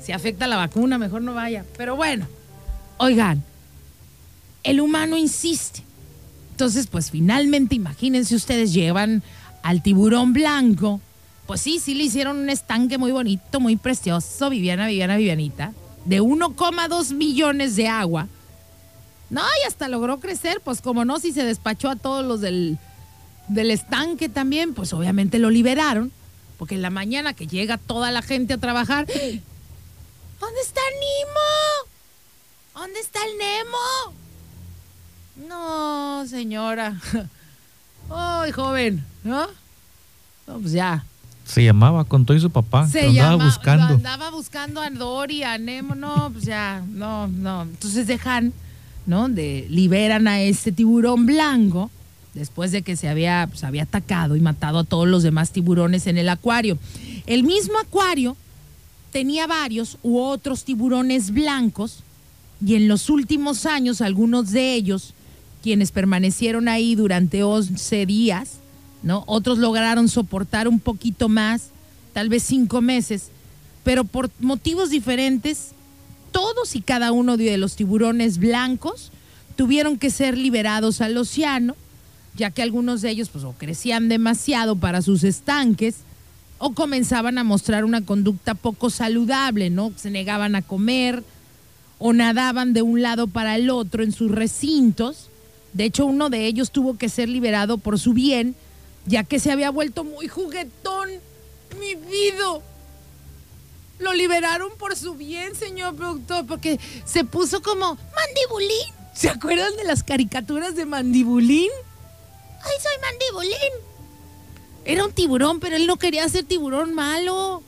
Si 0.00 0.12
afecta 0.12 0.46
la 0.46 0.56
vacuna, 0.56 0.96
mejor 0.96 1.22
no 1.22 1.34
vaya. 1.34 1.64
Pero 1.76 1.96
bueno, 1.96 2.26
oigan, 2.98 3.42
el 4.68 4.82
humano 4.82 5.16
insiste. 5.16 5.82
Entonces, 6.50 6.88
pues 6.88 7.10
finalmente, 7.10 7.74
imagínense 7.74 8.34
ustedes, 8.34 8.74
llevan 8.74 9.22
al 9.62 9.82
tiburón 9.82 10.34
blanco. 10.34 11.00
Pues 11.46 11.62
sí, 11.62 11.78
sí 11.78 11.94
le 11.94 12.04
hicieron 12.04 12.36
un 12.36 12.50
estanque 12.50 12.98
muy 12.98 13.10
bonito, 13.10 13.60
muy 13.60 13.76
precioso, 13.76 14.50
Viviana, 14.50 14.86
Viviana, 14.86 15.16
Vivianita, 15.16 15.72
de 16.04 16.20
1,2 16.20 17.14
millones 17.14 17.76
de 17.76 17.88
agua. 17.88 18.28
No, 19.30 19.40
y 19.40 19.66
hasta 19.66 19.88
logró 19.88 20.20
crecer, 20.20 20.60
pues 20.62 20.82
como 20.82 21.06
no, 21.06 21.18
si 21.18 21.32
se 21.32 21.44
despachó 21.44 21.88
a 21.88 21.96
todos 21.96 22.22
los 22.26 22.42
del, 22.42 22.76
del 23.48 23.70
estanque 23.70 24.28
también, 24.28 24.74
pues 24.74 24.92
obviamente 24.92 25.38
lo 25.38 25.48
liberaron, 25.48 26.12
porque 26.58 26.74
en 26.74 26.82
la 26.82 26.90
mañana 26.90 27.32
que 27.32 27.46
llega 27.46 27.78
toda 27.78 28.12
la 28.12 28.20
gente 28.20 28.52
a 28.52 28.58
trabajar, 28.58 29.06
¿dónde 30.40 30.60
está 30.60 30.80
Nemo? 31.00 31.88
¿Dónde 32.74 33.00
está 33.00 33.20
el 33.24 33.38
Nemo? 33.38 34.27
No, 35.46 36.26
señora. 36.26 37.00
Ay, 38.10 38.52
joven, 38.52 39.04
¿no? 39.22 39.46
No, 40.46 40.58
pues 40.58 40.72
ya. 40.72 41.04
Se 41.44 41.64
llamaba 41.64 42.04
con 42.04 42.26
todo 42.26 42.36
y 42.36 42.40
su 42.40 42.50
papá. 42.50 42.86
Se 42.88 43.06
andaba 43.06 43.44
buscando. 43.44 43.94
Andaba 43.94 44.30
buscando 44.30 44.80
a 44.80 44.90
Dory, 44.90 45.42
a 45.42 45.58
Nemo. 45.58 45.94
No, 45.94 46.30
pues 46.32 46.44
ya, 46.44 46.82
no, 46.88 47.28
no. 47.28 47.62
Entonces 47.62 48.06
dejan, 48.06 48.52
¿no? 49.06 49.28
De, 49.28 49.66
liberan 49.70 50.28
a 50.28 50.40
este 50.40 50.72
tiburón 50.72 51.26
blanco 51.26 51.90
después 52.34 52.70
de 52.72 52.82
que 52.82 52.96
se 52.96 53.08
había, 53.08 53.46
pues, 53.48 53.64
había 53.64 53.84
atacado 53.84 54.36
y 54.36 54.40
matado 54.40 54.80
a 54.80 54.84
todos 54.84 55.08
los 55.08 55.22
demás 55.22 55.50
tiburones 55.50 56.06
en 56.06 56.18
el 56.18 56.28
acuario. 56.28 56.78
El 57.26 57.44
mismo 57.44 57.78
acuario 57.78 58.36
tenía 59.12 59.46
varios 59.46 59.98
u 60.02 60.18
otros 60.18 60.64
tiburones 60.64 61.30
blancos 61.30 62.02
y 62.64 62.74
en 62.74 62.88
los 62.88 63.08
últimos 63.08 63.66
años 63.66 64.00
algunos 64.00 64.50
de 64.50 64.74
ellos 64.74 65.14
quienes 65.68 65.92
permanecieron 65.92 66.66
ahí 66.66 66.94
durante 66.94 67.42
11 67.42 68.06
días, 68.06 68.54
¿no? 69.02 69.22
Otros 69.26 69.58
lograron 69.58 70.08
soportar 70.08 70.66
un 70.66 70.80
poquito 70.80 71.28
más, 71.28 71.72
tal 72.14 72.30
vez 72.30 72.42
cinco 72.44 72.80
meses, 72.80 73.28
pero 73.84 74.04
por 74.04 74.30
motivos 74.40 74.88
diferentes, 74.88 75.72
todos 76.32 76.74
y 76.74 76.80
cada 76.80 77.12
uno 77.12 77.36
de 77.36 77.58
los 77.58 77.76
tiburones 77.76 78.38
blancos 78.38 79.12
tuvieron 79.56 79.98
que 79.98 80.08
ser 80.08 80.38
liberados 80.38 81.02
al 81.02 81.18
océano, 81.18 81.76
ya 82.34 82.50
que 82.50 82.62
algunos 82.62 83.02
de 83.02 83.10
ellos 83.10 83.28
pues 83.28 83.44
o 83.44 83.52
crecían 83.52 84.08
demasiado 84.08 84.74
para 84.74 85.02
sus 85.02 85.22
estanques 85.22 85.96
o 86.56 86.72
comenzaban 86.72 87.36
a 87.36 87.44
mostrar 87.44 87.84
una 87.84 88.00
conducta 88.00 88.54
poco 88.54 88.88
saludable, 88.88 89.68
¿no? 89.68 89.92
Se 89.96 90.08
negaban 90.08 90.54
a 90.54 90.62
comer 90.62 91.22
o 91.98 92.14
nadaban 92.14 92.72
de 92.72 92.80
un 92.80 93.02
lado 93.02 93.26
para 93.26 93.56
el 93.56 93.68
otro 93.68 94.02
en 94.02 94.12
sus 94.12 94.30
recintos. 94.30 95.28
De 95.72 95.84
hecho, 95.84 96.06
uno 96.06 96.30
de 96.30 96.46
ellos 96.46 96.70
tuvo 96.70 96.96
que 96.96 97.08
ser 97.08 97.28
liberado 97.28 97.78
por 97.78 97.98
su 97.98 98.12
bien, 98.12 98.56
ya 99.06 99.24
que 99.24 99.38
se 99.38 99.52
había 99.52 99.70
vuelto 99.70 100.04
muy 100.04 100.28
juguetón. 100.28 101.10
Mi 101.78 101.94
vida. 101.94 102.60
Lo 103.98 104.12
liberaron 104.12 104.70
por 104.78 104.96
su 104.96 105.14
bien, 105.14 105.54
señor 105.54 105.94
productor, 105.96 106.46
porque 106.46 106.78
se 107.04 107.24
puso 107.24 107.62
como 107.62 107.98
mandibulín. 108.14 108.94
¿Se 109.12 109.28
acuerdan 109.28 109.74
de 109.76 109.84
las 109.84 110.04
caricaturas 110.04 110.76
de 110.76 110.86
mandibulín? 110.86 111.70
¡Ay, 112.62 112.74
soy 112.80 112.92
mandibulín! 113.02 113.72
Era 114.84 115.04
un 115.04 115.12
tiburón, 115.12 115.60
pero 115.60 115.76
él 115.76 115.86
no 115.86 115.96
quería 115.96 116.28
ser 116.28 116.44
tiburón 116.44 116.94
malo. 116.94 117.62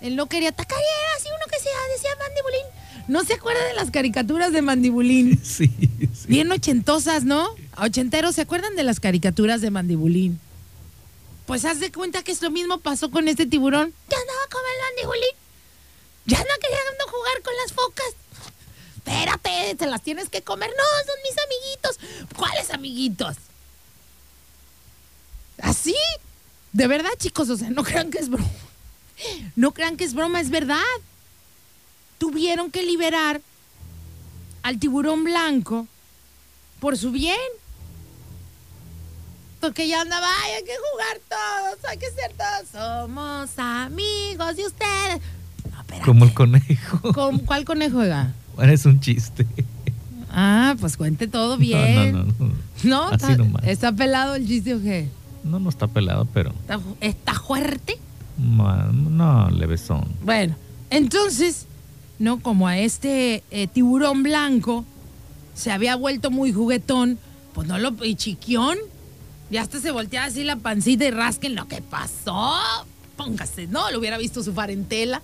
Él 0.00 0.14
no 0.14 0.26
quería 0.26 0.50
atacar, 0.50 0.78
era 0.78 1.16
así 1.16 1.28
uno 1.28 1.46
que 1.50 1.58
se 1.58 1.70
decía 1.94 2.10
mandibulín. 2.18 2.66
¿No 3.08 3.24
se 3.24 3.34
acuerda 3.34 3.64
de 3.64 3.74
las 3.74 3.90
caricaturas 3.90 4.52
de 4.52 4.62
mandibulín? 4.62 5.40
Sí, 5.44 5.70
sí. 6.14 6.26
Bien 6.28 6.50
ochentosas, 6.50 7.24
¿no? 7.24 7.48
Ochenteros, 7.76 8.34
¿se 8.34 8.42
acuerdan 8.42 8.74
de 8.76 8.84
las 8.84 9.00
caricaturas 9.00 9.60
de 9.60 9.70
mandibulín? 9.70 10.40
Pues 11.46 11.64
haz 11.64 11.78
de 11.78 11.92
cuenta 11.92 12.22
que 12.22 12.32
esto 12.32 12.50
mismo 12.50 12.78
pasó 12.78 13.10
con 13.10 13.28
este 13.28 13.46
tiburón. 13.46 13.94
Ya 14.10 14.16
andaba 14.16 14.40
con 14.50 14.60
el 14.60 14.94
mandibulín. 14.94 15.34
Ya 16.26 16.38
no 16.38 16.44
queriendo 16.60 17.04
jugar 17.06 17.42
con 17.42 17.54
las 17.62 17.72
focas. 17.72 18.06
Espérate, 18.96 19.76
te 19.76 19.86
las 19.86 20.02
tienes 20.02 20.28
que 20.28 20.42
comer. 20.42 20.70
No, 20.70 20.84
son 21.06 21.16
mis 21.22 21.36
amiguitos. 21.44 22.36
¿Cuáles 22.36 22.70
amiguitos? 22.70 23.36
¿Así? 25.62 25.94
De 26.72 26.88
verdad, 26.88 27.10
chicos, 27.18 27.48
o 27.48 27.56
sea, 27.56 27.70
no 27.70 27.84
crean 27.84 28.10
que 28.10 28.18
es 28.18 28.28
broma. 28.28 28.50
No 29.54 29.72
crean 29.72 29.96
que 29.96 30.04
es 30.04 30.14
broma, 30.14 30.40
es 30.40 30.50
verdad. 30.50 30.82
Tuvieron 32.18 32.70
que 32.70 32.82
liberar 32.82 33.40
al 34.62 34.78
tiburón 34.78 35.24
blanco 35.24 35.86
por 36.80 36.96
su 36.96 37.12
bien. 37.12 37.36
Porque 39.60 39.88
ya 39.88 40.02
andaba, 40.02 40.26
ay, 40.44 40.52
hay 40.52 40.64
que 40.64 40.72
jugar 40.92 41.20
todos, 41.28 41.84
hay 41.90 41.98
que 41.98 42.10
ser 42.10 42.32
todos. 42.36 42.68
Somos 42.70 43.58
amigos 43.58 44.56
de 44.56 44.66
ustedes. 44.66 45.20
Como 46.04 46.24
el 46.24 46.34
conejo. 46.34 47.12
¿Con 47.14 47.38
cuál 47.38 47.64
conejo 47.64 48.02
era? 48.02 48.34
Bueno, 48.54 48.72
es 48.72 48.84
un 48.86 49.00
chiste. 49.00 49.46
Ah, 50.30 50.76
pues 50.78 50.96
cuente 50.96 51.28
todo 51.28 51.56
bien. 51.56 52.12
No, 52.12 52.24
no, 52.24 52.32
no. 52.38 52.54
¿No? 52.84 53.04
Así 53.04 53.32
está, 53.32 53.36
nomás. 53.36 53.64
¿Está 53.66 53.92
pelado 53.92 54.34
el 54.34 54.46
chiste 54.46 54.74
o 54.74 54.82
qué? 54.82 55.08
No, 55.44 55.58
no 55.58 55.70
está 55.70 55.86
pelado, 55.86 56.26
pero. 56.32 56.52
¿Está, 57.00 57.34
fuerte? 57.34 57.98
No, 58.36 59.48
levesón. 59.50 60.06
Bueno, 60.22 60.56
entonces, 60.90 61.65
¿no? 62.18 62.40
Como 62.40 62.68
a 62.68 62.78
este 62.78 63.42
eh, 63.50 63.66
tiburón 63.66 64.22
blanco 64.22 64.84
se 65.54 65.70
había 65.70 65.96
vuelto 65.96 66.30
muy 66.30 66.52
juguetón, 66.52 67.18
pues 67.54 67.66
no 67.66 67.78
lo. 67.78 67.92
y 68.04 68.14
chiquión. 68.14 68.78
Y 69.50 69.56
hasta 69.56 69.80
se 69.80 69.90
volteaba 69.90 70.26
así 70.26 70.44
la 70.44 70.56
pancita 70.56 71.04
y 71.04 71.10
rasquen 71.10 71.54
lo 71.54 71.66
que 71.68 71.80
pasó. 71.80 72.54
Póngase, 73.16 73.66
¿no? 73.66 73.90
Lo 73.90 73.98
hubiera 73.98 74.18
visto 74.18 74.42
su 74.42 74.52
farentela. 74.52 75.22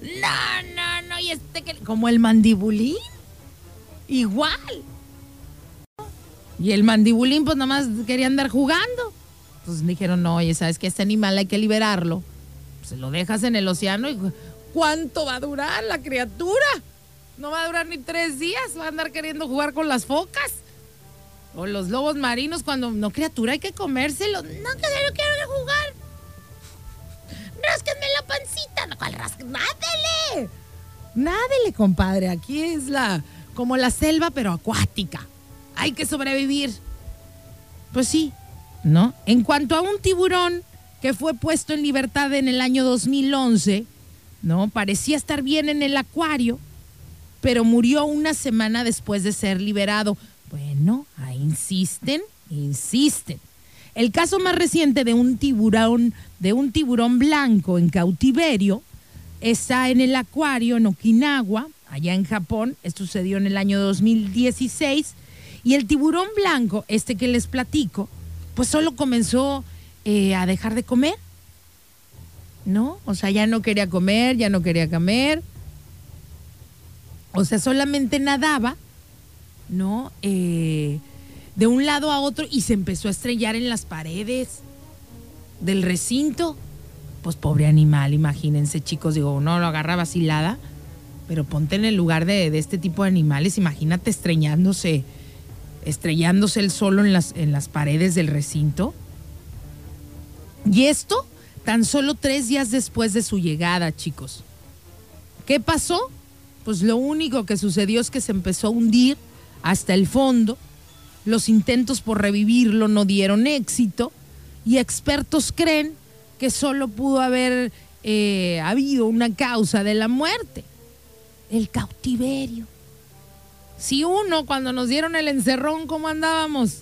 No, 0.00 0.74
no, 0.74 1.08
no. 1.08 1.20
Y 1.20 1.30
este 1.30 1.62
que. 1.62 1.74
Como 1.74 2.08
el 2.08 2.18
mandibulín. 2.18 2.96
Igual. 4.06 4.82
Y 6.58 6.72
el 6.72 6.82
mandibulín, 6.82 7.44
pues 7.44 7.56
nada 7.56 7.66
más 7.66 7.86
quería 8.06 8.26
andar 8.26 8.48
jugando. 8.48 9.12
Entonces 9.60 9.86
dijeron, 9.86 10.22
no, 10.22 10.36
oye, 10.36 10.54
¿sabes 10.54 10.78
que 10.78 10.86
Este 10.86 11.02
animal 11.02 11.36
hay 11.36 11.46
que 11.46 11.58
liberarlo. 11.58 12.22
Pues 12.80 12.98
lo 12.98 13.10
dejas 13.10 13.42
en 13.42 13.54
el 13.54 13.68
océano 13.68 14.08
y 14.08 14.18
¿cuánto 14.72 15.24
va 15.24 15.36
a 15.36 15.40
durar 15.40 15.84
la 15.84 16.00
criatura? 16.00 16.66
No 17.36 17.50
va 17.50 17.62
a 17.62 17.66
durar 17.66 17.86
ni 17.86 17.98
tres 17.98 18.38
días, 18.38 18.76
va 18.76 18.86
a 18.86 18.88
andar 18.88 19.12
queriendo 19.12 19.46
jugar 19.46 19.72
con 19.72 19.88
las 19.88 20.06
focas. 20.06 20.52
O 21.54 21.66
los 21.66 21.88
lobos 21.88 22.16
marinos 22.16 22.62
cuando 22.62 22.90
no 22.90 23.10
criatura 23.10 23.52
hay 23.52 23.58
que 23.58 23.72
comérselo. 23.72 24.42
No, 24.42 24.48
que 24.48 24.58
no 24.58 25.14
quiero 25.14 25.58
jugar. 25.58 25.94
Rásquenme 27.62 28.06
la 28.20 28.26
pancita. 28.26 28.86
No, 28.86 28.96
¿cuál 28.96 29.12
Nádele. 29.12 30.50
Nádele, 31.14 31.72
compadre. 31.76 32.28
Aquí 32.28 32.62
es 32.62 32.84
la 32.86 33.22
como 33.54 33.76
la 33.76 33.90
selva, 33.90 34.30
pero 34.30 34.52
acuática. 34.52 35.26
Hay 35.74 35.92
que 35.92 36.06
sobrevivir. 36.06 36.72
Pues 37.92 38.08
sí, 38.08 38.32
¿no? 38.84 39.14
En 39.26 39.42
cuanto 39.42 39.74
a 39.74 39.80
un 39.80 40.00
tiburón 40.00 40.62
que 41.00 41.14
fue 41.14 41.34
puesto 41.34 41.72
en 41.72 41.82
libertad 41.82 42.32
en 42.34 42.48
el 42.48 42.60
año 42.60 42.84
2011, 42.84 43.86
¿no? 44.42 44.68
Parecía 44.68 45.16
estar 45.16 45.42
bien 45.42 45.68
en 45.68 45.82
el 45.82 45.96
acuario, 45.96 46.58
pero 47.40 47.64
murió 47.64 48.04
una 48.04 48.34
semana 48.34 48.84
después 48.84 49.22
de 49.22 49.32
ser 49.32 49.60
liberado. 49.60 50.16
Bueno, 50.50 51.06
ahí 51.16 51.36
insisten, 51.36 52.22
insisten. 52.50 53.38
El 53.94 54.12
caso 54.12 54.38
más 54.38 54.54
reciente 54.54 55.04
de 55.04 55.14
un 55.14 55.38
tiburón, 55.38 56.14
de 56.38 56.52
un 56.52 56.72
tiburón 56.72 57.18
blanco 57.18 57.78
en 57.78 57.88
cautiverio, 57.88 58.82
está 59.40 59.88
en 59.88 60.00
el 60.00 60.14
acuario 60.14 60.76
en 60.76 60.86
Okinawa, 60.86 61.66
allá 61.90 62.14
en 62.14 62.24
Japón. 62.24 62.76
Esto 62.82 63.04
sucedió 63.04 63.36
en 63.38 63.46
el 63.46 63.56
año 63.56 63.80
2016. 63.80 65.14
Y 65.64 65.74
el 65.74 65.86
tiburón 65.86 66.28
blanco, 66.36 66.84
este 66.88 67.16
que 67.16 67.28
les 67.28 67.46
platico, 67.46 68.08
pues 68.54 68.68
solo 68.68 68.94
comenzó 68.94 69.64
eh, 70.04 70.34
a 70.34 70.46
dejar 70.46 70.74
de 70.74 70.82
comer, 70.82 71.14
¿no? 72.68 72.98
O 73.06 73.14
sea, 73.14 73.30
ya 73.30 73.46
no 73.46 73.62
quería 73.62 73.88
comer, 73.88 74.36
ya 74.36 74.50
no 74.50 74.62
quería 74.62 74.90
comer. 74.90 75.42
O 77.32 77.44
sea, 77.46 77.58
solamente 77.58 78.20
nadaba, 78.20 78.76
¿no? 79.70 80.12
Eh, 80.20 81.00
de 81.56 81.66
un 81.66 81.86
lado 81.86 82.12
a 82.12 82.20
otro 82.20 82.46
y 82.50 82.60
se 82.60 82.74
empezó 82.74 83.08
a 83.08 83.10
estrellar 83.10 83.56
en 83.56 83.70
las 83.70 83.86
paredes 83.86 84.60
del 85.60 85.82
recinto. 85.82 86.56
Pues 87.22 87.36
pobre 87.36 87.66
animal, 87.66 88.12
imagínense 88.12 88.82
chicos, 88.82 89.14
digo, 89.14 89.40
no 89.40 89.58
lo 89.58 89.66
agarraba 89.66 90.02
asilada, 90.02 90.58
pero 91.26 91.44
ponte 91.44 91.74
en 91.74 91.86
el 91.86 91.94
lugar 91.94 92.26
de, 92.26 92.50
de 92.50 92.58
este 92.58 92.76
tipo 92.76 93.02
de 93.02 93.08
animales, 93.08 93.56
imagínate 93.56 94.10
estrellándose 94.10 95.04
estrellándose 95.86 96.60
el 96.60 96.70
solo 96.70 97.02
en 97.02 97.14
las, 97.14 97.32
en 97.34 97.50
las 97.50 97.70
paredes 97.70 98.14
del 98.14 98.26
recinto. 98.26 98.92
Y 100.70 100.84
esto 100.84 101.24
tan 101.68 101.84
solo 101.84 102.14
tres 102.14 102.48
días 102.48 102.70
después 102.70 103.12
de 103.12 103.22
su 103.22 103.38
llegada, 103.38 103.94
chicos. 103.94 104.42
¿Qué 105.44 105.60
pasó? 105.60 106.00
Pues 106.64 106.80
lo 106.80 106.96
único 106.96 107.44
que 107.44 107.58
sucedió 107.58 108.00
es 108.00 108.10
que 108.10 108.22
se 108.22 108.32
empezó 108.32 108.68
a 108.68 108.70
hundir 108.70 109.18
hasta 109.60 109.92
el 109.92 110.06
fondo. 110.06 110.56
Los 111.26 111.50
intentos 111.50 112.00
por 112.00 112.22
revivirlo 112.22 112.88
no 112.88 113.04
dieron 113.04 113.46
éxito 113.46 114.12
y 114.64 114.78
expertos 114.78 115.52
creen 115.54 115.92
que 116.38 116.48
solo 116.48 116.88
pudo 116.88 117.20
haber 117.20 117.70
eh, 118.02 118.62
habido 118.64 119.04
una 119.04 119.34
causa 119.34 119.84
de 119.84 119.92
la 119.92 120.08
muerte, 120.08 120.64
el 121.50 121.68
cautiverio. 121.68 122.66
Si 123.76 124.04
uno, 124.04 124.46
cuando 124.46 124.72
nos 124.72 124.88
dieron 124.88 125.16
el 125.16 125.28
encerrón, 125.28 125.86
¿cómo 125.86 126.08
andábamos? 126.08 126.78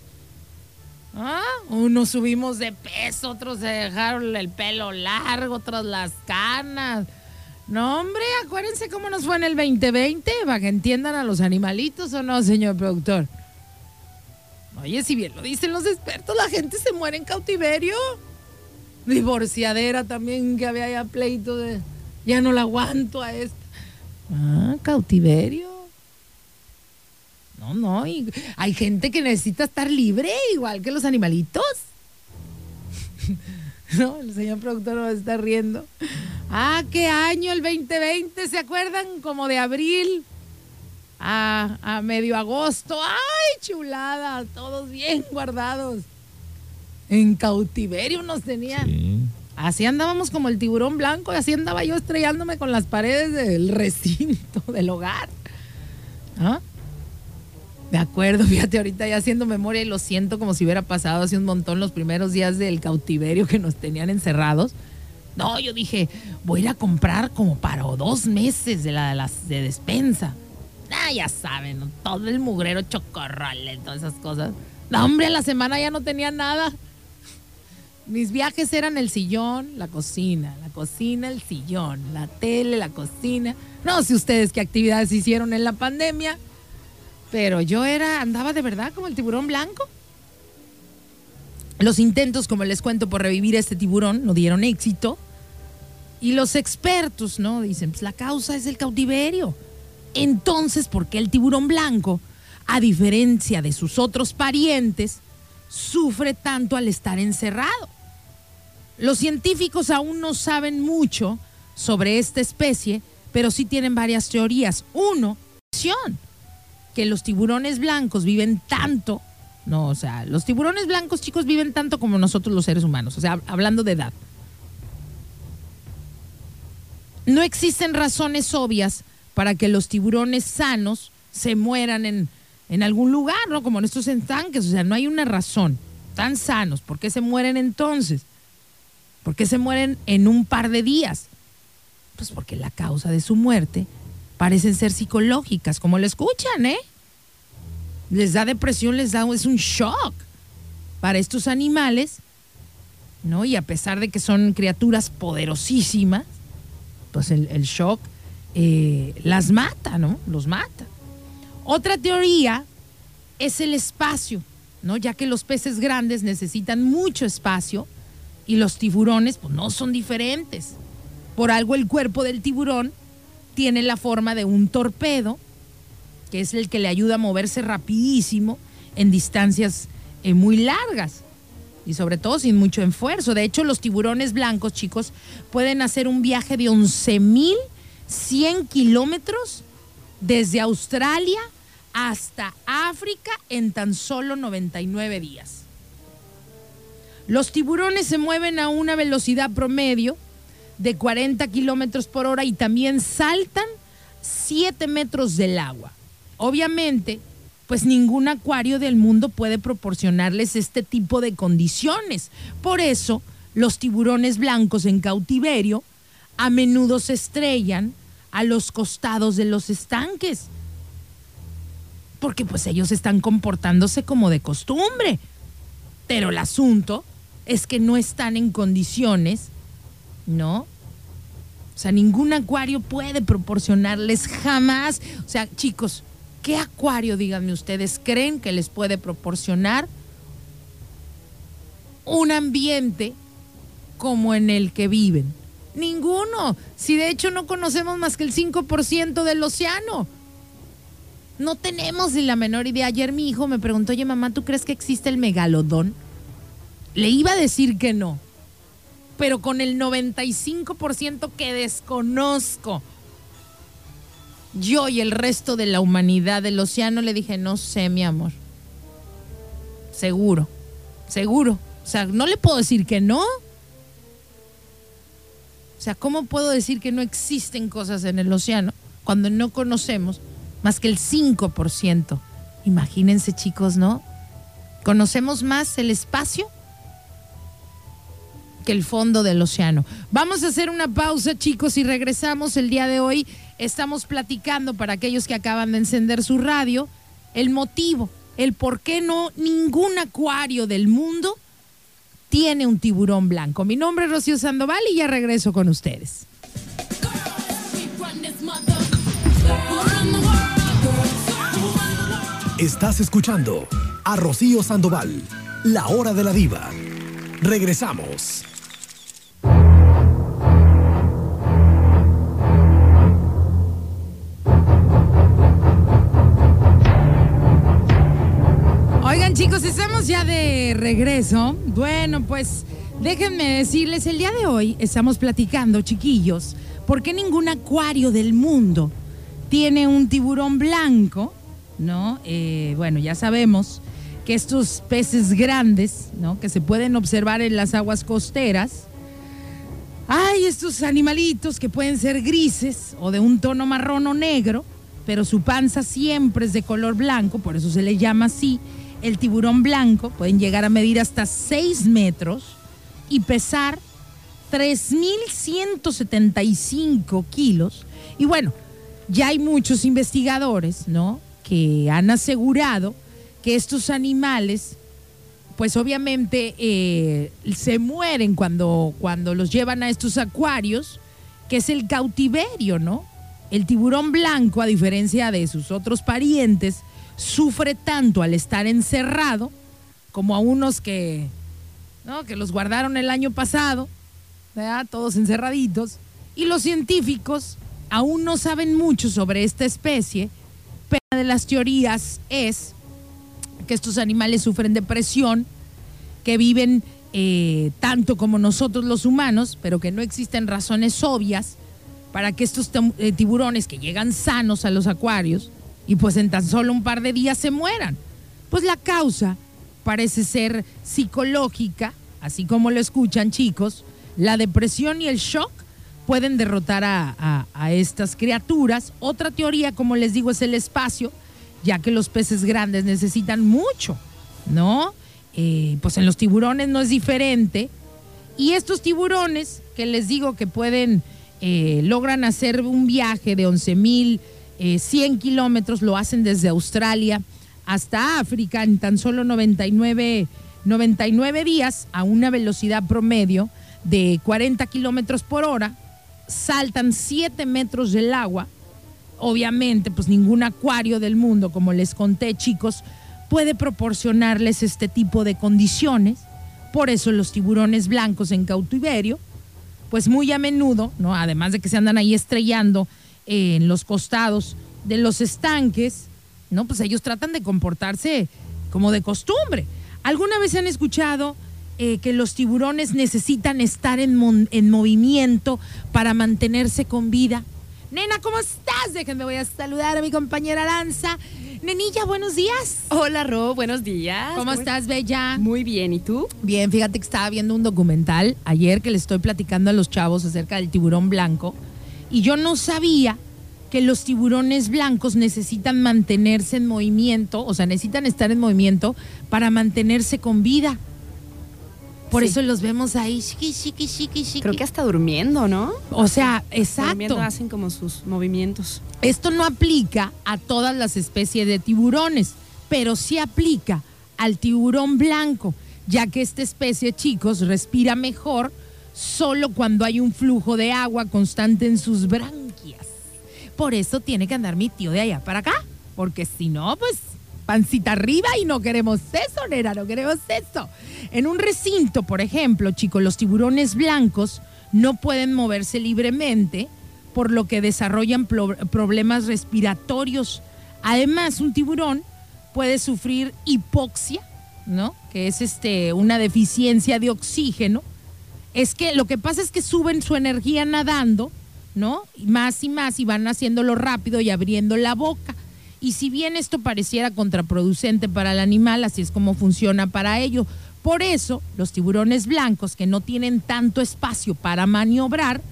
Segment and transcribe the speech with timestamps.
[1.16, 1.40] ¿Ah?
[1.70, 7.06] Unos subimos de peso, otros se dejaron el pelo largo, otros las canas.
[7.66, 12.12] No, hombre, acuérdense cómo nos fue en el 2020, para que entiendan a los animalitos
[12.12, 13.26] o no, señor productor.
[14.80, 17.96] Oye, si bien lo dicen los expertos, la gente se muere en cautiverio.
[19.06, 21.80] Divorciadera también, que había ya pleito de.
[22.26, 23.56] Ya no la aguanto a esta.
[24.30, 25.75] Ah, cautiverio.
[27.66, 31.64] No, no, y hay gente que necesita estar libre, igual que los animalitos.
[33.98, 35.84] no, el señor productor nos está riendo.
[36.50, 39.20] Ah, qué año el 2020, ¿se acuerdan?
[39.20, 40.24] Como de abril
[41.18, 43.00] a, a medio agosto.
[43.02, 44.44] ¡Ay, chulada!
[44.54, 46.02] Todos bien guardados.
[47.08, 49.28] En cautiverio nos tenían.
[49.56, 53.70] Así andábamos como el tiburón blanco, y así andaba yo estrellándome con las paredes del
[53.70, 55.28] recinto del hogar.
[56.38, 56.60] ¿Ah?
[57.90, 61.36] De acuerdo, fíjate, ahorita ya haciendo memoria y lo siento como si hubiera pasado hace
[61.36, 64.72] un montón los primeros días del cautiverio que nos tenían encerrados.
[65.36, 66.08] No, yo dije,
[66.44, 70.34] voy a ir a comprar como para dos meses de, la, las, de despensa.
[70.90, 74.52] Ah, ya saben, todo el mugrero chocorrole, todas esas cosas.
[74.88, 76.72] No, hombre, a la semana ya no tenía nada.
[78.06, 83.56] Mis viajes eran el sillón, la cocina, la cocina, el sillón, la tele, la cocina.
[83.84, 86.38] No sé ustedes qué actividades hicieron en la pandemia,
[87.30, 89.88] pero yo era, andaba de verdad como el tiburón blanco.
[91.78, 95.18] Los intentos, como les cuento, por revivir este tiburón no dieron éxito.
[96.20, 97.60] Y los expertos, ¿no?
[97.60, 99.54] Dicen, pues la causa es el cautiverio.
[100.14, 102.20] Entonces, ¿por qué el tiburón blanco,
[102.66, 105.18] a diferencia de sus otros parientes,
[105.68, 107.88] sufre tanto al estar encerrado?
[108.96, 111.38] Los científicos aún no saben mucho
[111.74, 114.84] sobre esta especie, pero sí tienen varias teorías.
[114.94, 115.36] Uno,
[116.96, 119.20] que los tiburones blancos viven tanto,
[119.66, 123.20] no, o sea, los tiburones blancos chicos viven tanto como nosotros los seres humanos, o
[123.20, 124.14] sea, hablando de edad.
[127.26, 132.30] No existen razones obvias para que los tiburones sanos se mueran en,
[132.70, 133.62] en algún lugar, ¿no?
[133.62, 135.78] Como en estos estanques, o sea, no hay una razón.
[136.14, 138.22] Tan sanos, ¿por qué se mueren entonces?
[139.22, 141.26] ¿Por qué se mueren en un par de días?
[142.16, 143.86] Pues porque la causa de su muerte
[144.36, 146.78] parecen ser psicológicas, como lo escuchan, ¿eh?
[148.10, 150.14] Les da depresión, les da, es un shock
[151.00, 152.18] para estos animales,
[153.24, 153.44] ¿no?
[153.44, 156.24] Y a pesar de que son criaturas poderosísimas,
[157.12, 158.00] pues el, shock
[158.54, 160.18] eh, las mata, ¿no?
[160.26, 160.86] Los mata.
[161.64, 162.64] Otra teoría
[163.38, 164.42] es el espacio,
[164.82, 164.96] ¿no?
[164.96, 167.88] Ya que los peces grandes necesitan mucho espacio
[168.46, 170.74] y los tiburones pues no son diferentes.
[171.34, 172.92] Por algo el cuerpo del tiburón
[173.56, 175.38] tiene la forma de un torpedo,
[176.30, 178.58] que es el que le ayuda a moverse rapidísimo
[178.94, 179.88] en distancias
[180.22, 181.22] eh, muy largas
[181.86, 183.34] y sobre todo sin mucho esfuerzo.
[183.34, 185.12] De hecho, los tiburones blancos, chicos,
[185.50, 189.62] pueden hacer un viaje de 11.100 kilómetros
[190.20, 191.40] desde Australia
[191.94, 195.62] hasta África en tan solo 99 días.
[197.26, 200.18] Los tiburones se mueven a una velocidad promedio
[200.78, 203.66] de 40 kilómetros por hora y también saltan
[204.22, 205.92] 7 metros del agua.
[206.36, 207.20] Obviamente,
[207.66, 212.30] pues ningún acuario del mundo puede proporcionarles este tipo de condiciones.
[212.62, 213.22] Por eso,
[213.54, 215.82] los tiburones blancos en cautiverio
[216.36, 217.94] a menudo se estrellan
[218.30, 220.44] a los costados de los estanques.
[222.20, 225.18] Porque pues ellos están comportándose como de costumbre.
[226.06, 227.04] Pero el asunto
[227.46, 229.48] es que no están en condiciones,
[230.26, 230.66] ¿no?
[231.76, 235.00] O sea, ningún acuario puede proporcionarles jamás.
[235.24, 236.02] O sea, chicos,
[236.42, 239.86] ¿qué acuario, díganme ustedes, creen que les puede proporcionar
[242.06, 243.12] un ambiente
[243.98, 245.34] como en el que viven?
[245.74, 246.56] Ninguno.
[246.76, 250.08] Si de hecho no conocemos más que el 5% del océano.
[251.38, 252.86] No tenemos ni la menor idea.
[252.86, 255.94] Ayer mi hijo me preguntó, oye mamá, ¿tú crees que existe el megalodón?
[256.94, 258.18] Le iba a decir que no,
[259.16, 262.82] pero con el 95% que desconozco,
[264.54, 268.32] yo y el resto de la humanidad del océano le dije, no sé, mi amor.
[269.92, 270.48] Seguro,
[271.08, 271.58] seguro.
[271.84, 273.20] O sea, no le puedo decir que no.
[273.20, 273.22] O
[275.80, 278.72] sea, ¿cómo puedo decir que no existen cosas en el océano
[279.04, 280.20] cuando no conocemos
[280.62, 282.20] más que el 5%?
[282.64, 284.02] Imagínense, chicos, ¿no?
[284.84, 286.48] Conocemos más el espacio
[288.66, 289.86] que el fondo del océano.
[290.10, 293.26] Vamos a hacer una pausa, chicos, y regresamos el día de hoy.
[293.58, 296.88] Estamos platicando para aquellos que acaban de encender su radio
[297.32, 301.38] el motivo, el por qué no ningún acuario del mundo
[302.28, 303.64] tiene un tiburón blanco.
[303.64, 306.26] Mi nombre es Rocío Sandoval y ya regreso con ustedes.
[312.58, 313.68] Estás escuchando
[314.04, 315.22] a Rocío Sandoval,
[315.64, 316.70] la hora de la diva.
[317.42, 318.44] Regresamos.
[329.32, 331.56] Chicos, estamos ya de regreso.
[331.66, 332.64] Bueno, pues
[333.00, 336.56] déjenme decirles, el día de hoy estamos platicando, chiquillos,
[336.86, 338.90] ¿por qué ningún acuario del mundo
[339.48, 341.34] tiene un tiburón blanco?
[341.78, 342.18] ¿No?
[342.24, 343.82] Eh, bueno, ya sabemos
[344.24, 346.38] que estos peces grandes, ¿no?
[346.38, 348.84] Que se pueden observar en las aguas costeras,
[350.08, 354.64] hay estos animalitos que pueden ser grises o de un tono marrón o negro,
[355.04, 358.60] pero su panza siempre es de color blanco, por eso se le llama así.
[359.02, 362.44] El tiburón blanco pueden llegar a medir hasta 6 metros
[363.08, 363.78] y pesar
[364.50, 367.86] 3.175 kilos.
[368.18, 368.52] Y bueno,
[369.08, 371.20] ya hay muchos investigadores, ¿no?
[371.44, 372.94] Que han asegurado
[373.42, 374.76] que estos animales,
[375.56, 381.00] pues obviamente eh, se mueren cuando, cuando los llevan a estos acuarios,
[381.48, 383.04] que es el cautiverio, ¿no?
[383.50, 386.82] El tiburón blanco, a diferencia de sus otros parientes,
[387.16, 389.50] sufre tanto al estar encerrado
[390.12, 391.28] como a unos que,
[392.04, 392.24] ¿no?
[392.24, 393.88] que los guardaron el año pasado,
[394.90, 395.98] todos encerraditos,
[396.34, 397.58] y los científicos
[397.90, 400.30] aún no saben mucho sobre esta especie,
[400.88, 402.72] pero una de las teorías es
[403.66, 405.46] que estos animales sufren depresión,
[406.24, 411.56] que viven eh, tanto como nosotros los humanos, pero que no existen razones obvias
[412.12, 415.50] para que estos eh, tiburones que llegan sanos a los acuarios
[415.86, 417.96] y pues en tan solo un par de días se mueran.
[418.50, 419.36] Pues la causa
[419.84, 423.84] parece ser psicológica, así como lo escuchan chicos,
[424.16, 425.50] la depresión y el shock
[426.06, 428.92] pueden derrotar a, estas criaturas.
[429.00, 431.12] Otra teoría, como les digo, es el espacio,
[431.64, 433.96] ya que los peces grandes necesitan mucho,
[434.46, 434.94] ¿no?
[435.34, 437.68] Eh, pues en los tiburones no es diferente.
[438.38, 441.02] Y estos tiburones, que les digo que pueden,
[441.40, 444.20] eh, logran hacer un viaje de 11.100 mil
[444.58, 444.78] eh,
[445.18, 447.22] kilómetros, lo hacen desde Australia
[447.66, 450.28] hasta África en tan solo 99,
[450.64, 453.50] 99 días a una velocidad promedio
[453.84, 455.74] de 40 kilómetros por hora
[456.26, 458.46] saltan 7 metros del agua.
[459.18, 462.84] Obviamente, pues ningún acuario del mundo, como les conté chicos,
[463.28, 466.18] puede proporcionarles este tipo de condiciones.
[466.72, 469.18] Por eso los tiburones blancos en cautiverio,
[469.90, 471.14] pues muy a menudo, ¿no?
[471.14, 472.86] además de que se andan ahí estrellando
[473.26, 476.06] en los costados de los estanques,
[476.50, 476.64] ¿no?
[476.64, 478.28] Pues ellos tratan de comportarse
[478.70, 479.66] como de costumbre.
[480.02, 481.36] ¿Alguna vez han escuchado
[481.78, 485.60] eh, que los tiburones necesitan estar en, en movimiento
[485.92, 487.44] para mantenerse con vida.
[487.90, 488.94] Nena, ¿cómo estás?
[488.94, 491.18] Déjenme, voy a saludar a mi compañera Lanza.
[491.62, 492.84] Nenilla, buenos días.
[492.88, 494.36] Hola, Ro, buenos días.
[494.36, 495.36] ¿Cómo, estás, Bella?
[495.38, 496.28] Muy bien, ¿y tú?
[496.42, 500.24] Bien, fíjate que estaba viendo un documental ayer que le estoy platicando a los chavos
[500.24, 501.54] acerca del tiburón blanco
[502.10, 503.16] y yo no sabía
[503.70, 508.94] que los tiburones blancos necesitan mantenerse en movimiento, o sea, necesitan estar en movimiento
[509.28, 510.78] para mantenerse con vida.
[512.10, 513.22] Por eso los vemos ahí,
[514.40, 515.72] Creo que hasta durmiendo, ¿no?
[515.90, 516.90] O sea, exacto.
[516.90, 518.80] Durmiendo hacen como sus movimientos.
[519.02, 522.34] Esto no aplica a todas las especies de tiburones,
[522.68, 523.82] pero sí aplica
[524.16, 525.52] al tiburón blanco,
[525.88, 528.52] ya que esta especie, chicos, respira mejor
[528.96, 532.86] solo cuando hay un flujo de agua constante en sus branquias.
[533.54, 536.98] Por eso tiene que andar mi tío de allá para acá, porque si no, pues
[537.44, 540.68] pancita arriba y no queremos eso, nera, no queremos eso.
[541.10, 544.40] En un recinto, por ejemplo, chicos, los tiburones blancos
[544.72, 546.68] no pueden moverse libremente,
[547.14, 550.42] por lo que desarrollan problemas respiratorios.
[550.82, 552.02] Además, un tiburón
[552.52, 554.20] puede sufrir hipoxia,
[554.66, 554.94] ¿no?
[555.12, 557.82] Que es este, una deficiencia de oxígeno.
[558.56, 561.30] Es que lo que pasa es que suben su energía nadando,
[561.74, 562.04] ¿no?
[562.24, 565.34] Más y más y van haciéndolo rápido y abriendo la boca.
[565.78, 570.46] Y si bien esto pareciera contraproducente para el animal, así es como funciona para ello.
[570.80, 575.42] Por eso, los tiburones blancos que no tienen tanto espacio para maniobrar,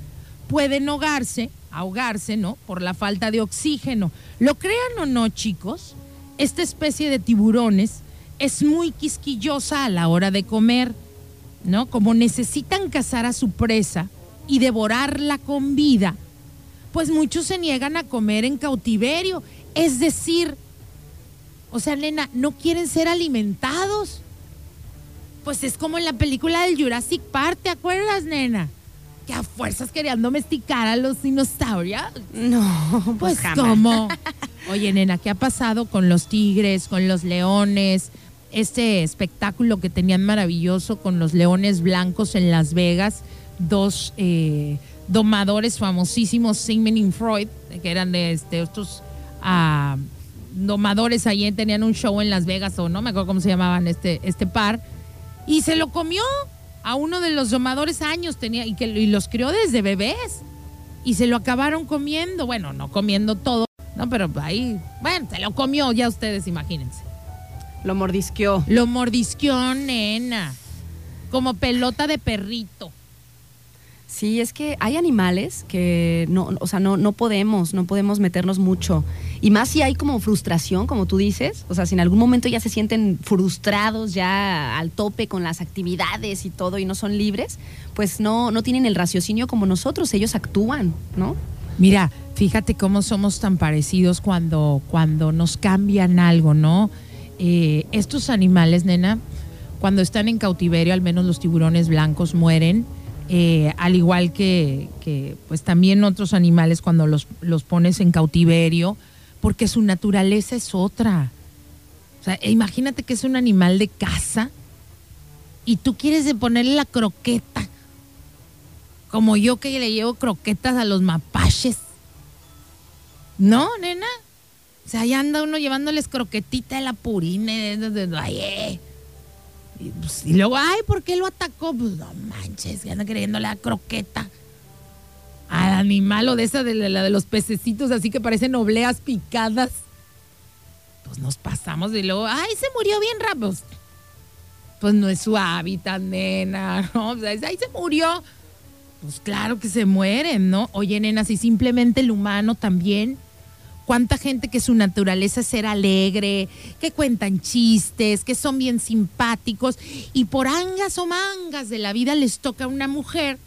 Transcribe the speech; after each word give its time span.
pueden 0.49 0.89
ahogarse, 0.89 1.51
ahogarse, 1.71 2.39
¿no? 2.39 2.57
Por 2.67 2.81
la 2.81 2.95
falta 2.95 3.31
de 3.31 3.43
oxígeno. 3.43 4.13
Lo 4.39 4.55
crean 4.55 4.99
o 4.99 5.05
no, 5.05 5.29
chicos, 5.29 5.95
esta 6.39 6.63
especie 6.63 7.11
de 7.11 7.19
tiburones 7.19 8.01
es 8.39 8.63
muy 8.63 8.93
quisquillosa 8.93 9.85
a 9.85 9.91
la 9.91 10.09
hora 10.09 10.31
de 10.31 10.45
comer, 10.45 10.95
¿no? 11.65 11.87
Como 11.87 12.15
necesitan 12.15 12.91
cazar 12.91 13.27
a 13.27 13.33
su 13.33 13.51
presa 13.51 14.09
y 14.47 14.59
devorarla 14.59 15.39
con 15.39 15.75
vida, 15.75 16.15
pues 16.93 17.11
muchos 17.11 17.47
se 17.47 17.59
niegan 17.59 17.97
a 17.97 18.05
comer 18.05 18.45
en 18.45 18.59
cautiverio 18.59 19.43
es 19.75 19.99
decir, 19.99 20.57
o 21.71 21.81
sea, 21.81 21.97
nena, 21.97 22.31
no 22.33 22.53
quieren 22.53 22.89
ser 22.89 23.09
alimentados. 23.09 24.21
Pues 25.43 25.63
es 25.63 25.77
como 25.77 25.99
en 25.99 26.05
la 26.05 26.15
película 26.15 26.63
del 26.63 26.81
Jurassic 26.81 27.21
Park, 27.21 27.59
¿te 27.63 27.69
acuerdas, 27.69 28.25
nena? 28.25 28.69
Que 29.27 29.35
a 29.35 29.43
fuerzas 29.43 29.91
querían 29.91 30.23
domesticar 30.23 30.87
a 30.87 30.97
los 30.97 31.23
dinosaurios. 31.23 32.03
No, 32.33 33.17
pues, 33.19 33.39
pues 33.43 33.55
¿cómo? 33.55 34.09
Oye, 34.71 34.93
nena, 34.93 35.19
¿qué 35.19 35.31
ha 35.31 35.35
pasado 35.35 35.87
con 35.87 36.09
los 36.09 36.29
tigres, 36.29 36.89
con 36.89 37.09
los 37.09 37.25
leones? 37.25 38.11
Este 38.55 39.03
espectáculo 39.03 39.81
que 39.81 39.91
tenían 39.91 40.23
maravilloso 40.23 41.01
con 41.01 41.19
los 41.19 41.35
leones 41.35 41.81
blancos 41.81 42.37
en 42.37 42.53
Las 42.53 42.73
Vegas, 42.73 43.23
dos 43.59 44.13
eh, 44.17 44.79
domadores 45.09 45.79
famosísimos, 45.79 46.57
Sigmund 46.57 46.97
y 46.97 47.11
Freud, 47.11 47.49
que 47.83 47.91
eran 47.91 48.13
de 48.13 48.31
este, 48.31 48.61
estos 48.61 49.03
a 49.43 49.97
domadores 50.55 51.27
allí, 51.27 51.51
tenían 51.51 51.83
un 51.83 51.95
show 51.95 52.21
en 52.21 52.31
Las 52.31 52.47
Vegas 52.47 52.79
o 52.79 52.89
no 52.89 53.03
me 53.03 53.11
acuerdo 53.11 53.27
cómo 53.27 53.41
se 53.41 53.49
llamaban 53.49 53.89
este, 53.89 54.21
este 54.23 54.47
par, 54.47 54.81
y 55.49 55.63
se 55.63 55.75
lo 55.75 55.89
comió 55.89 56.23
a 56.85 56.95
uno 56.95 57.21
de 57.21 57.31
los 57.31 57.51
domadores 57.51 58.03
años 58.03 58.37
tenía 58.37 58.67
y 58.67 58.77
que 58.77 58.87
y 58.87 59.09
los 59.09 59.29
crió 59.29 59.49
desde 59.49 59.83
bebés 59.83 60.43
y 61.03 61.15
se 61.15 61.27
lo 61.27 61.39
acabaron 61.39 61.87
comiendo, 61.87 62.47
bueno, 62.47 62.73
no 62.73 62.89
comiendo 62.93 63.35
todo, 63.35 63.67
no, 63.97 64.09
pero 64.09 64.31
ahí, 64.41 64.81
bueno, 65.03 65.27
se 65.29 65.41
lo 65.41 65.51
comió, 65.57 65.91
ya 65.91 66.09
ustedes 66.09 66.47
imagínense. 66.47 67.03
Lo 67.85 67.95
mordisqueó. 67.95 68.65
Lo 68.67 68.87
mordisqueó, 68.87 69.75
nena, 69.75 70.55
como 71.31 71.55
pelota 71.55 72.07
de 72.07 72.19
perrito. 72.19 72.91
Sí, 74.15 74.41
es 74.41 74.53
que 74.53 74.77
hay 74.79 74.97
animales 74.97 75.65
que 75.67 76.27
no, 76.29 76.51
o 76.61 76.67
sea, 76.69 76.79
no, 76.79 76.97
no 76.97 77.11
podemos, 77.11 77.75
no 77.75 77.85
podemos 77.85 78.21
meternos 78.21 78.61
mucho. 78.61 79.03
Y 79.41 79.51
más 79.51 79.69
si 79.69 79.83
hay 79.83 79.97
como 79.97 80.21
frustración, 80.21 80.87
como 80.87 81.07
tú 81.07 81.17
dices, 81.17 81.67
o 81.69 81.75
sea, 81.75 81.85
si 81.85 81.97
en 81.97 82.01
algún 82.01 82.21
momento 82.21 82.47
ya 82.47 82.61
se 82.61 82.69
sienten 82.69 83.19
frustrados, 83.21 84.15
ya 84.15 84.79
al 84.79 84.93
tope 84.93 85.27
con 85.27 85.43
las 85.43 85.61
actividades 85.61 86.47
y 86.47 86.51
todo 86.51 86.79
y 86.79 86.85
no 86.85 86.95
son 86.95 87.19
libres, 87.19 87.59
pues 87.95 88.21
no, 88.21 88.53
no 88.53 88.63
tienen 88.63 88.87
el 88.87 88.95
raciocinio 88.95 89.49
como 89.49 89.67
nosotros, 89.67 90.15
ellos 90.15 90.37
actúan, 90.37 90.95
¿no? 91.17 91.35
Mira, 91.79 92.13
fíjate 92.37 92.77
cómo 92.77 93.03
somos 93.03 93.41
tan 93.41 93.57
parecidos 93.57 94.21
cuando, 94.21 94.81
cuando 94.93 95.33
nos 95.33 95.57
cambian 95.57 96.21
algo, 96.21 96.55
¿no? 96.55 96.89
Eh, 97.39 97.87
estos 97.93 98.31
animales, 98.31 98.85
nena, 98.85 99.19
cuando 99.81 100.03
están 100.03 100.29
en 100.29 100.39
cautiverio, 100.39 100.95
al 100.95 101.01
menos 101.01 101.25
los 101.25 101.41
tiburones 101.41 101.89
blancos 101.89 102.35
mueren 102.35 102.87
eh, 103.29 103.73
al 103.79 103.97
igual 103.97 104.33
que, 104.33 104.89
pues 105.49 105.63
también 105.63 106.05
otros 106.05 106.35
animales 106.35 106.83
cuando 106.83 107.07
los, 107.07 107.27
los 107.41 107.63
pones 107.63 108.01
en 108.01 108.13
cautiverio, 108.13 108.97
porque 109.41 109.69
su 109.69 109.81
naturaleza 109.83 110.57
es 110.57 110.75
otra. 110.75 111.31
O 112.21 112.25
sea, 112.25 112.39
imagínate 112.43 113.03
que 113.03 113.15
es 113.15 113.25
un 113.25 113.37
animal 113.37 113.79
de 113.79 113.89
caza 113.89 114.51
y 115.65 115.77
tú 115.77 115.97
quieres 115.97 116.33
ponerle 116.35 116.75
la 116.75 116.85
croqueta, 116.85 117.67
como 119.09 119.37
yo 119.37 119.57
que 119.57 119.79
le 119.79 119.93
llevo 119.93 120.15
croquetas 120.15 120.77
a 120.77 120.85
los 120.85 121.01
mapaches. 121.01 121.79
No, 123.39 123.69
nena. 123.81 124.07
O 124.85 124.89
sea, 124.89 125.01
ahí 125.01 125.15
anda 125.15 125.43
uno 125.43 125.57
llevándoles 125.57 126.09
croquetita 126.09 126.77
de 126.77 126.83
la 126.83 126.93
purina. 126.93 127.53
Ay, 128.21 128.39
eh. 128.41 128.81
Pues, 130.01 130.25
y, 130.27 130.35
luego, 130.35 130.57
ay, 130.57 130.81
¿por 130.87 131.03
qué 131.03 131.17
lo 131.17 131.27
atacó? 131.27 131.75
Pues 131.75 131.93
no 131.93 132.07
manches, 132.29 132.83
que 132.83 132.91
anda 132.91 133.05
creyendo 133.05 133.41
la 133.41 133.57
croqueta. 133.57 134.29
Al 135.49 135.73
animal 135.73 136.29
o 136.29 136.37
de 136.37 136.45
esa 136.45 136.63
de 136.63 136.75
la 136.75 137.03
de 137.03 137.11
los 137.11 137.27
pececitos 137.27 137.91
así 137.91 138.11
que 138.11 138.21
parecen 138.21 138.55
obleas 138.55 139.01
picadas. 139.01 139.71
Pues 141.05 141.19
nos 141.19 141.37
pasamos 141.37 141.95
y 141.95 142.03
luego, 142.03 142.27
ay, 142.27 142.51
se 142.59 142.67
murió 142.75 142.99
bien 143.01 143.21
rápido. 143.21 143.55
Pues 144.81 144.95
no 144.95 145.09
es 145.09 145.21
su 145.21 145.37
hábitat, 145.37 146.01
nena. 146.01 146.91
O 146.95 147.17
sea, 147.17 147.31
ahí 147.31 147.57
se 147.57 147.69
murió. 147.69 148.23
Pues 149.01 149.21
claro 149.21 149.59
que 149.59 149.69
se 149.69 149.85
mueren, 149.85 150.51
¿no? 150.51 150.71
Oye, 150.73 150.99
nena, 151.01 151.25
si 151.25 151.37
simplemente 151.37 152.01
el 152.01 152.11
humano 152.11 152.55
también 152.55 153.19
cuánta 153.87 154.19
gente 154.19 154.49
que 154.49 154.61
su 154.61 154.75
naturaleza 154.75 155.41
es 155.41 155.47
ser 155.47 155.67
alegre, 155.67 156.49
que 156.81 156.91
cuentan 156.91 157.41
chistes, 157.41 158.25
que 158.25 158.35
son 158.35 158.59
bien 158.59 158.81
simpáticos 158.81 159.79
y 160.13 160.27
por 160.27 160.49
angas 160.49 160.99
o 160.99 161.07
mangas 161.07 161.69
de 161.69 161.79
la 161.79 161.93
vida 161.93 162.15
les 162.15 162.39
toca 162.39 162.65
a 162.65 162.69
una 162.69 162.89
mujer 162.89 163.39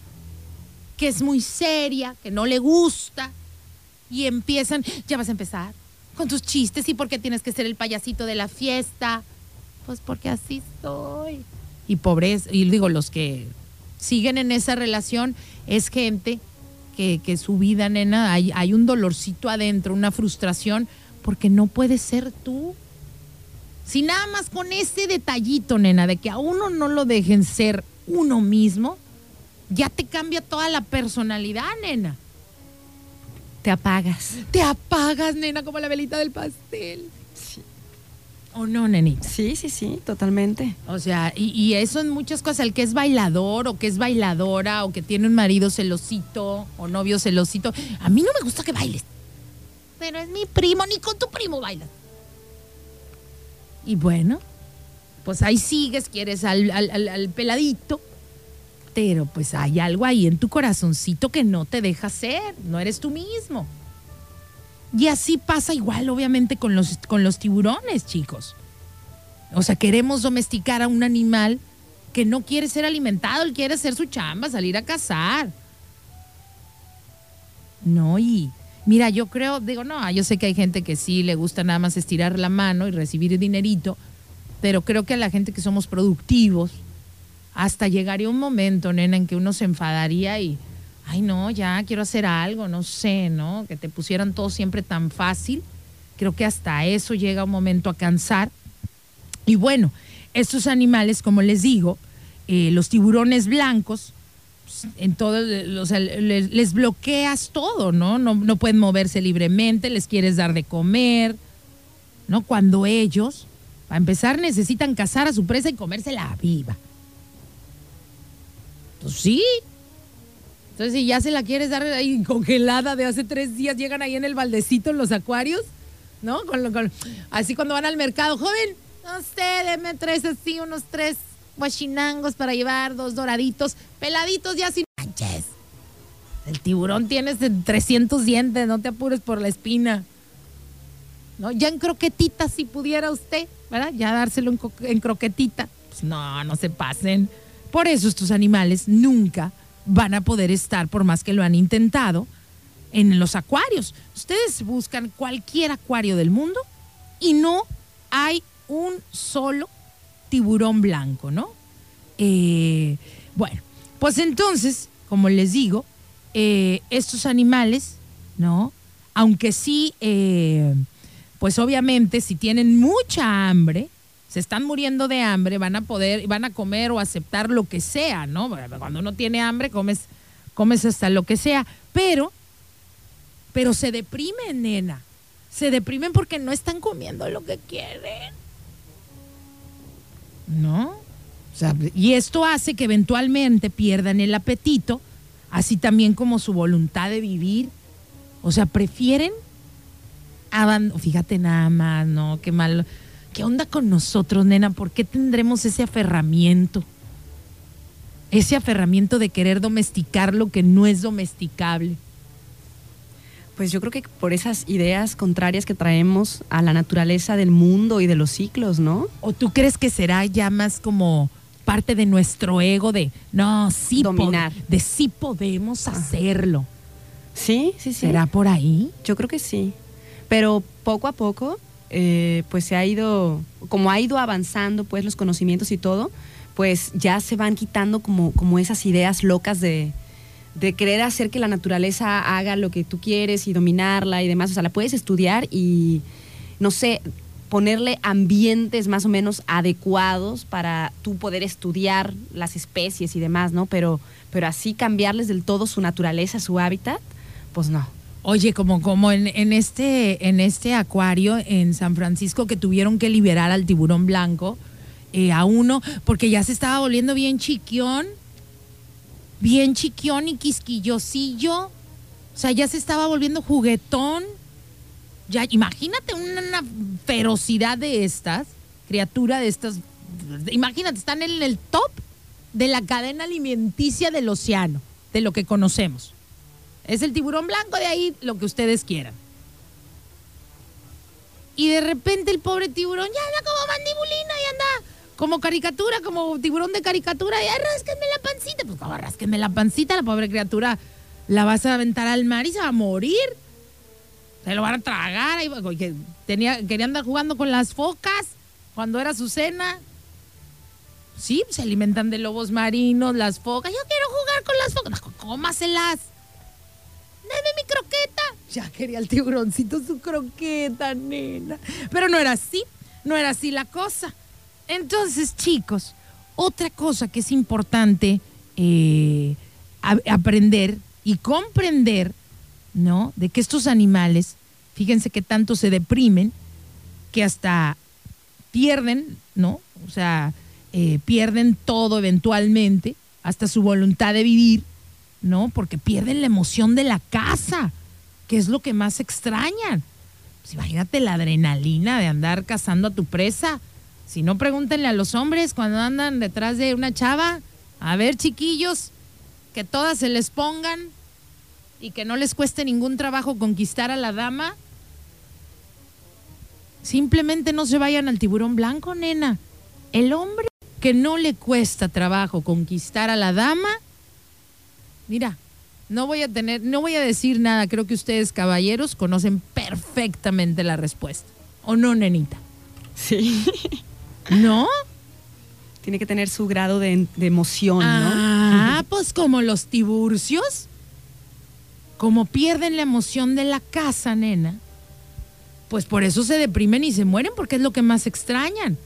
que 0.97 1.07
es 1.07 1.21
muy 1.21 1.41
seria, 1.41 2.15
que 2.23 2.31
no 2.31 2.45
le 2.45 2.59
gusta 2.59 3.31
y 4.09 4.25
empiezan, 4.25 4.83
ya 5.07 5.17
vas 5.17 5.27
a 5.27 5.31
empezar 5.31 5.73
con 6.15 6.27
tus 6.27 6.41
chistes 6.41 6.89
y 6.89 6.93
por 6.93 7.07
qué 7.07 7.19
tienes 7.19 7.43
que 7.43 7.51
ser 7.51 7.65
el 7.65 7.75
payasito 7.75 8.25
de 8.25 8.35
la 8.35 8.47
fiesta. 8.47 9.23
Pues 9.85 10.01
porque 10.03 10.29
así 10.29 10.61
soy. 10.81 11.45
Y 11.87 11.97
pobres, 11.97 12.49
y 12.51 12.69
digo, 12.69 12.89
los 12.89 13.11
que 13.11 13.47
siguen 13.99 14.37
en 14.37 14.51
esa 14.51 14.75
relación 14.75 15.35
es 15.67 15.89
gente 15.89 16.39
que, 16.97 17.37
su 17.37 17.59
vida, 17.59 17.89
nena, 17.89 18.33
hay, 18.33 18.51
hay 18.55 18.73
un 18.73 18.87
dolorcito 18.87 19.49
adentro, 19.49 19.93
una 19.93 20.11
frustración, 20.11 20.87
porque 21.21 21.49
no 21.49 21.67
puedes 21.67 22.01
ser 22.01 22.31
tú. 22.31 22.75
Si 23.85 24.01
nada 24.01 24.25
más 24.27 24.49
con 24.49 24.73
ese 24.73 25.05
detallito, 25.05 25.77
nena, 25.77 26.07
de 26.07 26.17
que 26.17 26.29
a 26.29 26.39
uno 26.39 26.69
no 26.71 26.87
lo 26.87 27.05
dejen 27.05 27.43
ser 27.43 27.83
uno 28.07 28.41
mismo, 28.41 28.97
ya 29.69 29.89
te 29.89 30.05
cambia 30.05 30.41
toda 30.41 30.69
la 30.69 30.81
personalidad, 30.81 31.69
nena. 31.81 32.15
Te 33.61 33.71
apagas. 33.71 34.35
Te 34.51 34.61
apagas, 34.63 35.35
nena, 35.35 35.63
como 35.63 35.79
la 35.79 35.87
velita 35.87 36.17
del 36.17 36.31
pastel. 36.31 37.09
¿O 38.57 38.65
no, 38.65 38.87
nenita? 38.87 39.29
Sí, 39.29 39.55
sí, 39.55 39.69
sí, 39.69 40.01
totalmente. 40.03 40.75
O 40.87 40.97
sea, 40.97 41.31
y, 41.35 41.75
eso 41.75 41.99
en 41.99 42.09
muchas 42.09 42.41
cosas, 42.41 42.61
el 42.61 42.73
que 42.73 42.81
es 42.81 42.95
bailador 42.95 43.67
o 43.67 43.77
que 43.77 43.85
es 43.85 43.99
bailadora 43.99 44.83
o 44.83 44.91
que 44.91 45.03
tiene 45.03 45.27
un 45.27 45.35
marido 45.35 45.69
celosito 45.69 46.65
o 46.75 46.87
novio 46.87 47.19
celosito, 47.19 47.71
a 47.99 48.09
mí 48.09 48.23
no 48.23 48.29
me 48.33 48.43
gusta 48.43 48.63
que 48.63 48.71
bailes. 48.71 49.03
Pero 49.99 50.17
es 50.17 50.29
mi 50.29 50.47
primo, 50.47 50.87
ni 50.87 50.97
con 50.97 51.19
tu 51.19 51.29
primo 51.29 51.61
bailas. 51.61 51.87
Y 53.85 53.95
bueno, 53.95 54.39
pues 55.23 55.43
ahí 55.43 55.59
sigues, 55.59 56.09
quieres 56.09 56.43
al, 56.43 56.71
al 56.71 57.29
peladito, 57.29 58.01
pero 58.95 59.27
pues 59.27 59.53
hay 59.53 59.79
algo 59.79 60.03
ahí 60.03 60.25
en 60.25 60.39
tu 60.39 60.49
corazoncito 60.49 61.29
que 61.29 61.43
no 61.43 61.65
te 61.65 61.81
deja 61.81 62.09
ser, 62.09 62.55
no 62.65 62.79
eres 62.79 62.99
tú 62.99 63.11
mismo. 63.11 63.67
Y 64.95 65.07
así 65.07 65.37
pasa 65.37 65.73
igual, 65.73 66.09
obviamente, 66.09 66.57
con 66.57 66.75
los, 66.75 66.97
con 67.07 67.23
los 67.23 67.39
tiburones, 67.39 68.05
chicos. 68.05 68.55
O 69.53 69.61
sea, 69.63 69.75
queremos 69.75 70.21
domesticar 70.21 70.81
a 70.81 70.87
un 70.87 71.03
animal 71.03 71.59
que 72.13 72.25
no 72.25 72.41
quiere 72.41 72.67
ser 72.67 72.85
alimentado, 72.85 73.43
él 73.43 73.53
quiere 73.53 73.75
hacer 73.75 73.95
su 73.95 74.05
chamba, 74.05 74.49
salir 74.49 74.77
a 74.77 74.81
cazar. 74.81 75.51
No, 77.85 78.17
y 78.17 78.49
mira, 78.85 79.09
yo 79.09 79.27
creo, 79.27 79.59
digo, 79.59 79.83
no, 79.83 80.09
yo 80.11 80.23
sé 80.23 80.37
que 80.37 80.47
hay 80.47 80.55
gente 80.55 80.81
que 80.81 80.95
sí 80.95 81.23
le 81.23 81.35
gusta 81.35 81.63
nada 81.63 81.79
más 81.79 81.95
estirar 81.95 82.39
la 82.39 82.49
mano 82.49 82.87
y 82.87 82.91
recibir 82.91 83.37
dinerito, 83.37 83.97
pero 84.61 84.81
creo 84.81 85.03
que 85.03 85.13
a 85.13 85.17
la 85.17 85.29
gente 85.29 85.51
que 85.51 85.61
somos 85.61 85.87
productivos, 85.87 86.71
hasta 87.53 87.87
llegaría 87.87 88.29
un 88.29 88.39
momento, 88.39 88.93
nena, 88.93 89.17
en 89.17 89.27
que 89.27 89.35
uno 89.35 89.53
se 89.53 89.65
enfadaría 89.65 90.39
y 90.39 90.57
ay 91.07 91.21
no, 91.21 91.49
ya 91.49 91.81
quiero 91.83 92.01
hacer 92.01 92.25
algo, 92.25 92.67
no 92.67 92.83
sé, 92.83 93.29
¿no? 93.29 93.65
Que 93.67 93.77
te 93.77 93.89
pusieran 93.89 94.33
todo 94.33 94.49
siempre 94.49 94.81
tan 94.81 95.09
fácil. 95.09 95.63
Creo 96.17 96.33
que 96.33 96.45
hasta 96.45 96.85
eso 96.85 97.13
llega 97.13 97.45
un 97.45 97.49
momento 97.49 97.89
a 97.89 97.93
cansar. 97.93 98.51
Y 99.45 99.55
bueno, 99.55 99.91
estos 100.33 100.67
animales, 100.67 101.21
como 101.21 101.41
les 101.41 101.61
digo, 101.61 101.97
eh, 102.47 102.69
los 102.71 102.89
tiburones 102.89 103.47
blancos, 103.47 104.13
pues, 104.65 104.87
en 104.97 105.15
todo, 105.15 105.37
o 105.81 105.85
sea, 105.85 105.99
les, 105.99 106.73
bloqueas 106.73 107.51
todo, 107.53 107.91
¿no? 107.91 108.17
¿no? 108.19 108.35
No 108.35 108.55
pueden 108.57 108.77
moverse 108.77 109.21
libremente, 109.21 109.89
les 109.89 110.07
quieres 110.07 110.35
dar 110.35 110.53
de 110.53 110.63
comer, 110.63 111.37
¿no? 112.27 112.41
Cuando 112.43 112.85
ellos, 112.85 113.47
para 113.87 113.97
empezar, 113.97 114.39
necesitan 114.39 114.93
cazar 114.93 115.27
a 115.27 115.33
su 115.33 115.45
presa 115.45 115.69
y 115.69 115.73
comérsela 115.73 116.37
viva. 116.41 116.75
Pues 119.01 119.13
sí, 119.13 119.41
entonces, 120.77 120.93
si 120.93 121.07
ya 121.07 121.19
se 121.19 121.31
la 121.31 121.41
quieres 121.41 121.71
dar 121.71 121.81
ahí 121.81 122.21
congelada 122.21 122.95
de 122.95 123.05
hace 123.05 123.23
tres 123.23 123.57
días, 123.57 123.75
llegan 123.77 124.03
ahí 124.03 124.15
en 124.15 124.23
el 124.23 124.35
baldecito 124.35 124.91
en 124.91 124.99
los 124.99 125.11
acuarios, 125.11 125.61
¿no? 126.21 126.39
Así 127.31 127.55
cuando 127.55 127.73
van 127.73 127.85
al 127.85 127.97
mercado, 127.97 128.37
joven, 128.37 128.75
no 129.03 129.19
sé, 129.21 129.65
deme 129.65 129.95
tres 129.95 130.23
así, 130.23 130.59
unos 130.59 130.83
tres 130.83 131.17
guachinangos 131.57 132.35
para 132.35 132.53
llevar, 132.53 132.95
dos 132.95 133.15
doraditos, 133.15 133.75
peladitos 133.99 134.55
ya 134.55 134.71
sin 134.71 134.83
manches. 134.99 135.45
El 136.45 136.59
tiburón 136.59 137.07
tiene 137.07 137.33
300 137.33 138.23
dientes, 138.23 138.67
no 138.67 138.77
te 138.77 138.89
apures 138.89 139.19
por 139.19 139.41
la 139.41 139.47
espina. 139.47 140.03
¿No? 141.39 141.51
Ya 141.51 141.69
en 141.69 141.79
croquetita, 141.79 142.49
si 142.49 142.65
pudiera 142.65 143.09
usted, 143.09 143.47
¿verdad? 143.71 143.93
Ya 143.95 144.13
dárselo 144.13 144.51
en, 144.51 144.59
en 144.81 144.99
croquetita. 144.99 145.69
Pues 145.89 146.03
no, 146.03 146.43
no 146.43 146.55
se 146.55 146.69
pasen. 146.69 147.29
Por 147.71 147.87
eso 147.87 148.07
estos 148.07 148.29
animales 148.29 148.87
nunca 148.87 149.51
van 149.87 150.13
a 150.13 150.21
poder 150.21 150.51
estar, 150.51 150.87
por 150.87 151.03
más 151.03 151.23
que 151.23 151.33
lo 151.33 151.43
han 151.43 151.55
intentado, 151.55 152.27
en 152.91 153.19
los 153.19 153.35
acuarios. 153.35 153.95
Ustedes 154.15 154.63
buscan 154.63 155.11
cualquier 155.15 155.71
acuario 155.71 156.15
del 156.15 156.29
mundo 156.29 156.59
y 157.19 157.33
no 157.33 157.63
hay 158.11 158.43
un 158.67 158.93
solo 159.11 159.69
tiburón 160.29 160.81
blanco, 160.81 161.31
¿no? 161.31 161.49
Eh, 162.17 162.97
bueno, 163.35 163.61
pues 163.99 164.17
entonces, 164.17 164.89
como 165.09 165.29
les 165.29 165.53
digo, 165.53 165.85
eh, 166.33 166.81
estos 166.89 167.25
animales, 167.25 167.95
¿no? 168.37 168.73
Aunque 169.13 169.51
sí, 169.51 169.93
eh, 170.01 170.75
pues 171.39 171.59
obviamente 171.59 172.21
si 172.21 172.35
tienen 172.35 172.79
mucha 172.79 173.49
hambre, 173.49 173.89
se 174.37 174.41
están 174.41 174.65
muriendo 174.65 175.07
de 175.07 175.23
hambre, 175.23 175.57
van 175.57 175.75
a 175.75 175.81
poder, 175.81 176.27
van 176.27 176.45
a 176.45 176.51
comer 176.51 176.91
o 176.91 176.99
aceptar 176.99 177.49
lo 177.49 177.63
que 177.63 177.81
sea, 177.81 178.27
¿no? 178.27 178.55
Cuando 178.77 178.99
uno 178.99 179.13
tiene 179.13 179.41
hambre, 179.41 179.71
comes, 179.71 180.01
comes 180.53 180.85
hasta 180.85 181.09
lo 181.09 181.23
que 181.23 181.37
sea, 181.37 181.65
pero, 181.91 182.31
pero 183.51 183.73
se 183.73 183.91
deprimen, 183.91 184.61
nena. 184.61 185.01
Se 185.49 185.71
deprimen 185.71 186.13
porque 186.13 186.37
no 186.37 186.51
están 186.51 186.81
comiendo 186.81 187.27
lo 187.29 187.43
que 187.43 187.57
quieren. 187.57 188.31
¿No? 190.45 190.93
y 191.95 192.13
esto 192.13 192.45
hace 192.45 192.75
que 192.75 192.83
eventualmente 192.83 193.71
pierdan 193.71 194.21
el 194.21 194.35
apetito, 194.35 195.01
así 195.49 195.77
también 195.77 196.13
como 196.13 196.37
su 196.37 196.53
voluntad 196.53 197.09
de 197.09 197.21
vivir. 197.21 197.69
O 198.43 198.51
sea, 198.51 198.67
prefieren 198.67 199.31
fíjate 200.99 201.39
nada 201.39 201.71
más, 201.71 202.05
¿no? 202.05 202.39
Qué 202.39 202.51
malo 202.51 202.85
¿Qué 203.33 203.43
onda 203.43 203.65
con 203.65 203.89
nosotros, 203.89 204.45
nena? 204.45 204.71
¿Por 204.71 204.91
qué 204.91 205.03
tendremos 205.03 205.65
ese 205.65 205.83
aferramiento? 205.83 206.83
ese 208.31 208.55
aferramiento 208.55 209.19
de 209.19 209.29
querer 209.29 209.61
domesticar 209.61 210.33
lo 210.33 210.49
que 210.49 210.63
no 210.63 210.85
es 210.85 211.01
domesticable? 211.01 211.95
Pues 213.55 213.71
yo 213.71 213.79
creo 213.79 213.91
que 213.91 214.03
por 214.19 214.33
esas 214.33 214.65
ideas 214.67 215.15
contrarias 215.15 215.65
que 215.65 215.73
traemos 215.73 216.43
a 216.49 216.61
la 216.61 216.73
naturaleza 216.73 217.35
del 217.35 217.49
mundo 217.49 218.01
y 218.01 218.07
de 218.07 218.15
los 218.15 218.29
ciclos, 218.29 218.79
¿no? 218.79 219.07
¿O 219.19 219.33
tú 219.33 219.51
crees 219.51 219.77
que 219.77 219.89
será 219.89 220.25
ya 220.25 220.49
más 220.51 220.79
como 220.79 221.31
parte 221.65 221.95
de 221.95 222.05
nuestro 222.05 222.61
ego 222.61 222.91
de, 222.91 223.11
no, 223.31 223.71
sí, 223.71 224.03
dominar, 224.03 224.53
de 224.67 224.79
sí 224.79 225.07
podemos 225.07 225.87
hacerlo? 225.87 226.65
Sí, 227.33 227.73
sí, 227.77 227.93
sí. 227.93 228.01
¿Será 228.01 228.27
por 228.27 228.47
ahí? 228.47 228.91
Yo 229.03 229.15
creo 229.15 229.27
que 229.27 229.39
sí. 229.39 229.73
Pero 230.27 230.61
poco 230.83 231.07
a 231.07 231.11
poco, 231.11 231.57
eh, 231.89 232.43
pues 232.49 232.65
se 232.65 232.75
ha 232.75 232.85
ido, 232.85 233.41
como 233.69 233.91
ha 233.91 233.99
ido 233.99 234.17
avanzando, 234.17 234.83
pues 234.83 235.05
los 235.05 235.15
conocimientos 235.15 235.71
y 235.71 235.77
todo, 235.77 236.11
pues 236.55 236.91
ya 236.93 237.19
se 237.19 237.35
van 237.35 237.55
quitando 237.55 237.99
como, 237.99 238.31
como 238.31 238.59
esas 238.59 238.85
ideas 238.85 239.23
locas 239.23 239.59
de, 239.59 239.91
de 240.55 240.73
querer 240.73 241.01
hacer 241.01 241.29
que 241.29 241.39
la 241.39 241.47
naturaleza 241.47 242.37
haga 242.37 242.55
lo 242.55 242.71
que 242.71 242.83
tú 242.83 242.99
quieres 242.99 243.47
y 243.47 243.53
dominarla 243.53 244.23
y 244.23 244.27
demás. 244.27 244.51
O 244.51 244.53
sea, 244.53 244.63
la 244.63 244.69
puedes 244.69 244.93
estudiar 244.93 245.47
y, 245.51 246.01
no 246.59 246.71
sé, 246.71 247.01
ponerle 247.49 247.99
ambientes 248.01 248.87
más 248.87 249.05
o 249.05 249.09
menos 249.09 249.43
adecuados 249.47 250.45
para 250.45 250.91
tú 251.01 251.15
poder 251.17 251.43
estudiar 251.43 252.13
las 252.33 252.55
especies 252.55 253.15
y 253.15 253.19
demás, 253.19 253.51
¿no? 253.51 253.67
Pero, 253.67 253.99
pero 254.31 254.47
así 254.47 254.73
cambiarles 254.73 255.27
del 255.27 255.43
todo 255.43 255.67
su 255.67 255.79
naturaleza, 255.79 256.39
su 256.39 256.59
hábitat, 256.59 256.99
pues 257.53 257.69
no. 257.69 257.87
Oye, 258.29 258.51
como, 258.51 258.81
como 258.81 259.13
en, 259.13 259.27
en, 259.27 259.53
este, 259.53 260.27
en 260.27 260.41
este 260.41 260.73
acuario 260.73 261.37
en 261.37 261.73
San 261.73 261.95
Francisco 261.95 262.45
que 262.45 262.57
tuvieron 262.57 262.99
que 262.99 263.09
liberar 263.09 263.51
al 263.51 263.65
tiburón 263.65 264.05
blanco 264.05 264.57
eh, 265.13 265.31
a 265.31 265.45
uno 265.45 265.81
porque 266.03 266.29
ya 266.29 266.43
se 266.43 266.51
estaba 266.51 266.79
volviendo 266.79 267.13
bien 267.13 267.39
chiquión, 267.39 268.05
bien 269.39 269.75
chiquión 269.75 270.27
y 270.27 270.35
quisquillosillo. 270.35 271.67
O 271.67 271.71
sea, 272.33 272.51
ya 272.51 272.67
se 272.67 272.75
estaba 272.75 273.07
volviendo 273.07 273.41
juguetón. 273.41 274.25
Ya, 275.29 275.45
imagínate 275.49 276.13
una, 276.13 276.61
ferocidad 277.05 277.77
de 277.77 278.03
estas, 278.03 278.45
criatura 278.89 279.39
de 279.39 279.47
estas. 279.47 279.79
Imagínate, 280.51 280.97
están 280.97 281.21
en 281.21 281.41
el 281.41 281.57
top 281.57 281.91
de 282.51 282.67
la 282.67 282.81
cadena 282.81 283.23
alimenticia 283.23 284.11
del 284.11 284.27
océano, 284.27 284.81
de 285.13 285.21
lo 285.21 285.31
que 285.31 285.45
conocemos. 285.45 286.13
Es 286.87 287.01
el 287.01 287.13
tiburón 287.13 287.47
blanco, 287.47 287.77
de 287.77 287.85
ahí 287.85 288.15
lo 288.21 288.37
que 288.37 288.45
ustedes 288.45 288.83
quieran. 288.83 289.13
Y 291.55 291.69
de 291.69 291.81
repente 291.81 292.31
el 292.31 292.39
pobre 292.39 292.69
tiburón 292.69 293.07
ya 293.07 293.19
anda 293.27 293.51
como 293.51 293.67
mandibulina 293.67 294.33
y 294.33 294.51
anda 294.51 294.91
como 295.17 295.39
caricatura, 295.39 295.99
como 296.01 296.39
tiburón 296.39 296.71
de 296.71 296.81
caricatura. 296.81 297.37
Y 297.43 297.47
rásquenme 297.47 298.05
la 298.15 298.21
pancita. 298.21 298.63
Pues 298.65 298.79
como 298.79 298.97
rásquenme 298.97 299.37
la 299.37 299.49
pancita, 299.49 299.95
la 299.95 300.03
pobre 300.03 300.29
criatura 300.29 300.77
la 301.27 301.43
vas 301.43 301.65
a 301.65 301.73
aventar 301.73 302.07
al 302.07 302.25
mar 302.25 302.45
y 302.45 302.51
se 302.51 302.59
va 302.59 302.67
a 302.67 302.71
morir. 302.71 303.35
Se 304.45 304.55
lo 304.55 304.61
van 304.61 304.75
a 304.75 304.79
tragar. 304.79 305.39
Tenía, 306.25 306.65
quería 306.65 306.85
andar 306.85 307.03
jugando 307.03 307.35
con 307.35 307.51
las 307.51 307.73
focas 307.73 308.27
cuando 308.75 308.99
era 308.99 309.13
su 309.13 309.27
cena. 309.27 309.79
Sí, 311.17 311.43
se 311.49 311.63
alimentan 311.63 312.11
de 312.11 312.19
lobos 312.19 312.51
marinos, 312.51 313.15
las 313.15 313.39
focas. 313.39 313.71
Yo 313.71 313.79
quiero 313.87 314.05
jugar 314.09 314.43
con 314.43 314.55
las 314.63 314.73
focas. 314.73 315.13
Cómaselas. 315.17 315.99
Deme 317.27 317.49
mi 317.55 317.63
croqueta. 317.63 318.23
Ya 318.51 318.69
quería 318.71 318.99
el 318.99 319.07
tiburoncito 319.07 319.81
su 319.85 319.99
croqueta, 319.99 320.93
nena. 320.93 321.59
Pero 321.91 322.07
no 322.07 322.17
era 322.17 322.31
así, 322.31 322.63
no 323.03 323.17
era 323.17 323.29
así 323.29 323.51
la 323.51 323.65
cosa. 323.65 324.13
Entonces, 324.67 325.35
chicos, 325.35 325.93
otra 326.35 326.69
cosa 326.69 327.07
que 327.07 327.19
es 327.19 327.31
importante 327.31 328.21
eh, 328.55 329.35
aprender 329.81 330.77
y 331.03 331.17
comprender, 331.17 332.13
¿no? 332.73 333.13
De 333.15 333.29
que 333.29 333.41
estos 333.41 333.67
animales, 333.67 334.35
fíjense 334.75 335.09
que 335.09 335.21
tanto 335.21 335.55
se 335.55 335.69
deprimen 335.69 336.31
que 337.11 337.23
hasta 337.23 337.77
pierden, 338.51 339.17
¿no? 339.35 339.61
O 339.85 339.89
sea, 339.89 340.33
eh, 340.73 340.99
pierden 341.05 341.55
todo 341.55 341.97
eventualmente, 341.97 342.95
hasta 343.23 343.47
su 343.47 343.61
voluntad 343.61 344.13
de 344.13 344.23
vivir 344.23 344.63
¿no? 345.21 345.49
Porque 345.53 345.77
pierden 345.77 346.21
la 346.21 346.27
emoción 346.27 346.75
de 346.75 346.83
la 346.83 346.99
casa, 346.99 347.71
que 348.27 348.37
es 348.37 348.47
lo 348.47 348.59
que 348.59 348.73
más 348.73 348.99
extrañan. 348.99 349.83
Pues 350.41 350.53
imagínate 350.53 350.99
la 350.99 351.13
adrenalina 351.13 351.99
de 351.99 352.07
andar 352.07 352.45
cazando 352.45 352.89
a 352.89 352.91
tu 352.91 353.05
presa. 353.05 353.59
Si 354.05 354.23
no, 354.23 354.37
pregúntenle 354.37 354.87
a 354.87 354.93
los 354.93 355.15
hombres 355.15 355.53
cuando 355.53 355.79
andan 355.79 356.19
detrás 356.19 356.57
de 356.57 356.73
una 356.73 356.93
chava. 356.93 357.41
A 357.79 357.95
ver, 357.95 358.15
chiquillos, 358.15 358.91
que 359.53 359.63
todas 359.63 359.99
se 359.99 360.09
les 360.09 360.29
pongan 360.29 360.79
y 361.79 361.91
que 361.91 362.05
no 362.05 362.15
les 362.15 362.33
cueste 362.33 362.63
ningún 362.65 362.97
trabajo 362.97 363.37
conquistar 363.37 363.91
a 363.91 363.97
la 363.97 364.11
dama. 364.11 364.55
Simplemente 366.81 367.51
no 367.53 367.65
se 367.65 367.77
vayan 367.77 368.07
al 368.07 368.19
tiburón 368.19 368.55
blanco, 368.55 368.95
nena. 368.95 369.37
El 369.91 370.13
hombre 370.13 370.47
que 370.79 370.93
no 370.93 371.17
le 371.17 371.33
cuesta 371.33 371.89
trabajo 371.89 372.41
conquistar 372.41 373.09
a 373.09 373.15
la 373.15 373.33
dama 373.33 373.69
Mira, 375.07 375.37
no 375.89 376.05
voy 376.05 376.21
a 376.21 376.27
tener, 376.27 376.61
no 376.61 376.81
voy 376.81 376.95
a 376.95 377.01
decir 377.01 377.39
nada. 377.39 377.67
Creo 377.67 377.87
que 377.87 377.93
ustedes, 377.93 378.33
caballeros, 378.33 378.95
conocen 378.95 379.41
perfectamente 379.53 380.63
la 380.63 380.75
respuesta. 380.75 381.29
¿O 381.63 381.75
no, 381.75 381.95
nenita? 381.95 382.37
Sí. 382.95 383.45
¿No? 384.29 384.67
Tiene 385.81 385.99
que 385.99 386.05
tener 386.05 386.27
su 386.27 386.47
grado 386.47 386.79
de, 386.79 387.07
emoción, 387.19 387.79
¿no? 387.79 387.85
Ah, 387.85 388.83
pues 388.89 389.13
como 389.13 389.41
los 389.41 389.67
tiburcios, 389.67 390.67
como 391.95 392.25
pierden 392.25 392.75
la 392.75 392.81
emoción 392.81 393.35
de 393.35 393.45
la 393.45 393.61
casa, 393.61 394.13
nena, 394.13 394.55
pues 395.69 395.85
por 395.85 396.03
eso 396.03 396.23
se 396.23 396.37
deprimen 396.37 396.83
y 396.83 396.91
se 396.91 397.05
mueren, 397.05 397.31
porque 397.37 397.55
es 397.55 397.61
lo 397.61 397.71
que 397.71 397.81
más 397.81 398.05
extrañan. 398.05 398.77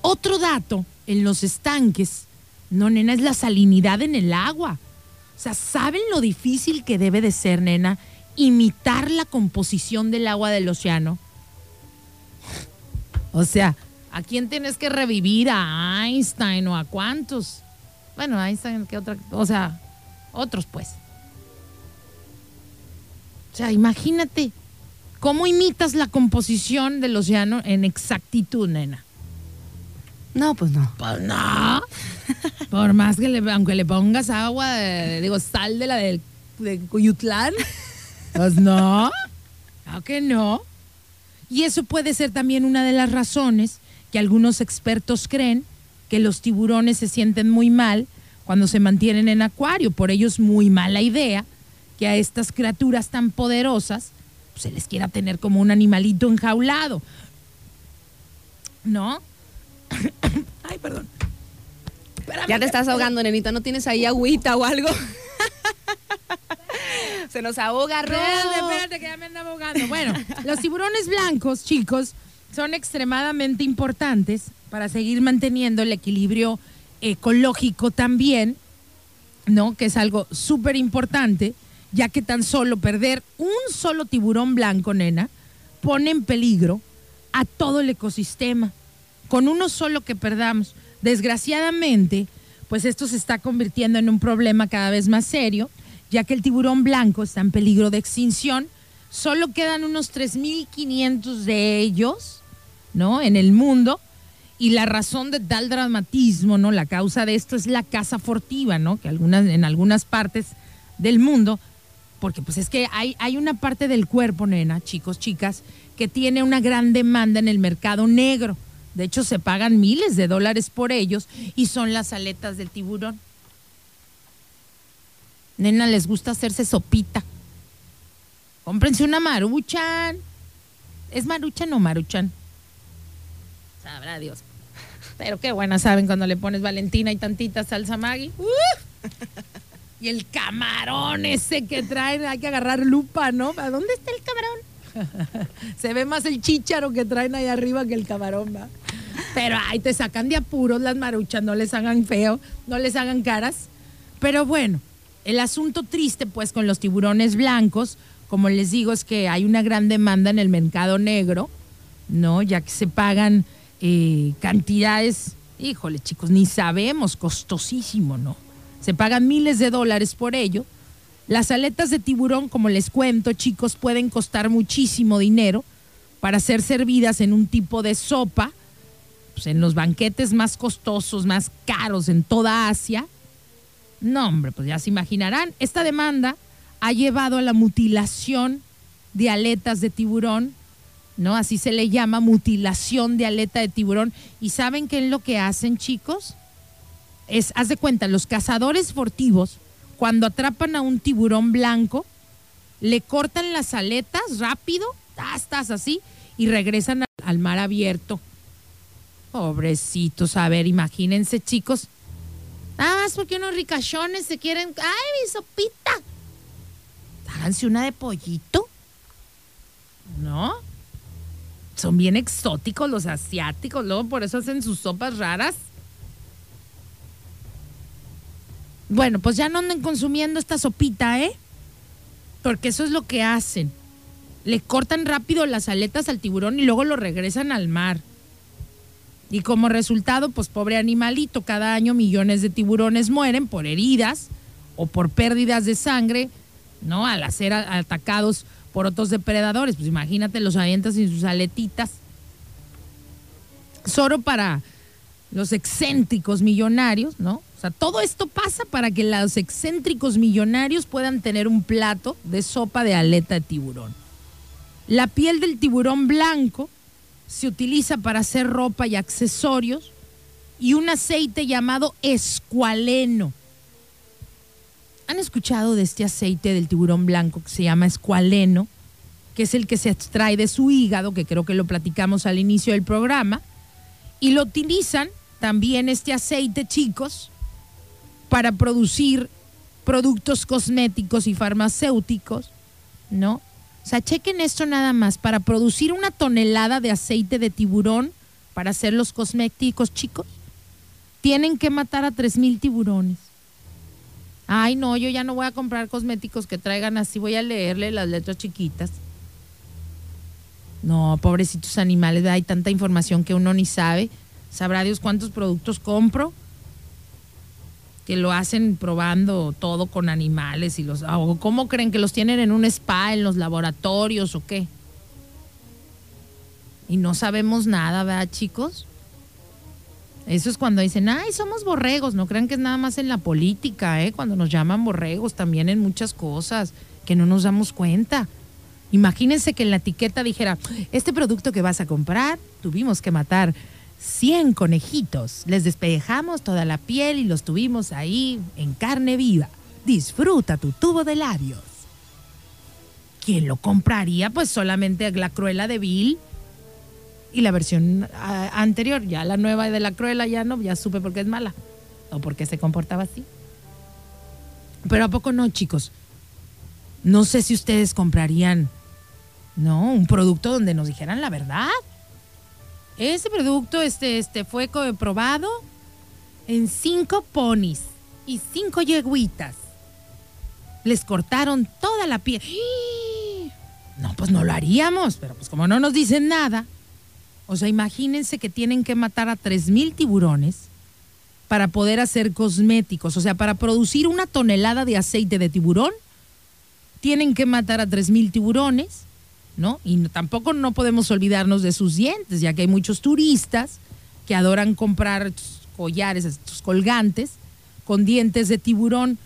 Otro 0.00 0.38
dato, 0.38 0.84
en 1.06 1.22
los 1.22 1.44
estanques, 1.44 2.26
no, 2.68 2.90
nena, 2.90 3.12
es 3.12 3.20
la 3.20 3.34
salinidad 3.34 4.02
en 4.02 4.16
el 4.16 4.32
agua. 4.32 4.78
O 5.36 5.40
sea, 5.40 5.54
¿saben 5.54 6.02
lo 6.10 6.20
difícil 6.20 6.84
que 6.84 6.98
debe 6.98 7.20
de 7.20 7.32
ser, 7.32 7.60
nena, 7.60 7.98
imitar 8.36 9.10
la 9.10 9.24
composición 9.24 10.10
del 10.10 10.26
agua 10.28 10.50
del 10.50 10.68
océano? 10.68 11.18
O 13.32 13.44
sea, 13.44 13.76
¿a 14.12 14.22
quién 14.22 14.48
tienes 14.48 14.76
que 14.76 14.88
revivir? 14.88 15.48
¿A 15.50 16.06
Einstein 16.06 16.66
o 16.68 16.76
a 16.76 16.84
cuántos? 16.84 17.62
Bueno, 18.16 18.42
Einstein, 18.42 18.86
¿qué 18.86 18.98
otra? 18.98 19.16
O 19.32 19.44
sea, 19.44 19.80
otros 20.32 20.66
pues. 20.66 20.90
O 23.52 23.56
sea, 23.56 23.72
imagínate, 23.72 24.52
¿cómo 25.20 25.46
imitas 25.46 25.94
la 25.94 26.06
composición 26.06 27.00
del 27.00 27.16
océano 27.16 27.60
en 27.64 27.84
exactitud, 27.84 28.68
nena? 28.68 29.04
No, 30.34 30.54
pues 30.54 30.72
no. 30.72 30.92
Pues 30.98 31.20
no. 31.20 31.82
Por 32.70 32.92
más 32.92 33.16
que 33.16 33.28
le, 33.28 33.50
aunque 33.52 33.74
le 33.74 33.84
pongas 33.84 34.30
agua, 34.30 34.78
digo, 35.20 35.38
sal 35.38 35.78
de 35.78 35.86
la 35.86 35.96
de, 35.96 36.20
de 36.58 36.80
Cuyutlán, 36.80 37.54
pues 38.32 38.56
no. 38.56 39.10
Claro 39.10 39.24
no. 40.22 40.62
Y 41.50 41.62
eso 41.62 41.84
puede 41.84 42.14
ser 42.14 42.30
también 42.30 42.64
una 42.64 42.84
de 42.84 42.92
las 42.92 43.12
razones 43.12 43.78
que 44.10 44.18
algunos 44.18 44.60
expertos 44.60 45.28
creen 45.28 45.64
que 46.08 46.18
los 46.18 46.40
tiburones 46.40 46.98
se 46.98 47.08
sienten 47.08 47.50
muy 47.50 47.70
mal 47.70 48.06
cuando 48.44 48.66
se 48.66 48.80
mantienen 48.80 49.28
en 49.28 49.42
acuario. 49.42 49.90
Por 49.90 50.10
ello 50.10 50.26
es 50.26 50.40
muy 50.40 50.70
mala 50.70 51.00
idea 51.00 51.44
que 51.98 52.08
a 52.08 52.16
estas 52.16 52.52
criaturas 52.52 53.08
tan 53.08 53.30
poderosas 53.30 54.10
pues, 54.52 54.62
se 54.62 54.70
les 54.70 54.88
quiera 54.88 55.08
tener 55.08 55.38
como 55.38 55.60
un 55.60 55.70
animalito 55.70 56.28
enjaulado. 56.28 57.02
¿No? 58.84 59.20
Ay, 60.62 60.78
perdón. 60.78 61.08
ya 62.48 62.58
te 62.58 62.64
estás 62.64 62.88
ahogando, 62.88 63.22
nenita. 63.22 63.52
¿No 63.52 63.60
tienes 63.60 63.86
ahí 63.86 64.04
agüita 64.04 64.56
o 64.56 64.64
algo? 64.64 64.88
Se 67.28 67.42
nos 67.42 67.58
ahoga, 67.58 68.02
Ro. 68.02 68.14
Espérate, 68.14 68.58
espérate, 68.60 69.00
que 69.00 69.06
ya 69.06 69.16
me 69.16 69.26
anda 69.26 69.40
ahogando. 69.40 69.86
Bueno, 69.88 70.14
los 70.44 70.60
tiburones 70.60 71.08
blancos, 71.08 71.64
chicos, 71.64 72.14
son 72.54 72.74
extremadamente 72.74 73.64
importantes 73.64 74.44
para 74.70 74.88
seguir 74.88 75.20
manteniendo 75.20 75.82
el 75.82 75.92
equilibrio 75.92 76.58
ecológico 77.00 77.90
también, 77.90 78.56
¿no? 79.46 79.74
Que 79.74 79.86
es 79.86 79.96
algo 79.96 80.26
súper 80.30 80.76
importante, 80.76 81.54
ya 81.92 82.08
que 82.08 82.22
tan 82.22 82.42
solo 82.42 82.76
perder 82.76 83.22
un 83.38 83.48
solo 83.72 84.04
tiburón 84.04 84.54
blanco, 84.54 84.94
nena, 84.94 85.28
pone 85.80 86.10
en 86.10 86.24
peligro 86.24 86.80
a 87.32 87.44
todo 87.44 87.80
el 87.80 87.90
ecosistema 87.90 88.72
con 89.34 89.48
uno 89.48 89.68
solo 89.68 90.00
que 90.02 90.14
perdamos. 90.14 90.76
Desgraciadamente, 91.02 92.28
pues 92.68 92.84
esto 92.84 93.08
se 93.08 93.16
está 93.16 93.40
convirtiendo 93.40 93.98
en 93.98 94.08
un 94.08 94.20
problema 94.20 94.68
cada 94.68 94.90
vez 94.90 95.08
más 95.08 95.24
serio, 95.24 95.70
ya 96.08 96.22
que 96.22 96.34
el 96.34 96.40
tiburón 96.40 96.84
blanco 96.84 97.24
está 97.24 97.40
en 97.40 97.50
peligro 97.50 97.90
de 97.90 97.98
extinción. 97.98 98.68
Solo 99.10 99.48
quedan 99.48 99.82
unos 99.82 100.14
3.500 100.14 101.38
de 101.38 101.80
ellos, 101.80 102.42
¿no? 102.92 103.20
En 103.20 103.34
el 103.34 103.50
mundo. 103.50 103.98
Y 104.56 104.70
la 104.70 104.86
razón 104.86 105.32
de 105.32 105.40
tal 105.40 105.68
dramatismo, 105.68 106.56
¿no? 106.56 106.70
La 106.70 106.86
causa 106.86 107.26
de 107.26 107.34
esto 107.34 107.56
es 107.56 107.66
la 107.66 107.82
caza 107.82 108.20
furtiva, 108.20 108.78
¿no? 108.78 108.98
Que 108.98 109.08
algunas, 109.08 109.46
en 109.46 109.64
algunas 109.64 110.04
partes 110.04 110.46
del 110.98 111.18
mundo, 111.18 111.58
porque 112.20 112.40
pues 112.40 112.56
es 112.56 112.70
que 112.70 112.86
hay, 112.92 113.16
hay 113.18 113.36
una 113.36 113.54
parte 113.54 113.88
del 113.88 114.06
cuerpo, 114.06 114.46
nena, 114.46 114.80
chicos, 114.80 115.18
chicas, 115.18 115.64
que 115.96 116.06
tiene 116.06 116.44
una 116.44 116.60
gran 116.60 116.92
demanda 116.92 117.40
en 117.40 117.48
el 117.48 117.58
mercado 117.58 118.06
negro. 118.06 118.56
De 118.94 119.04
hecho, 119.04 119.24
se 119.24 119.38
pagan 119.38 119.80
miles 119.80 120.16
de 120.16 120.28
dólares 120.28 120.70
por 120.70 120.92
ellos 120.92 121.28
y 121.56 121.66
son 121.66 121.92
las 121.92 122.12
aletas 122.12 122.56
del 122.56 122.70
tiburón. 122.70 123.18
Nena, 125.56 125.86
les 125.86 126.06
gusta 126.06 126.30
hacerse 126.30 126.64
sopita. 126.64 127.22
Cómprense 128.64 129.04
una 129.04 129.20
maruchan. 129.20 130.18
¿Es 131.10 131.26
maruchan 131.26 131.72
o 131.72 131.78
maruchan? 131.78 132.32
Sabrá 133.82 134.18
Dios. 134.18 134.40
Pero 135.18 135.38
qué 135.38 135.52
buena 135.52 135.78
saben 135.78 136.06
cuando 136.06 136.26
le 136.26 136.36
pones 136.36 136.62
Valentina 136.62 137.12
y 137.12 137.16
tantita 137.16 137.62
salsa 137.64 137.96
Maggi. 137.96 138.32
Y 140.00 140.08
el 140.08 140.26
camarón 140.28 141.24
ese 141.24 141.66
que 141.66 141.82
traen, 141.82 142.24
hay 142.26 142.38
que 142.38 142.48
agarrar 142.48 142.80
lupa, 142.80 143.32
¿no? 143.32 143.54
¿A 143.56 143.70
dónde 143.70 143.94
está 143.94 144.10
el 144.10 144.22
camarón? 144.22 144.73
Se 145.78 145.94
ve 145.94 146.04
más 146.04 146.24
el 146.24 146.40
chícharo 146.40 146.92
que 146.92 147.04
traen 147.04 147.34
ahí 147.34 147.46
arriba 147.46 147.84
que 147.84 147.94
el 147.94 148.06
camarón. 148.06 148.56
Pero 149.34 149.56
ahí 149.68 149.78
te 149.78 149.92
sacan 149.92 150.28
de 150.28 150.36
apuros 150.36 150.80
las 150.80 150.96
maruchas, 150.96 151.42
no 151.42 151.54
les 151.54 151.74
hagan 151.74 152.04
feo, 152.04 152.40
no 152.66 152.78
les 152.78 152.96
hagan 152.96 153.22
caras. 153.22 153.68
Pero 154.20 154.46
bueno, 154.46 154.80
el 155.24 155.40
asunto 155.40 155.82
triste 155.82 156.26
pues 156.26 156.52
con 156.52 156.66
los 156.66 156.78
tiburones 156.78 157.36
blancos, 157.36 157.98
como 158.28 158.48
les 158.48 158.70
digo, 158.70 158.92
es 158.92 159.04
que 159.04 159.28
hay 159.28 159.44
una 159.44 159.62
gran 159.62 159.88
demanda 159.88 160.30
en 160.30 160.38
el 160.38 160.48
mercado 160.48 160.98
negro, 160.98 161.50
¿no? 162.08 162.42
Ya 162.42 162.60
que 162.60 162.70
se 162.70 162.86
pagan 162.86 163.44
eh, 163.80 164.32
cantidades, 164.40 165.32
híjole 165.58 165.98
chicos, 165.98 166.30
ni 166.30 166.46
sabemos, 166.46 167.16
costosísimo, 167.16 168.18
¿no? 168.18 168.36
Se 168.80 168.94
pagan 168.94 169.28
miles 169.28 169.58
de 169.58 169.70
dólares 169.70 170.14
por 170.14 170.34
ello. 170.34 170.64
Las 171.26 171.50
aletas 171.50 171.90
de 171.90 171.98
tiburón, 171.98 172.48
como 172.48 172.68
les 172.68 172.90
cuento, 172.90 173.32
chicos, 173.32 173.76
pueden 173.76 174.10
costar 174.10 174.50
muchísimo 174.50 175.18
dinero 175.18 175.64
para 176.20 176.40
ser 176.40 176.62
servidas 176.62 177.20
en 177.20 177.32
un 177.32 177.46
tipo 177.46 177.82
de 177.82 177.94
sopa, 177.94 178.52
pues 179.34 179.46
en 179.46 179.60
los 179.60 179.74
banquetes 179.74 180.32
más 180.32 180.56
costosos, 180.56 181.26
más 181.26 181.50
caros 181.66 182.08
en 182.08 182.22
toda 182.22 182.68
Asia 182.68 183.06
no, 184.04 184.28
hombre, 184.28 184.52
pues 184.52 184.68
ya 184.68 184.78
se 184.78 184.90
imaginarán. 184.90 185.54
Esta 185.58 185.82
demanda 185.82 186.36
ha 186.80 186.92
llevado 186.92 187.38
a 187.38 187.42
la 187.42 187.54
mutilación 187.54 188.62
de 189.14 189.30
aletas 189.30 189.80
de 189.80 189.88
tiburón, 189.88 190.54
¿no? 191.16 191.34
Así 191.36 191.56
se 191.56 191.72
le 191.72 191.88
llama, 191.88 192.20
mutilación 192.20 193.16
de 193.16 193.24
aleta 193.24 193.60
de 193.60 193.68
tiburón. 193.68 194.12
¿Y 194.42 194.50
saben 194.50 194.88
qué 194.88 194.98
es 194.98 195.10
lo 195.10 195.20
que 195.20 195.38
hacen, 195.38 195.78
chicos? 195.78 196.34
Es, 197.28 197.54
haz 197.56 197.68
de 197.68 197.78
cuenta, 197.78 198.06
los 198.06 198.26
cazadores 198.26 198.92
furtivos, 198.92 199.56
cuando 199.94 200.26
atrapan 200.26 200.76
a 200.76 200.80
un 200.80 201.00
tiburón 201.00 201.52
blanco, 201.52 202.04
le 202.80 203.00
cortan 203.00 203.52
las 203.52 203.74
aletas 203.74 204.38
rápido, 204.38 204.86
estás 205.34 205.70
así, 205.70 206.00
y 206.36 206.48
regresan 206.48 207.02
al, 207.02 207.08
al 207.24 207.38
mar 207.38 207.58
abierto. 207.58 208.20
Pobrecitos, 209.32 210.36
a 210.36 210.48
ver, 210.48 210.66
imagínense, 210.66 211.40
chicos, 211.40 211.88
Nada 212.76 213.02
más 213.02 213.14
porque 213.14 213.36
unos 213.36 213.54
ricachones 213.54 214.26
se 214.26 214.38
quieren. 214.38 214.74
¡Ay, 214.76 215.22
mi 215.22 215.30
sopita! 215.30 215.92
Háganse 217.34 217.66
una 217.66 217.84
de 217.84 217.92
pollito. 217.92 218.68
¿No? 220.20 220.54
Son 221.76 221.96
bien 221.96 222.16
exóticos 222.16 222.88
los 222.88 223.06
asiáticos, 223.06 223.84
luego 223.84 224.08
por 224.08 224.22
eso 224.22 224.38
hacen 224.38 224.62
sus 224.62 224.80
sopas 224.80 225.18
raras. 225.18 225.56
Bueno, 228.88 229.18
pues 229.18 229.36
ya 229.36 229.48
no 229.48 229.60
anden 229.60 229.80
consumiendo 229.80 230.38
esta 230.38 230.58
sopita, 230.58 231.20
¿eh? 231.20 231.32
Porque 232.42 232.68
eso 232.68 232.84
es 232.84 232.90
lo 232.90 233.02
que 233.02 233.22
hacen. 233.22 233.72
Le 234.44 234.60
cortan 234.60 235.06
rápido 235.06 235.46
las 235.46 235.68
aletas 235.68 236.08
al 236.08 236.18
tiburón 236.18 236.58
y 236.60 236.64
luego 236.64 236.84
lo 236.84 236.96
regresan 236.96 237.50
al 237.50 237.68
mar. 237.68 238.00
Y 239.30 239.40
como 239.40 239.68
resultado, 239.68 240.28
pues 240.28 240.48
pobre 240.48 240.76
animalito, 240.76 241.42
cada 241.42 241.74
año 241.74 241.94
millones 241.94 242.42
de 242.42 242.50
tiburones 242.50 243.08
mueren 243.10 243.48
por 243.48 243.66
heridas 243.66 244.28
o 244.76 244.86
por 244.86 245.08
pérdidas 245.08 245.64
de 245.64 245.74
sangre, 245.74 246.28
¿no? 246.82 247.06
Al 247.06 247.32
ser 247.32 247.54
atacados 247.54 248.44
por 248.72 248.86
otros 248.86 249.08
depredadores. 249.08 249.76
Pues 249.76 249.88
imagínate, 249.88 250.40
los 250.40 250.56
avientas 250.56 250.94
sin 250.94 251.08
sus 251.08 251.24
aletitas. 251.24 251.92
Solo 253.86 254.20
para 254.20 254.60
los 255.30 255.52
excéntricos 255.52 256.42
millonarios, 256.42 257.18
¿no? 257.18 257.42
Todo 257.70 258.00
esto 258.00 258.26
pasa 258.26 258.64
para 258.64 258.90
que 258.90 259.04
los 259.04 259.36
excéntricos 259.36 260.18
millonarios 260.18 260.86
puedan 260.86 261.20
tener 261.20 261.48
un 261.48 261.62
plato 261.62 262.16
de 262.24 262.42
sopa 262.42 262.84
de 262.84 262.94
aleta 262.94 263.34
de 263.34 263.40
tiburón. 263.40 263.94
La 264.86 265.06
piel 265.06 265.40
del 265.40 265.58
tiburón 265.58 266.06
blanco 266.06 266.68
se 267.26 267.46
utiliza 267.46 267.96
para 267.96 268.20
hacer 268.20 268.46
ropa 268.46 268.86
y 268.86 268.96
accesorios 268.96 269.92
y 270.60 270.74
un 270.74 270.88
aceite 270.88 271.46
llamado 271.46 271.94
escualeno. 272.02 273.32
¿Han 275.06 275.18
escuchado 275.18 275.74
de 275.74 275.82
este 275.82 276.04
aceite 276.04 276.54
del 276.54 276.68
tiburón 276.68 277.06
blanco 277.06 277.42
que 277.42 277.50
se 277.50 277.62
llama 277.64 277.86
escualeno? 277.86 278.68
Que 279.34 279.44
es 279.44 279.54
el 279.54 279.66
que 279.66 279.76
se 279.76 279.90
extrae 279.90 280.36
de 280.36 280.48
su 280.48 280.70
hígado, 280.70 281.12
que 281.12 281.24
creo 281.24 281.44
que 281.44 281.54
lo 281.54 281.64
platicamos 281.64 282.24
al 282.26 282.38
inicio 282.38 282.72
del 282.72 282.82
programa. 282.82 283.42
Y 284.20 284.30
lo 284.30 284.42
utilizan 284.42 285.08
también 285.40 285.88
este 285.88 286.12
aceite, 286.12 286.66
chicos, 286.66 287.30
para 288.34 288.50
producir 288.50 289.30
productos 289.84 290.44
cosméticos 290.44 291.28
y 291.28 291.34
farmacéuticos, 291.34 292.50
¿no? 293.08 293.34
O 293.34 293.88
sea, 293.88 294.00
chequen 294.00 294.40
esto 294.40 294.66
nada 294.66 294.92
más. 294.92 295.18
Para 295.18 295.38
producir 295.38 295.92
una 295.92 296.10
tonelada 296.10 296.80
de 296.80 296.90
aceite 296.90 297.38
de 297.38 297.50
tiburón 297.50 298.10
para 298.52 298.70
hacer 298.70 298.92
los 298.92 299.12
cosméticos, 299.12 299.94
chicos, 299.94 300.26
tienen 301.20 301.58
que 301.58 301.70
matar 301.70 302.04
a 302.04 302.10
tres 302.10 302.36
mil 302.36 302.58
tiburones. 302.58 303.18
Ay, 304.48 304.74
no, 304.74 304.96
yo 304.96 305.08
ya 305.10 305.22
no 305.22 305.36
voy 305.36 305.46
a 305.46 305.52
comprar 305.52 305.86
cosméticos 305.86 306.48
que 306.48 306.58
traigan 306.58 306.96
así, 306.96 307.20
voy 307.20 307.36
a 307.36 307.42
leerle 307.42 307.92
las 307.92 308.08
letras 308.08 308.36
chiquitas. 308.36 308.90
No, 310.82 311.20
pobrecitos 311.22 311.78
animales, 311.78 312.26
hay 312.26 312.42
tanta 312.42 312.70
información 312.70 313.22
que 313.22 313.34
uno 313.34 313.54
ni 313.54 313.64
sabe. 313.64 314.10
Sabrá 314.50 314.82
Dios 314.82 314.98
cuántos 314.98 315.30
productos 315.30 315.78
compro 315.78 316.32
que 318.06 318.16
lo 318.16 318.32
hacen 318.32 318.76
probando 318.76 319.54
todo 319.58 319.86
con 319.86 320.08
animales 320.08 320.78
y 320.78 320.82
los 320.82 321.02
o 321.02 321.36
cómo 321.40 321.68
creen 321.68 321.90
que 321.90 321.98
los 321.98 322.12
tienen 322.12 322.38
en 322.40 322.52
un 322.52 322.64
spa 322.64 323.14
en 323.14 323.24
los 323.24 323.36
laboratorios 323.36 324.34
o 324.34 324.42
qué 324.46 324.66
y 326.88 326.96
no 326.96 327.14
sabemos 327.14 327.66
nada 327.66 328.04
verdad 328.04 328.28
chicos 328.30 328.86
eso 330.26 330.50
es 330.50 330.58
cuando 330.58 330.82
dicen 330.82 331.08
ay 331.08 331.32
somos 331.32 331.64
borregos 331.64 332.14
no 332.14 332.26
crean 332.26 332.48
que 332.48 332.54
es 332.54 332.60
nada 332.60 332.76
más 332.76 332.98
en 332.98 333.08
la 333.08 333.18
política 333.18 334.02
eh 334.02 334.12
cuando 334.12 334.36
nos 334.36 334.50
llaman 334.50 334.84
borregos 334.84 335.34
también 335.34 335.68
en 335.68 335.80
muchas 335.80 336.12
cosas 336.12 336.74
que 337.04 337.16
no 337.16 337.26
nos 337.26 337.44
damos 337.44 337.72
cuenta. 337.72 338.28
Imagínense 338.90 339.54
que 339.54 339.64
en 339.64 339.70
la 339.70 339.76
etiqueta 339.76 340.22
dijera 340.22 340.58
este 340.92 341.12
producto 341.12 341.52
que 341.52 341.62
vas 341.62 341.80
a 341.80 341.86
comprar 341.86 342.38
tuvimos 342.62 343.02
que 343.02 343.10
matar 343.10 343.54
100 343.98 344.52
conejitos. 344.52 345.42
Les 345.46 345.64
despejamos 345.64 346.42
toda 346.42 346.64
la 346.64 346.78
piel 346.78 347.18
y 347.18 347.24
los 347.24 347.42
tuvimos 347.42 347.92
ahí 347.92 348.40
en 348.56 348.74
carne 348.74 349.16
viva. 349.16 349.48
Disfruta 349.84 350.56
tu 350.56 350.72
tubo 350.72 351.04
de 351.04 351.16
labios. 351.16 351.62
¿Quién 353.24 353.48
lo 353.48 353.56
compraría? 353.56 354.30
Pues 354.30 354.50
solamente 354.50 355.10
la 355.12 355.30
Cruela 355.30 355.66
de 355.66 355.78
Bill 355.78 356.18
y 357.32 357.40
la 357.40 357.50
versión 357.50 358.08
anterior. 358.52 359.06
Ya 359.06 359.24
la 359.24 359.36
nueva 359.36 359.70
de 359.70 359.80
la 359.80 359.92
Cruela 359.92 360.26
ya 360.26 360.44
no, 360.44 360.60
ya 360.60 360.76
supe 360.76 361.00
por 361.00 361.12
qué 361.12 361.20
es 361.20 361.26
mala 361.26 361.54
o 362.10 362.18
por 362.18 362.36
qué 362.36 362.46
se 362.46 362.58
comportaba 362.58 363.04
así. 363.04 363.24
Pero 364.88 365.04
a 365.04 365.08
poco 365.08 365.32
no, 365.32 365.48
chicos. 365.48 365.90
No 367.02 367.24
sé 367.24 367.42
si 367.42 367.54
ustedes 367.54 367.94
comprarían, 367.94 368.68
¿no? 369.56 369.92
Un 369.92 370.06
producto 370.06 370.52
donde 370.52 370.74
nos 370.74 370.86
dijeran 370.86 371.20
la 371.20 371.30
verdad. 371.30 371.68
Ese 372.98 373.28
producto 373.28 373.82
este, 373.82 374.18
este 374.18 374.44
fue 374.44 374.68
probado 374.68 375.48
en 376.46 376.68
cinco 376.68 377.24
ponis 377.32 377.80
y 378.26 378.40
cinco 378.52 378.82
yeguitas. 378.82 379.56
Les 380.84 381.04
cortaron 381.04 381.68
toda 381.80 382.06
la 382.06 382.18
piel. 382.18 382.42
No, 383.98 384.14
pues 384.14 384.30
no 384.30 384.44
lo 384.44 384.52
haríamos, 384.52 385.16
pero 385.16 385.34
pues 385.34 385.48
como 385.48 385.66
no 385.66 385.80
nos 385.80 385.92
dicen 385.92 386.28
nada. 386.28 386.66
O 387.46 387.56
sea, 387.56 387.68
imagínense 387.68 388.38
que 388.38 388.48
tienen 388.48 388.84
que 388.84 388.94
matar 388.94 389.28
a 389.28 389.36
tres 389.36 389.70
mil 389.70 389.94
tiburones 389.94 390.68
para 391.48 391.68
poder 391.68 392.00
hacer 392.00 392.32
cosméticos. 392.32 393.16
O 393.16 393.20
sea, 393.20 393.34
para 393.34 393.54
producir 393.54 394.06
una 394.06 394.26
tonelada 394.26 394.84
de 394.84 394.96
aceite 394.96 395.38
de 395.38 395.48
tiburón, 395.48 395.92
tienen 397.00 397.34
que 397.34 397.46
matar 397.46 397.80
a 397.80 397.86
tres 397.86 398.10
mil 398.10 398.32
tiburones 398.32 399.04
¿no? 399.56 399.80
Y 399.84 399.96
tampoco 400.08 400.52
no 400.52 400.72
podemos 400.72 401.10
olvidarnos 401.10 401.62
de 401.62 401.72
sus 401.72 401.96
dientes, 401.96 402.40
ya 402.40 402.52
que 402.52 402.62
hay 402.62 402.68
muchos 402.68 403.00
turistas 403.00 403.78
que 404.26 404.34
adoran 404.34 404.74
comprar 404.74 405.32
collares, 405.76 406.24
estos 406.24 406.62
colgantes, 406.62 407.32
con 407.84 408.04
dientes 408.04 408.48
de 408.48 408.58
tiburón. 408.58 409.18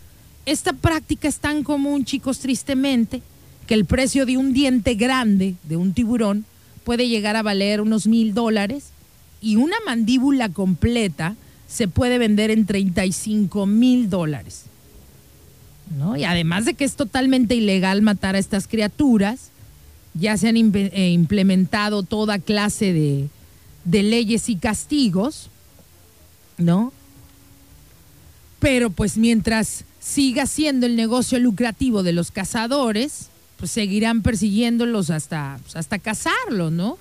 Esta 0.47 0.73
práctica 0.73 1.29
es 1.29 1.39
tan 1.39 1.63
común, 1.63 2.05
chicos, 2.05 2.41
tristemente, 2.41 3.23
que 3.67 3.75
el 3.75 3.85
precio 3.85 4.27
de 4.27 4.37
un 4.37 4.53
diente 4.53 4.95
grande 4.95 5.55
de 5.65 5.77
un 5.77 5.93
tiburón 5.93 6.45
puede 6.85 7.09
llegar 7.09 7.37
a 7.37 7.43
valer 7.43 7.81
unos 7.81 8.07
mil 8.07 8.35
dólares 8.35 8.87
y 9.41 9.57
una 9.57 9.77
mandíbula 9.87 10.49
completa 10.49 11.37
se 11.69 11.87
puede 11.87 12.19
vender 12.19 12.51
en 12.51 12.65
35 12.65 13.67
mil 13.67 14.09
dólares. 14.09 14.65
¿No? 15.97 16.17
Y 16.17 16.25
además 16.25 16.65
de 16.65 16.75
que 16.75 16.85
es 16.85 16.97
totalmente 16.97 17.55
ilegal 17.55 18.03
matar 18.03 18.35
a 18.35 18.39
estas 18.39 18.67
criaturas, 18.67 19.51
ya 20.15 20.37
se 20.37 20.49
han 20.49 20.57
eh, 20.57 21.11
implementado 21.11 22.03
toda 22.03 22.39
clase 22.39 22.93
de, 22.93 23.29
leyes 24.03 24.49
y 24.49 24.57
castigos, 24.57 25.49
¿no? 26.57 26.93
Pero 28.59 28.91
pues 28.91 29.17
mientras 29.17 29.85
siga 30.01 30.47
siendo 30.47 30.87
el 30.87 30.97
negocio 30.97 31.39
lucrativo 31.39 32.03
de 32.03 32.13
los 32.13 32.31
cazadores, 32.31 33.29
pues 33.57 33.71
seguirán 33.71 34.23
persiguiéndolos 34.23 35.11
hasta, 35.11 35.59
pues, 35.63 35.77
hasta 35.77 35.99
cazarlos, 35.99 36.73
¿no? 36.73 36.99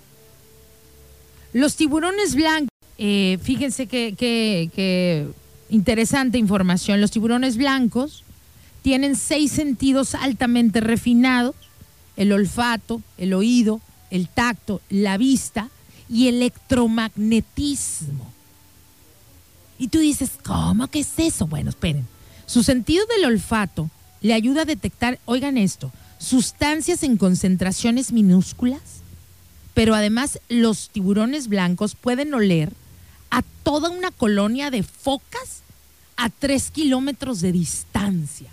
Los 1.53 1.75
tiburones 1.75 2.35
blancos, 2.35 2.69
eh, 2.97 3.37
fíjense 3.41 3.87
que, 3.87 5.27
interesante 5.69 6.37
información, 6.37 7.01
los 7.01 7.11
tiburones 7.11 7.57
blancos 7.57 8.23
tienen 8.81 9.15
seis 9.15 9.51
sentidos 9.51 10.15
altamente 10.15 10.81
refinados, 10.81 11.55
el 12.17 12.33
olfato, 12.33 13.01
el 13.17 13.33
oído, 13.33 13.79
el 14.09 14.27
tacto, 14.27 14.81
la 14.89 15.17
vista 15.17 15.69
y 16.09 16.27
electromagnetismo. 16.27 18.33
Y 19.79 19.89
tú 19.89 19.99
dices, 19.99 20.31
¿cómo 20.43 20.87
que 20.87 20.99
es 20.99 21.13
eso? 21.17 21.47
Bueno, 21.47 21.69
esperen. 21.69 22.07
Su 22.45 22.63
sentido 22.63 23.05
del 23.05 23.25
olfato 23.25 23.89
le 24.21 24.33
ayuda 24.33 24.63
a 24.63 24.65
detectar, 24.65 25.19
oigan 25.25 25.57
esto, 25.57 25.91
sustancias 26.17 27.03
en 27.03 27.17
concentraciones 27.17 28.11
minúsculas, 28.11 28.81
pero 29.73 29.93
además 29.93 30.39
los 30.49 30.89
tiburones 30.89 31.47
blancos 31.47 31.95
pueden 31.95 32.33
oler 32.33 32.73
a 33.29 33.43
toda 33.63 33.89
una 33.89 34.11
colonia 34.11 34.71
de 34.71 34.81
focas 34.81 35.61
a 36.15 36.29
tres 36.29 36.71
kilómetros 36.71 37.41
de 37.41 37.51
distancia. 37.51 38.49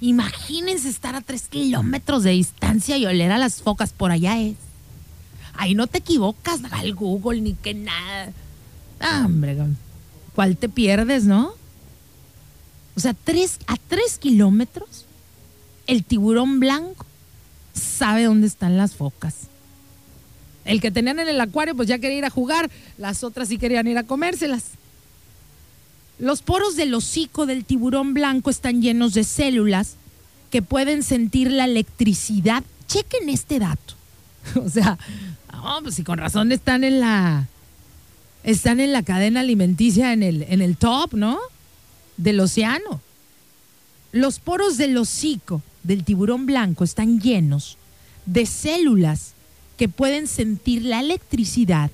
Imagínense 0.00 0.88
estar 0.88 1.14
a 1.16 1.20
tres 1.20 1.48
kilómetros 1.48 2.22
de 2.22 2.30
distancia 2.30 2.96
y 2.96 3.06
oler 3.06 3.32
a 3.32 3.38
las 3.38 3.62
focas, 3.62 3.92
por 3.92 4.10
allá 4.10 4.40
es. 4.40 4.56
Ahí 5.54 5.74
no 5.74 5.88
te 5.88 5.98
equivocas 5.98 6.60
al 6.70 6.94
Google 6.94 7.40
ni 7.40 7.54
que 7.54 7.74
nada. 7.74 8.32
Ah, 9.00 9.24
hombre, 9.26 9.56
¿cuál 10.34 10.56
te 10.56 10.68
pierdes, 10.68 11.24
no? 11.24 11.52
O 12.96 13.00
sea, 13.00 13.14
tres, 13.14 13.58
a 13.66 13.76
tres 13.76 14.18
kilómetros, 14.18 15.04
el 15.86 16.04
tiburón 16.04 16.60
blanco 16.60 17.06
sabe 17.72 18.24
dónde 18.24 18.46
están 18.46 18.76
las 18.76 18.94
focas. 18.94 19.48
El 20.64 20.80
que 20.80 20.90
tenían 20.90 21.18
en 21.18 21.28
el 21.28 21.40
acuario, 21.40 21.74
pues 21.74 21.88
ya 21.88 21.98
quería 21.98 22.18
ir 22.18 22.24
a 22.24 22.30
jugar, 22.30 22.70
las 22.98 23.24
otras 23.24 23.48
sí 23.48 23.58
querían 23.58 23.86
ir 23.88 23.98
a 23.98 24.02
comérselas. 24.02 24.64
Los 26.18 26.42
poros 26.42 26.76
del 26.76 26.94
hocico 26.94 27.46
del 27.46 27.64
tiburón 27.64 28.14
blanco 28.14 28.50
están 28.50 28.82
llenos 28.82 29.14
de 29.14 29.24
células 29.24 29.96
que 30.50 30.62
pueden 30.62 31.02
sentir 31.02 31.52
la 31.52 31.64
electricidad. 31.64 32.64
Chequen 32.86 33.28
este 33.28 33.58
dato. 33.58 33.94
O 34.64 34.68
sea, 34.68 34.98
pues 35.82 35.96
si 35.96 36.04
con 36.04 36.18
razón 36.18 36.52
están 36.52 36.84
en 36.84 37.00
la 37.00 37.46
están 38.44 38.80
en 38.80 38.92
la 38.92 39.02
cadena 39.02 39.40
alimenticia 39.40 40.12
en 40.12 40.22
el, 40.22 40.42
en 40.48 40.62
el 40.62 40.76
top, 40.76 41.12
¿no? 41.12 41.38
Del 42.16 42.40
océano. 42.40 43.00
Los 44.12 44.38
poros 44.38 44.78
del 44.78 44.96
hocico 44.96 45.60
del 45.82 46.04
tiburón 46.04 46.46
blanco 46.46 46.84
están 46.84 47.20
llenos 47.20 47.76
de 48.24 48.46
células 48.46 49.34
que 49.76 49.88
pueden 49.88 50.26
sentir 50.26 50.84
la 50.84 51.00
electricidad 51.00 51.90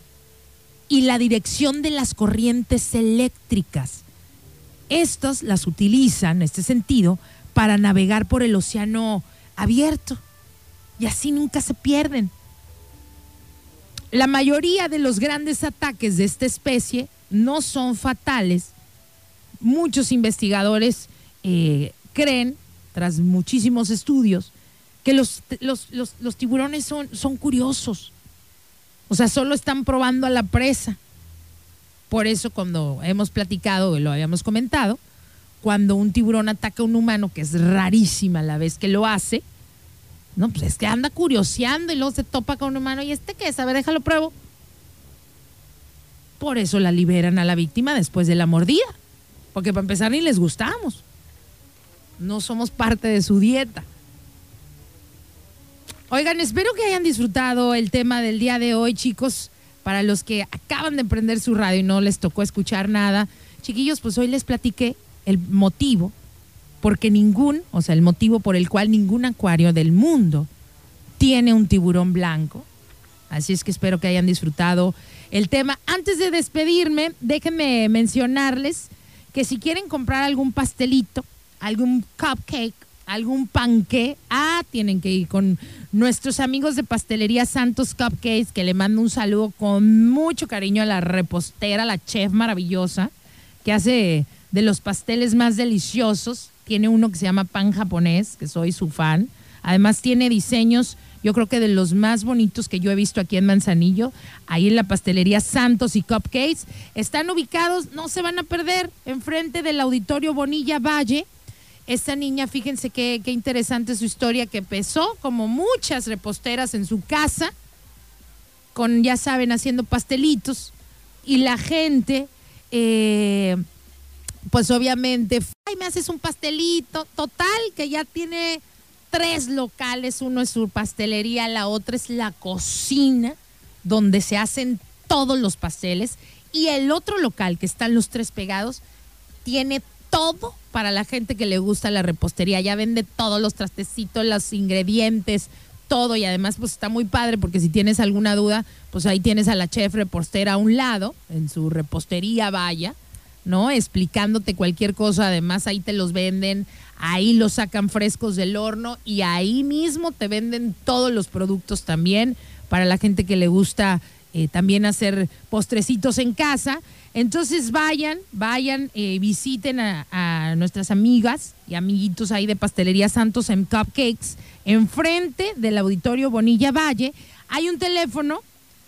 y 0.88 1.02
la 1.02 1.18
dirección 1.18 1.82
de 1.82 1.90
las 1.90 2.14
corrientes 2.14 2.94
eléctricas. 2.94 4.03
Estas 4.88 5.42
las 5.42 5.66
utilizan, 5.66 6.38
en 6.38 6.42
este 6.42 6.62
sentido, 6.62 7.18
para 7.52 7.78
navegar 7.78 8.26
por 8.26 8.42
el 8.42 8.54
océano 8.54 9.22
abierto 9.56 10.18
y 10.98 11.06
así 11.06 11.32
nunca 11.32 11.60
se 11.60 11.74
pierden. 11.74 12.30
La 14.10 14.26
mayoría 14.26 14.88
de 14.88 14.98
los 14.98 15.18
grandes 15.18 15.64
ataques 15.64 16.16
de 16.16 16.24
esta 16.24 16.46
especie 16.46 17.08
no 17.30 17.62
son 17.62 17.96
fatales. 17.96 18.68
Muchos 19.60 20.12
investigadores 20.12 21.08
eh, 21.42 21.92
creen, 22.12 22.56
tras 22.92 23.18
muchísimos 23.18 23.90
estudios, 23.90 24.52
que 25.02 25.14
los, 25.14 25.42
tiburones 26.36 26.84
son, 26.84 27.08
son 27.14 27.36
curiosos. 27.36 28.12
O 29.08 29.14
sea, 29.14 29.28
solo 29.28 29.54
están 29.54 29.84
probando 29.84 30.26
a 30.26 30.30
la 30.30 30.44
presa. 30.44 30.96
Por 32.14 32.28
eso 32.28 32.50
cuando 32.50 33.00
hemos 33.02 33.30
platicado, 33.30 33.98
lo 33.98 34.12
habíamos 34.12 34.44
comentado, 34.44 35.00
cuando 35.62 35.96
un 35.96 36.12
tiburón 36.12 36.48
ataca 36.48 36.84
a 36.84 36.86
un 36.86 36.94
humano, 36.94 37.28
que 37.34 37.40
es 37.40 37.60
rarísima 37.60 38.40
la 38.40 38.56
vez 38.56 38.78
que 38.78 38.86
lo 38.86 39.04
hace, 39.04 39.42
no, 40.36 40.48
pues 40.48 40.62
es 40.62 40.78
que 40.78 40.86
anda 40.86 41.10
curioseando 41.10 41.92
y 41.92 41.96
luego 41.96 42.14
se 42.14 42.22
topa 42.22 42.56
con 42.56 42.68
un 42.68 42.76
humano. 42.76 43.02
¿Y 43.02 43.10
este 43.10 43.34
qué 43.34 43.48
es? 43.48 43.58
A 43.58 43.64
ver, 43.64 43.74
déjalo 43.74 43.98
pruebo. 43.98 44.32
Por 46.38 46.56
eso 46.56 46.78
la 46.78 46.92
liberan 46.92 47.40
a 47.40 47.44
la 47.44 47.56
víctima 47.56 47.94
después 47.94 48.28
de 48.28 48.36
la 48.36 48.46
mordida. 48.46 48.86
Porque 49.52 49.72
para 49.72 49.82
empezar 49.82 50.12
ni 50.12 50.20
les 50.20 50.38
gustamos. 50.38 51.02
No 52.20 52.40
somos 52.40 52.70
parte 52.70 53.08
de 53.08 53.22
su 53.22 53.40
dieta. 53.40 53.82
Oigan, 56.10 56.38
espero 56.38 56.74
que 56.74 56.84
hayan 56.84 57.02
disfrutado 57.02 57.74
el 57.74 57.90
tema 57.90 58.22
del 58.22 58.38
día 58.38 58.60
de 58.60 58.76
hoy, 58.76 58.94
chicos. 58.94 59.50
Para 59.84 60.02
los 60.02 60.24
que 60.24 60.42
acaban 60.42 60.96
de 60.96 61.04
prender 61.04 61.38
su 61.38 61.54
radio 61.54 61.78
y 61.78 61.84
no 61.84 62.00
les 62.00 62.18
tocó 62.18 62.42
escuchar 62.42 62.88
nada. 62.88 63.28
Chiquillos, 63.62 64.00
pues 64.00 64.18
hoy 64.18 64.26
les 64.26 64.42
platiqué 64.42 64.96
el 65.26 65.38
motivo 65.38 66.10
porque 66.80 67.10
ningún, 67.10 67.62
o 67.70 67.80
sea, 67.80 67.94
el 67.94 68.02
motivo 68.02 68.40
por 68.40 68.56
el 68.56 68.68
cual 68.68 68.90
ningún 68.90 69.24
acuario 69.24 69.72
del 69.72 69.92
mundo 69.92 70.46
tiene 71.16 71.54
un 71.54 71.66
tiburón 71.66 72.12
blanco. 72.12 72.64
Así 73.30 73.52
es 73.52 73.64
que 73.64 73.70
espero 73.70 73.98
que 73.98 74.08
hayan 74.08 74.26
disfrutado 74.26 74.94
el 75.30 75.48
tema. 75.48 75.78
Antes 75.86 76.18
de 76.18 76.30
despedirme, 76.30 77.12
déjenme 77.20 77.88
mencionarles 77.88 78.88
que 79.32 79.44
si 79.44 79.58
quieren 79.58 79.88
comprar 79.88 80.24
algún 80.24 80.52
pastelito, 80.52 81.24
algún 81.58 82.04
cupcake, 82.18 82.74
algún 83.06 83.46
panque, 83.46 84.16
ah, 84.30 84.62
tienen 84.70 85.00
que 85.00 85.10
ir 85.10 85.28
con 85.28 85.58
nuestros 85.92 86.40
amigos 86.40 86.76
de 86.76 86.84
Pastelería 86.84 87.46
Santos 87.46 87.94
Cupcakes, 87.94 88.52
que 88.52 88.64
le 88.64 88.74
mando 88.74 89.00
un 89.00 89.10
saludo 89.10 89.52
con 89.58 90.08
mucho 90.08 90.48
cariño 90.48 90.82
a 90.82 90.86
la 90.86 91.00
repostera, 91.00 91.84
la 91.84 91.98
chef 91.98 92.32
maravillosa, 92.32 93.10
que 93.64 93.72
hace 93.72 94.26
de 94.50 94.62
los 94.62 94.80
pasteles 94.80 95.34
más 95.34 95.56
deliciosos 95.56 96.50
tiene 96.64 96.88
uno 96.88 97.10
que 97.10 97.18
se 97.18 97.24
llama 97.24 97.44
Pan 97.44 97.72
Japonés, 97.72 98.36
que 98.38 98.48
soy 98.48 98.72
su 98.72 98.88
fan. 98.88 99.28
Además 99.62 100.00
tiene 100.00 100.28
diseños, 100.28 100.96
yo 101.22 101.32
creo 101.32 101.46
que 101.46 101.60
de 101.60 101.68
los 101.68 101.94
más 101.94 102.24
bonitos 102.24 102.68
que 102.68 102.80
yo 102.80 102.90
he 102.90 102.94
visto 102.94 103.20
aquí 103.20 103.36
en 103.36 103.46
Manzanillo, 103.46 104.12
ahí 104.46 104.68
en 104.68 104.76
la 104.76 104.84
pastelería 104.84 105.40
Santos 105.40 105.96
y 105.96 106.02
Cupcakes. 106.02 106.66
Están 106.94 107.30
ubicados, 107.30 107.92
no 107.92 108.08
se 108.08 108.22
van 108.22 108.38
a 108.38 108.42
perder, 108.42 108.90
enfrente 109.06 109.62
del 109.62 109.80
auditorio 109.80 110.34
Bonilla 110.34 110.78
Valle. 110.78 111.26
Esta 111.86 112.16
niña, 112.16 112.46
fíjense 112.46 112.90
qué, 112.90 113.20
qué 113.24 113.30
interesante 113.30 113.94
su 113.96 114.04
historia, 114.04 114.46
que 114.46 114.58
empezó 114.58 115.16
como 115.20 115.48
muchas 115.48 116.06
reposteras 116.06 116.74
en 116.74 116.86
su 116.86 117.00
casa, 117.02 117.52
con, 118.72 119.02
ya 119.02 119.16
saben, 119.16 119.52
haciendo 119.52 119.84
pastelitos. 119.84 120.72
Y 121.24 121.38
la 121.38 121.58
gente... 121.58 122.28
Eh, 122.70 123.56
pues 124.50 124.70
obviamente, 124.70 125.40
ay, 125.66 125.76
me 125.76 125.86
haces 125.86 126.08
un 126.08 126.18
pastelito, 126.18 127.06
total, 127.16 127.48
que 127.74 127.88
ya 127.88 128.04
tiene 128.04 128.60
tres 129.10 129.48
locales, 129.48 130.22
uno 130.22 130.40
es 130.40 130.50
su 130.50 130.68
pastelería, 130.68 131.48
la 131.48 131.66
otra 131.66 131.96
es 131.96 132.10
la 132.10 132.32
cocina, 132.32 133.34
donde 133.84 134.20
se 134.20 134.36
hacen 134.36 134.80
todos 135.06 135.38
los 135.38 135.56
pasteles, 135.56 136.18
y 136.52 136.68
el 136.68 136.90
otro 136.90 137.18
local, 137.18 137.58
que 137.58 137.66
están 137.66 137.94
los 137.94 138.08
tres 138.08 138.30
pegados, 138.30 138.82
tiene 139.44 139.82
todo 140.14 140.54
para 140.70 140.92
la 140.92 141.04
gente 141.04 141.34
que 141.34 141.46
le 141.46 141.58
gusta 141.58 141.90
la 141.90 142.02
repostería, 142.02 142.60
ya 142.60 142.76
vende 142.76 143.02
todos 143.02 143.40
los 143.40 143.54
trastecitos, 143.54 144.24
los 144.24 144.52
ingredientes, 144.52 145.48
todo 145.88 146.14
y 146.14 146.24
además 146.24 146.56
pues 146.58 146.72
está 146.72 146.88
muy 146.88 147.04
padre 147.04 147.36
porque 147.36 147.58
si 147.58 147.68
tienes 147.68 147.98
alguna 147.98 148.36
duda, 148.36 148.64
pues 148.90 149.06
ahí 149.06 149.18
tienes 149.18 149.48
a 149.48 149.56
la 149.56 149.68
chef 149.68 149.94
repostera 149.94 150.52
a 150.52 150.56
un 150.56 150.76
lado, 150.76 151.14
en 151.30 151.48
su 151.48 151.68
repostería 151.68 152.50
vaya, 152.50 152.94
¿no? 153.44 153.70
Explicándote 153.70 154.54
cualquier 154.54 154.94
cosa, 154.94 155.28
además 155.28 155.66
ahí 155.66 155.80
te 155.80 155.92
los 155.92 156.12
venden, 156.12 156.66
ahí 156.96 157.32
los 157.32 157.54
sacan 157.54 157.88
frescos 157.88 158.36
del 158.36 158.56
horno 158.56 158.98
y 159.04 159.22
ahí 159.22 159.64
mismo 159.64 160.12
te 160.12 160.28
venden 160.28 160.76
todos 160.84 161.10
los 161.10 161.26
productos 161.26 161.82
también 161.82 162.36
para 162.68 162.84
la 162.84 162.98
gente 162.98 163.24
que 163.24 163.36
le 163.36 163.48
gusta 163.48 164.00
eh, 164.32 164.48
también 164.48 164.86
hacer 164.86 165.28
postrecitos 165.50 166.18
en 166.18 166.34
casa. 166.34 166.80
Entonces 167.14 167.70
vayan, 167.70 168.18
vayan, 168.32 168.90
eh, 168.92 169.18
visiten 169.20 169.78
a, 169.78 170.54
nuestras 170.56 170.90
amigas 170.90 171.54
y 171.68 171.74
amiguitos 171.74 172.32
ahí 172.32 172.46
de 172.46 172.56
Pastelería 172.56 173.08
Santos 173.08 173.50
en 173.50 173.64
Cupcakes, 173.64 174.36
enfrente 174.64 175.52
del 175.56 175.78
Auditorio 175.78 176.30
Bonilla 176.30 176.72
Valle. 176.72 177.14
Hay 177.48 177.68
un 177.68 177.78
teléfono, 177.78 178.40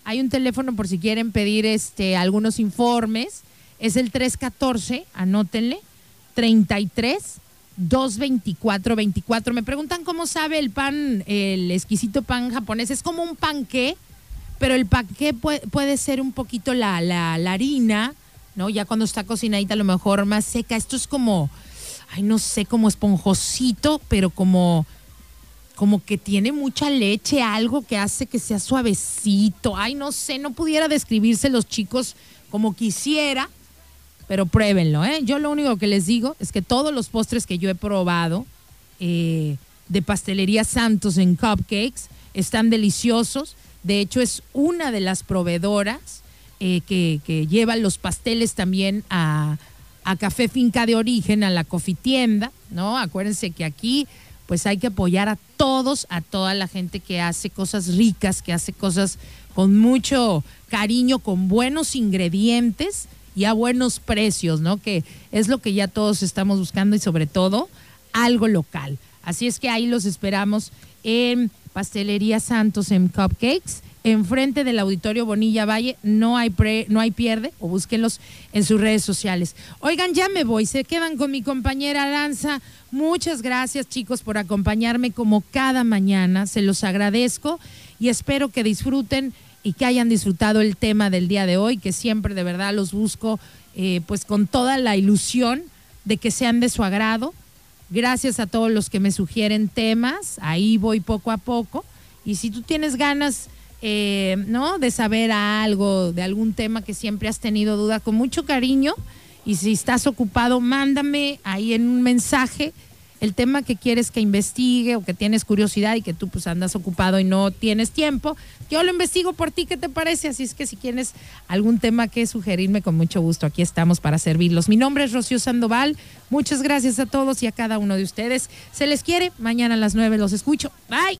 hay 0.04 0.20
un 0.20 0.28
teléfono 0.28 0.74
por 0.74 0.88
si 0.88 0.98
quieren 0.98 1.30
pedir 1.30 1.66
este, 1.66 2.16
algunos 2.16 2.58
informes. 2.58 3.42
Es 3.78 3.96
el 3.96 4.10
314, 4.10 5.04
anótenle, 5.14 5.78
33 6.34 7.40
224 7.76 8.96
24. 8.96 9.54
Me 9.54 9.62
preguntan 9.62 10.02
cómo 10.02 10.26
sabe 10.26 10.58
el 10.58 10.70
pan, 10.70 11.22
el 11.26 11.70
exquisito 11.70 12.22
pan 12.22 12.50
japonés. 12.50 12.90
Es 12.90 13.02
como 13.04 13.22
un 13.22 13.36
panqué 13.36 13.96
pero 14.58 14.74
el 14.74 14.86
paqué 14.86 15.34
puede, 15.34 15.96
ser 15.96 16.20
un 16.20 16.32
poquito 16.32 16.74
la, 16.74 17.00
la, 17.00 17.34
harina, 17.52 18.14
¿no? 18.54 18.68
Ya 18.68 18.84
cuando 18.84 19.04
está 19.04 19.24
cocinadita 19.24 19.74
a 19.74 19.76
lo 19.76 19.84
mejor 19.84 20.24
más 20.24 20.44
seca. 20.44 20.76
Esto 20.76 20.96
es 20.96 21.06
como, 21.06 21.50
ay, 22.12 22.22
no 22.22 22.38
sé, 22.38 22.64
como 22.64 22.88
esponjosito, 22.88 24.00
pero 24.08 24.30
como, 24.30 24.86
como 25.74 26.02
que 26.02 26.16
tiene 26.16 26.52
mucha 26.52 26.88
leche, 26.88 27.42
algo 27.42 27.82
que 27.82 27.98
hace 27.98 28.26
que 28.26 28.38
sea 28.38 28.58
suavecito. 28.58 29.76
Ay, 29.76 29.94
no 29.94 30.10
sé, 30.10 30.38
no 30.38 30.52
pudiera 30.52 30.88
describirse 30.88 31.50
los 31.50 31.66
chicos 31.66 32.16
como 32.50 32.74
quisiera, 32.74 33.50
pero 34.28 34.46
pruébenlo, 34.46 35.04
¿eh? 35.04 35.20
Yo 35.22 35.38
lo 35.38 35.50
único 35.50 35.76
que 35.76 35.86
les 35.86 36.06
digo 36.06 36.34
es 36.40 36.50
que 36.50 36.62
todos 36.62 36.94
los 36.94 37.08
postres 37.08 37.46
que 37.46 37.58
yo 37.58 37.68
he 37.68 37.74
probado 37.74 38.46
eh, 39.00 39.56
de 39.88 40.02
pastelería 40.02 40.64
Santos 40.64 41.18
en 41.18 41.36
cupcakes 41.36 42.08
están 42.32 42.70
deliciosos 42.70 43.56
de 43.86 44.00
hecho, 44.00 44.20
es 44.20 44.42
una 44.52 44.90
de 44.90 44.98
las 44.98 45.22
proveedoras 45.22 46.22
eh, 46.58 46.80
que, 46.88 47.46
lleva 47.48 47.76
los 47.76 47.98
pasteles 47.98 48.54
también 48.54 49.04
a, 49.10 49.58
Café 50.18 50.48
Finca 50.48 50.86
de 50.86 50.96
Origen, 50.96 51.44
a 51.44 51.50
la 51.50 51.64
cofitienda, 51.64 52.52
¿no? 52.70 52.96
Acuérdense 52.96 53.50
que 53.50 53.64
aquí 53.64 54.06
pues 54.46 54.64
hay 54.64 54.78
que 54.78 54.86
apoyar 54.86 55.28
a 55.28 55.36
todos, 55.56 56.06
a 56.10 56.20
toda 56.20 56.54
la 56.54 56.68
gente 56.68 57.00
que 57.00 57.20
hace 57.20 57.50
cosas 57.50 57.96
ricas, 57.96 58.40
que 58.40 58.52
hace 58.52 58.72
cosas 58.72 59.18
con 59.52 59.76
mucho 59.76 60.44
cariño, 60.68 61.18
con 61.18 61.48
buenos 61.48 61.96
ingredientes 61.96 63.08
y 63.34 63.44
a 63.44 63.52
buenos 63.52 63.98
precios, 63.98 64.60
¿no? 64.60 64.76
Que 64.76 65.02
es 65.32 65.48
lo 65.48 65.58
que 65.58 65.74
ya 65.74 65.88
todos 65.88 66.22
estamos 66.22 66.60
buscando 66.60 66.94
y 66.94 67.00
sobre 67.00 67.26
todo 67.26 67.68
algo 68.12 68.46
local. 68.46 68.98
Así 69.24 69.48
es 69.48 69.58
que 69.58 69.70
ahí 69.70 69.86
los 69.86 70.04
esperamos 70.04 70.70
en 71.02 71.50
Pastelería 71.76 72.40
Santos 72.40 72.90
en 72.90 73.08
Cupcakes, 73.08 73.82
enfrente 74.02 74.64
del 74.64 74.78
Auditorio 74.78 75.26
Bonilla 75.26 75.66
Valle. 75.66 75.98
No 76.02 76.38
hay, 76.38 76.50
no 76.88 77.00
hay 77.00 77.10
pierde, 77.10 77.52
o 77.60 77.68
búsquenlos 77.68 78.18
en 78.54 78.64
sus 78.64 78.80
redes 78.80 79.04
sociales. 79.04 79.54
Oigan, 79.80 80.14
ya 80.14 80.30
me 80.30 80.44
voy, 80.44 80.64
se 80.64 80.84
quedan 80.84 81.18
con 81.18 81.30
mi 81.30 81.42
compañera 81.42 82.10
Lanza. 82.10 82.62
Muchas 82.90 83.42
gracias, 83.42 83.90
chicos, 83.90 84.22
por 84.22 84.38
acompañarme 84.38 85.10
como 85.10 85.42
cada 85.50 85.84
mañana. 85.84 86.46
Se 86.46 86.62
los 86.62 86.82
agradezco 86.82 87.60
y 88.00 88.08
espero 88.08 88.48
que 88.48 88.64
disfruten 88.64 89.34
y 89.62 89.74
que 89.74 89.84
hayan 89.84 90.08
disfrutado 90.08 90.62
el 90.62 90.78
tema 90.78 91.10
del 91.10 91.28
día 91.28 91.44
de 91.44 91.58
hoy, 91.58 91.76
que 91.76 91.92
siempre 91.92 92.32
de 92.32 92.42
verdad 92.42 92.72
los 92.72 92.92
busco 92.92 93.38
eh, 93.74 94.00
pues 94.06 94.24
con 94.24 94.46
toda 94.46 94.78
la 94.78 94.96
ilusión 94.96 95.62
de 96.06 96.16
que 96.16 96.30
sean 96.30 96.58
de 96.58 96.70
su 96.70 96.82
agrado 96.82 97.34
Gracias 97.88 98.40
a 98.40 98.46
todos 98.46 98.70
los 98.70 98.90
que 98.90 99.00
me 99.00 99.12
sugieren 99.12 99.68
temas, 99.68 100.38
ahí 100.42 100.76
voy 100.76 101.00
poco 101.00 101.30
a 101.30 101.36
poco. 101.36 101.84
Y 102.24 102.34
si 102.34 102.50
tú 102.50 102.62
tienes 102.62 102.96
ganas, 102.96 103.48
eh, 103.82 104.36
¿no? 104.48 104.78
De 104.78 104.90
saber 104.90 105.30
algo, 105.30 106.12
de 106.12 106.22
algún 106.22 106.52
tema 106.52 106.82
que 106.82 106.94
siempre 106.94 107.28
has 107.28 107.38
tenido 107.38 107.76
duda, 107.76 108.00
con 108.00 108.16
mucho 108.16 108.44
cariño. 108.44 108.94
Y 109.44 109.54
si 109.54 109.72
estás 109.72 110.08
ocupado, 110.08 110.60
mándame 110.60 111.38
ahí 111.44 111.72
en 111.72 111.88
un 111.88 112.02
mensaje 112.02 112.72
el 113.20 113.34
tema 113.34 113.62
que 113.62 113.76
quieres 113.76 114.10
que 114.10 114.20
investigue 114.20 114.96
o 114.96 115.04
que 115.04 115.14
tienes 115.14 115.44
curiosidad 115.44 115.94
y 115.94 116.02
que 116.02 116.14
tú 116.14 116.28
pues 116.28 116.46
andas 116.46 116.76
ocupado 116.76 117.18
y 117.18 117.24
no 117.24 117.50
tienes 117.50 117.90
tiempo, 117.90 118.36
yo 118.70 118.82
lo 118.82 118.90
investigo 118.90 119.32
por 119.32 119.50
ti, 119.50 119.66
¿qué 119.66 119.76
te 119.76 119.88
parece? 119.88 120.28
Así 120.28 120.42
es 120.42 120.54
que 120.54 120.66
si 120.66 120.76
tienes 120.76 121.12
algún 121.48 121.78
tema 121.78 122.08
que 122.08 122.26
sugerirme, 122.26 122.82
con 122.82 122.96
mucho 122.96 123.20
gusto, 123.20 123.46
aquí 123.46 123.62
estamos 123.62 124.00
para 124.00 124.18
servirlos. 124.18 124.68
Mi 124.68 124.76
nombre 124.76 125.04
es 125.04 125.12
Rocío 125.12 125.38
Sandoval, 125.38 125.96
muchas 126.30 126.62
gracias 126.62 126.98
a 126.98 127.06
todos 127.06 127.42
y 127.42 127.46
a 127.46 127.52
cada 127.52 127.78
uno 127.78 127.96
de 127.96 128.02
ustedes. 128.02 128.50
Se 128.72 128.86
les 128.86 129.02
quiere, 129.02 129.32
mañana 129.38 129.74
a 129.74 129.78
las 129.78 129.94
nueve 129.94 130.18
los 130.18 130.32
escucho. 130.32 130.70
Bye. 130.88 131.14